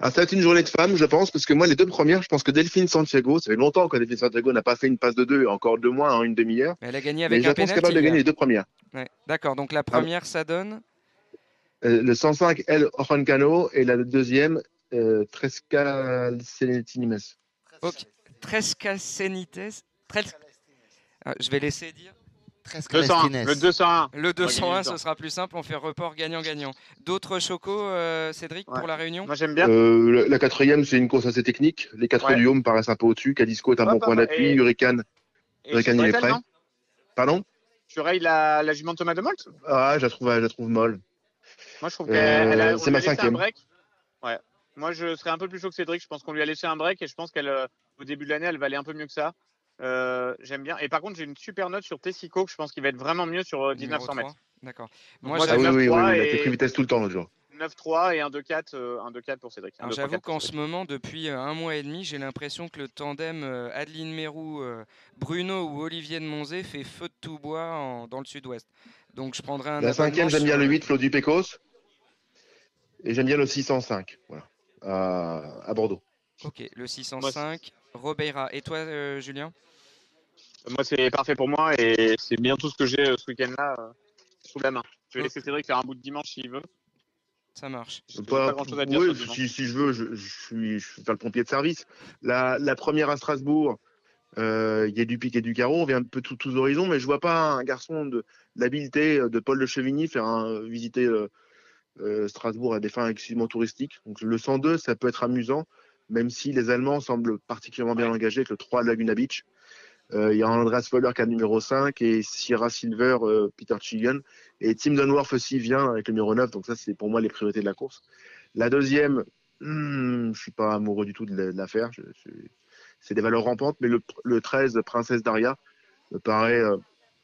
[0.00, 1.86] Ah, ça va être une journée de femmes, je pense, parce que moi, les deux
[1.86, 4.88] premières, je pense que Delphine Santiago, ça fait longtemps que Delphine Santiago n'a pas fait
[4.88, 6.74] une passe de deux, encore deux mois en une demi-heure.
[6.82, 7.74] Mais Elle a gagné Mais avec je un pense penalty.
[7.76, 8.64] capable de gagner les deux premières.
[8.92, 10.80] Ouais, D'accord, donc la première, ça donne
[11.84, 14.60] Euh, le 105, El Oroncano, et la deuxième,
[14.92, 17.18] euh, Tresca Senetinimes.
[17.82, 18.04] Ok.
[18.40, 19.84] Tresca Cenites.
[20.08, 20.34] Tres-
[21.24, 22.12] Ah, je vais laisser dire.
[22.90, 24.08] 201, le 201.
[24.14, 25.56] Le 201, On va gagner ce sera plus simple.
[25.56, 26.70] On fait report gagnant-gagnant.
[27.00, 29.26] D'autres chocos, euh, Cédric, pour la réunion?
[29.26, 29.68] Moi, j'aime bien.
[29.68, 31.88] Euh, la- la quatrième, c'est une course assez technique.
[31.94, 32.36] Les quatre Ouais.
[32.36, 33.34] du Home paraissent un peu au-dessus.
[33.34, 34.44] Cadisco est un Ouais, bon pas point d'appui.
[34.46, 35.02] Et- Hurricane,
[35.64, 36.30] Hurricane, il est prêt.
[36.30, 36.42] non?
[37.16, 37.44] Pardon?
[37.88, 39.36] Tu rayes la, la jument Thomas de Molt
[39.66, 41.00] Ah, je la trouve, je la trouve molle.
[41.82, 42.12] Moi, je trouve Euh,
[42.50, 43.34] qu'elle a, on c'est ma cinquième.
[43.34, 43.56] break.
[44.22, 44.38] Ouais.
[44.76, 46.02] Moi, je serais un peu plus chaud que Cédric.
[46.02, 47.66] Je pense qu'on lui a laissé un break et je pense qu'elle, euh,
[48.00, 49.32] au début de l'année, elle valait un peu mieux que ça.
[49.80, 50.78] Euh, J'aime bien.
[50.78, 52.96] Et par contre, j'ai une super note sur Tessico que je pense qu'il va être
[52.96, 54.28] vraiment mieux sur euh, Numéro 1900 mètres.
[54.30, 54.88] 3, D'accord.
[55.22, 56.86] Moi, moi, Ah oui, oui, oui, 9-3 oui, il a et- pris vitesse tout le
[56.86, 57.30] temps l'autre jour.
[57.58, 59.74] 9-3 et un 2-4 euh, un 2-4 pour Cédric.
[59.78, 62.68] Un Alors, 2-3-4 J'avoue qu'en ce moment, depuis euh, un mois et demi, j'ai l'impression
[62.68, 64.84] que le tandem euh, Adeline Mérou, euh,
[65.18, 68.66] Bruno ou Olivier de Monzé fait feu de tout bois en- dans le sud-ouest.
[69.14, 71.58] Donc je prendrai un La cinquième, j'aime bien le 8, Flo du Pecos.
[73.04, 74.44] Et j'aime bien le 605, voilà,
[74.82, 76.02] à, à Bordeaux.
[76.44, 78.48] Ok, le 605, Robeira.
[78.52, 79.52] Et toi, euh, Julien?
[80.68, 83.76] Moi, c'est parfait pour moi et c'est bien tout ce que j'ai euh, ce week-end-là
[83.78, 83.88] euh,
[84.44, 84.82] sous la main.
[85.10, 86.62] Je vais laisser Cédric faire un bout de dimanche s'il veut.
[87.54, 88.02] Ça marche.
[88.08, 89.36] J'ai pas grand-chose à dire oui, sur le dimanche.
[89.36, 91.86] si, si je veux, je, je suis, je vais faire le pompier de service.
[92.22, 93.78] La, la première à Strasbourg,
[94.38, 96.56] euh, il y a du pic et du carreau, on vient un peu tous tous
[96.56, 98.24] horizons, mais je vois pas un garçon de
[98.56, 101.08] l'habileté de Paul de Chevigny faire un, visiter
[102.00, 104.00] euh, Strasbourg à des fins exclusivement touristiques.
[104.06, 105.66] Donc le 102, ça peut être amusant,
[106.08, 109.44] même si les Allemands semblent particulièrement bien engagés avec le 3 Laguna Beach.
[110.12, 113.48] Euh, il y a Andreas Voller qui a le numéro 5 et Sierra Silver, euh,
[113.56, 114.18] Peter Chigan.
[114.60, 116.50] Et Tim Dunworth aussi vient avec le numéro 9.
[116.50, 118.02] Donc ça, c'est pour moi les priorités de la course.
[118.54, 119.24] La deuxième,
[119.60, 121.90] hmm, je suis pas amoureux du tout de la- de l'affaire.
[123.00, 125.56] C'est des valeurs rampantes, mais le, le 13, Princesse Daria,
[126.10, 126.62] me paraît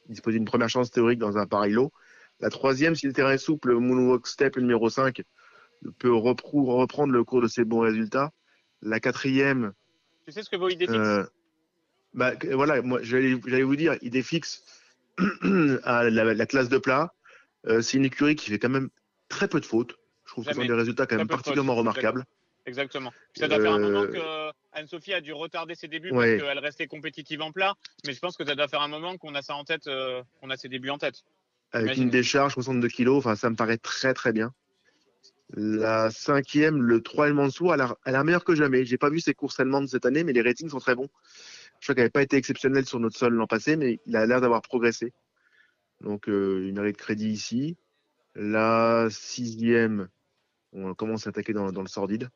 [0.07, 1.91] disposer d'une première chance théorique dans un pareil lot.
[2.39, 5.21] La troisième, si le terrain est souple, Moonwalk Step, numéro 5,
[5.97, 8.31] peut reprendre le cours de ses bons résultats.
[8.81, 9.73] La quatrième,
[10.25, 10.97] Tu sais ce que vaut Idéfix?
[10.97, 11.25] Euh,
[12.13, 14.63] bah, voilà, moi j'allais vous dire, idée fixe
[15.83, 17.13] à la, la classe de plat.
[17.67, 18.89] Euh, c'est une écurie qui fait quand même
[19.27, 19.95] très peu de fautes.
[20.25, 22.23] Je trouve que ce sont des résultats quand même particulièrement remarquables.
[22.65, 23.11] Exactement.
[23.33, 26.37] Puis ça doit faire un moment Euh, que Anne-Sophie a dû retarder ses débuts Ouais.
[26.37, 27.73] parce qu'elle restait compétitive en plat.
[28.05, 30.21] Mais je pense que ça doit faire un moment qu'on a ça en tête, euh,
[30.39, 31.23] qu'on a ses débuts en tête.
[31.71, 34.53] Avec une décharge 62 kg, enfin, ça me paraît très très bien.
[35.51, 38.85] La cinquième, le 3 El Mansour, elle a, elle a meilleure que jamais.
[38.85, 41.09] J'ai pas vu ses courses allemandes cette année, mais les ratings sont très bons.
[41.79, 44.25] Je crois qu'elle n'avait pas été exceptionnelle sur notre sol l'an passé, mais il a
[44.25, 45.11] l'air d'avoir progressé.
[46.01, 47.77] Donc, euh, il mérite crédit ici.
[48.35, 50.07] La sixième,
[50.71, 52.29] on commence à attaquer dans, dans le sordide.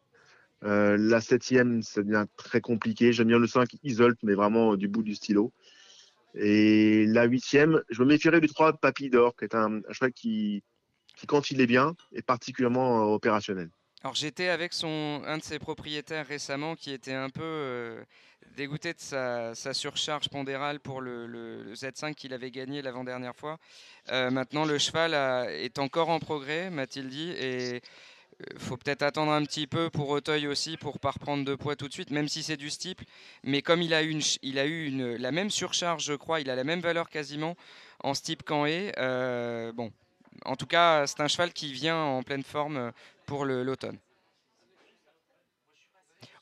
[0.64, 3.12] Euh, la septième, ça devient très compliqué.
[3.12, 5.52] J'aime bien le 5, Isolt, mais vraiment euh, du bout du stylo.
[6.36, 10.14] Et la huitième, je me méfierais du 3, Papy d'Or, qui est un, un cheval
[10.14, 10.64] qui,
[11.18, 13.70] qui, quand il est bien, est particulièrement euh, opérationnel.
[14.04, 18.04] Alors j'étais avec son, un de ses propriétaires récemment qui était un peu euh,
[18.58, 23.60] dégoûté de sa, surcharge pondérale pour le, le- le Z5 qu'il avait gagné l'avant-dernière fois.
[24.12, 25.14] Euh, maintenant le cheval
[25.54, 27.34] est encore en progrès, m'a-t-il dit,
[28.58, 31.88] faut peut-être attendre un petit peu pour Auteuil aussi pour pas reprendre de poids tout
[31.88, 33.06] de suite, même si c'est du steeple.
[33.44, 36.50] Mais comme il a une, il a eu une, la même surcharge, je crois, il
[36.50, 37.56] a la même valeur quasiment
[38.04, 38.92] en steeple qu'en haie.
[38.98, 39.92] euh, bon,
[40.46, 42.92] en tout cas, c'est un cheval qui vient en pleine forme
[43.26, 43.98] pour l'automne.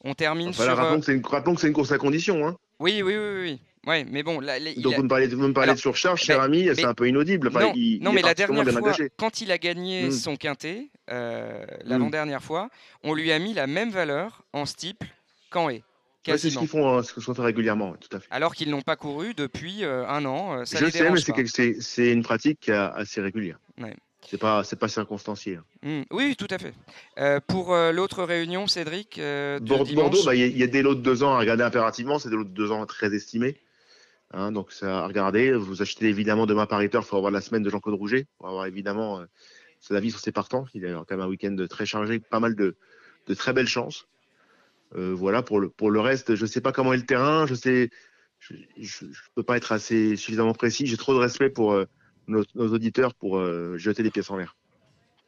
[0.03, 0.75] On termine Enfin, sur.
[0.75, 2.47] rappelons euh, que c'est une, rappelons que c'est une course à condition.
[2.47, 2.57] Hein.
[2.79, 3.41] Oui, oui, oui, oui.
[3.41, 3.61] oui.
[3.87, 5.81] Ouais, mais bon, là, il Donc a- vous me parlez, vous me parlez Alors, de
[5.81, 7.47] surcharge, cher ben, ami, c'est un peu inaudible.
[7.47, 10.11] Enfin, non, il, non, il mais la dernière fois, quand il a gagné Mm.
[10.11, 12.69] son quintet, euh, l'avant-dernière fois,
[13.03, 15.07] on lui a mis la même valeur en steeple
[15.49, 15.83] qu'en haie,
[16.27, 18.27] Ouais, c'est ce qu'ils font, hein, ce qu'ils font régulièrement, tout à fait.
[18.29, 20.59] Alors qu'ils n'ont pas couru depuis euh, un an.
[20.59, 23.57] euh, ça Je les sais, mais c'est une pratique assez régulière.
[23.79, 23.95] Ouais.
[24.29, 25.55] C'est pas, c'est pas circonstancié.
[25.55, 25.63] hein.
[25.81, 26.75] Mm, Oui, tout à fait.
[27.17, 30.83] Euh, pour euh, l'autre réunion, Cédric, euh, de Bordeaux, bah, il y, y a des
[30.83, 32.19] lots de deux ans à regarder impérativement.
[32.19, 33.57] C'est des lots de deux ans très estimés.
[34.33, 35.51] Hein, donc, c'est à regarder.
[35.51, 38.27] Vous achetez évidemment demain par il faut avoir la semaine de Jean-Claude Rouget.
[38.37, 39.25] Pour avoir évidemment euh,
[39.79, 40.65] son avis sur ses partants.
[40.73, 42.75] Il a quand même un week-end très chargé, pas mal de,
[43.27, 44.07] de très belles chances.
[44.95, 47.45] Euh, voilà, pour le, pour le reste, je sais pas comment est le terrain.
[47.45, 47.89] Je sais,
[48.39, 50.85] je, je, je peux pas être assez suffisamment précis.
[50.87, 51.85] J'ai trop de respect pour euh,
[52.27, 54.55] nos, nos auditeurs pour euh, jeter des pièces en l'air.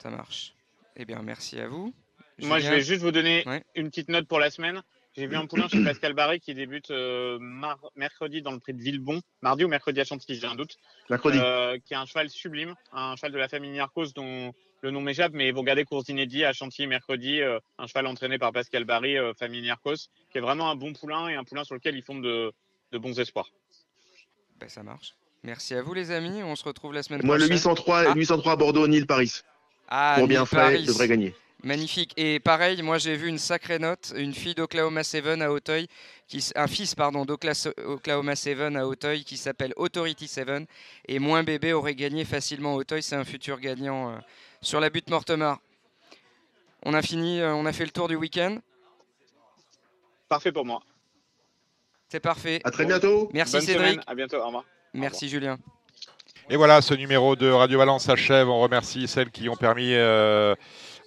[0.01, 0.53] ça marche.
[0.95, 1.93] Eh bien, merci à vous.
[2.41, 3.63] Moi, je vais juste vous donner Ouais.
[3.75, 4.81] une petite note pour la semaine.
[5.15, 8.73] J'ai vu un poulain chez Pascal Barré qui débute euh, mar- mercredi dans le prix
[8.73, 10.75] de Villebon, mardi ou mercredi à Chantilly, j'ai un doute.
[11.09, 11.37] Mercredi.
[11.39, 15.01] Euh, qui est un cheval sublime, un cheval de la famille Niarchos dont le nom
[15.01, 18.85] m'échappe, mais vous regardez course inédit à Chantilly mercredi, euh, un cheval entraîné par Pascal
[18.85, 21.95] Barry, euh, famille Niarchos, qui est vraiment un bon poulain et un poulain sur lequel
[21.95, 22.51] ils font de,
[22.91, 23.49] de bons espoirs.
[24.59, 25.13] Ben, ça marche.
[25.43, 26.41] Merci à vous, les amis.
[26.41, 27.57] On se retrouve la semaine Moi, le prochaine.
[27.57, 28.13] 803, Ah.
[28.15, 29.41] 803 Bordeaux, Nîmes, Paris.
[29.89, 30.85] Ah, pour bien Neil frais, Paris.
[30.85, 31.35] devrait gagner.
[31.63, 32.11] Magnifique.
[32.17, 35.87] Et pareil, moi j'ai vu une sacrée note, une fille d'Oklahoma 7 à Auteuil,
[36.27, 40.67] qui, un fils pardon d'Oklahoma 7 à Auteuil qui s'appelle Authority 7
[41.07, 44.17] et moins bébé aurait gagné facilement Auteuil, c'est un futur gagnant euh,
[44.61, 45.59] sur la butte Mortemar.
[46.85, 48.57] On a fini, euh, on a fait le tour du week-end.
[50.27, 50.81] Parfait pour moi.
[52.09, 52.59] C'est parfait.
[52.65, 53.29] À très bientôt.
[53.33, 53.87] Merci Bonne Cédric.
[53.87, 54.65] semaine, à bientôt, au revoir.
[54.93, 55.57] Merci Julien.
[56.49, 58.49] Et voilà, ce numéro de Radio Balance s'achève.
[58.49, 59.93] On remercie celles qui ont permis.
[59.93, 60.55] Euh,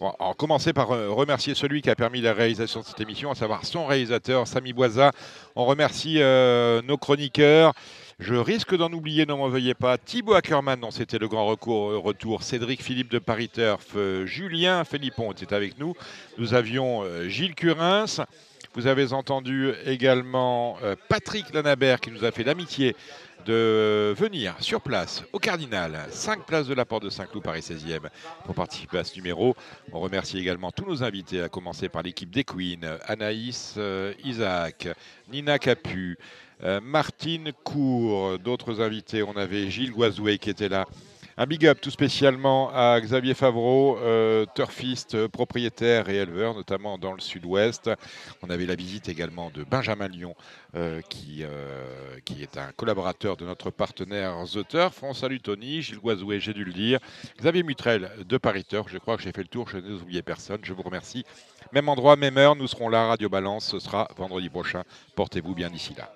[0.00, 3.30] on va commencer par euh, remercier celui qui a permis la réalisation de cette émission,
[3.30, 5.12] à savoir son réalisateur, Samy Boisa.
[5.54, 7.72] On remercie euh, nos chroniqueurs.
[8.18, 9.98] Je risque d'en oublier, ne m'en veuillez pas.
[9.98, 12.42] Thibaut Ackermann, dont c'était le grand recours, euh, retour.
[12.42, 13.96] Cédric Philippe de Paris Turf.
[14.24, 15.94] Julien Philippon était avec nous.
[16.38, 18.24] Nous avions Gilles Curins.
[18.74, 20.76] Vous avez entendu également
[21.08, 22.94] Patrick Lanabert qui nous a fait l'amitié
[23.46, 28.08] de venir sur place au Cardinal, 5 places de la Porte de Saint-Cloud, Paris 16e,
[28.44, 29.54] pour participer à ce numéro.
[29.92, 34.88] On remercie également tous nos invités, à commencer par l'équipe des Queens, Anaïs euh, Isaac,
[35.30, 36.18] Nina Capu,
[36.64, 39.22] euh, Martine Cour, d'autres invités.
[39.22, 40.84] On avait Gilles Guazoué qui était là.
[41.38, 46.96] Un big up tout spécialement à Xavier Favreau, euh, turfiste, euh, propriétaire et éleveur, notamment
[46.96, 47.90] dans le sud-ouest.
[48.42, 50.34] On avait la visite également de Benjamin Lyon,
[50.76, 51.44] euh, qui,
[52.24, 55.02] qui est un collaborateur de notre partenaire The Turf.
[55.02, 57.00] On salue Tony, Gilles Guazoué, j'ai dû le dire.
[57.38, 60.22] Xavier Mutrel de Paris Turf, je crois que j'ai fait le tour, je n'ai oublié
[60.22, 60.60] personne.
[60.62, 61.26] Je vous remercie.
[61.70, 64.84] Même endroit, même heure, nous serons là, Radio Balance, ce sera vendredi prochain.
[65.14, 66.15] Portez-vous bien d'ici là.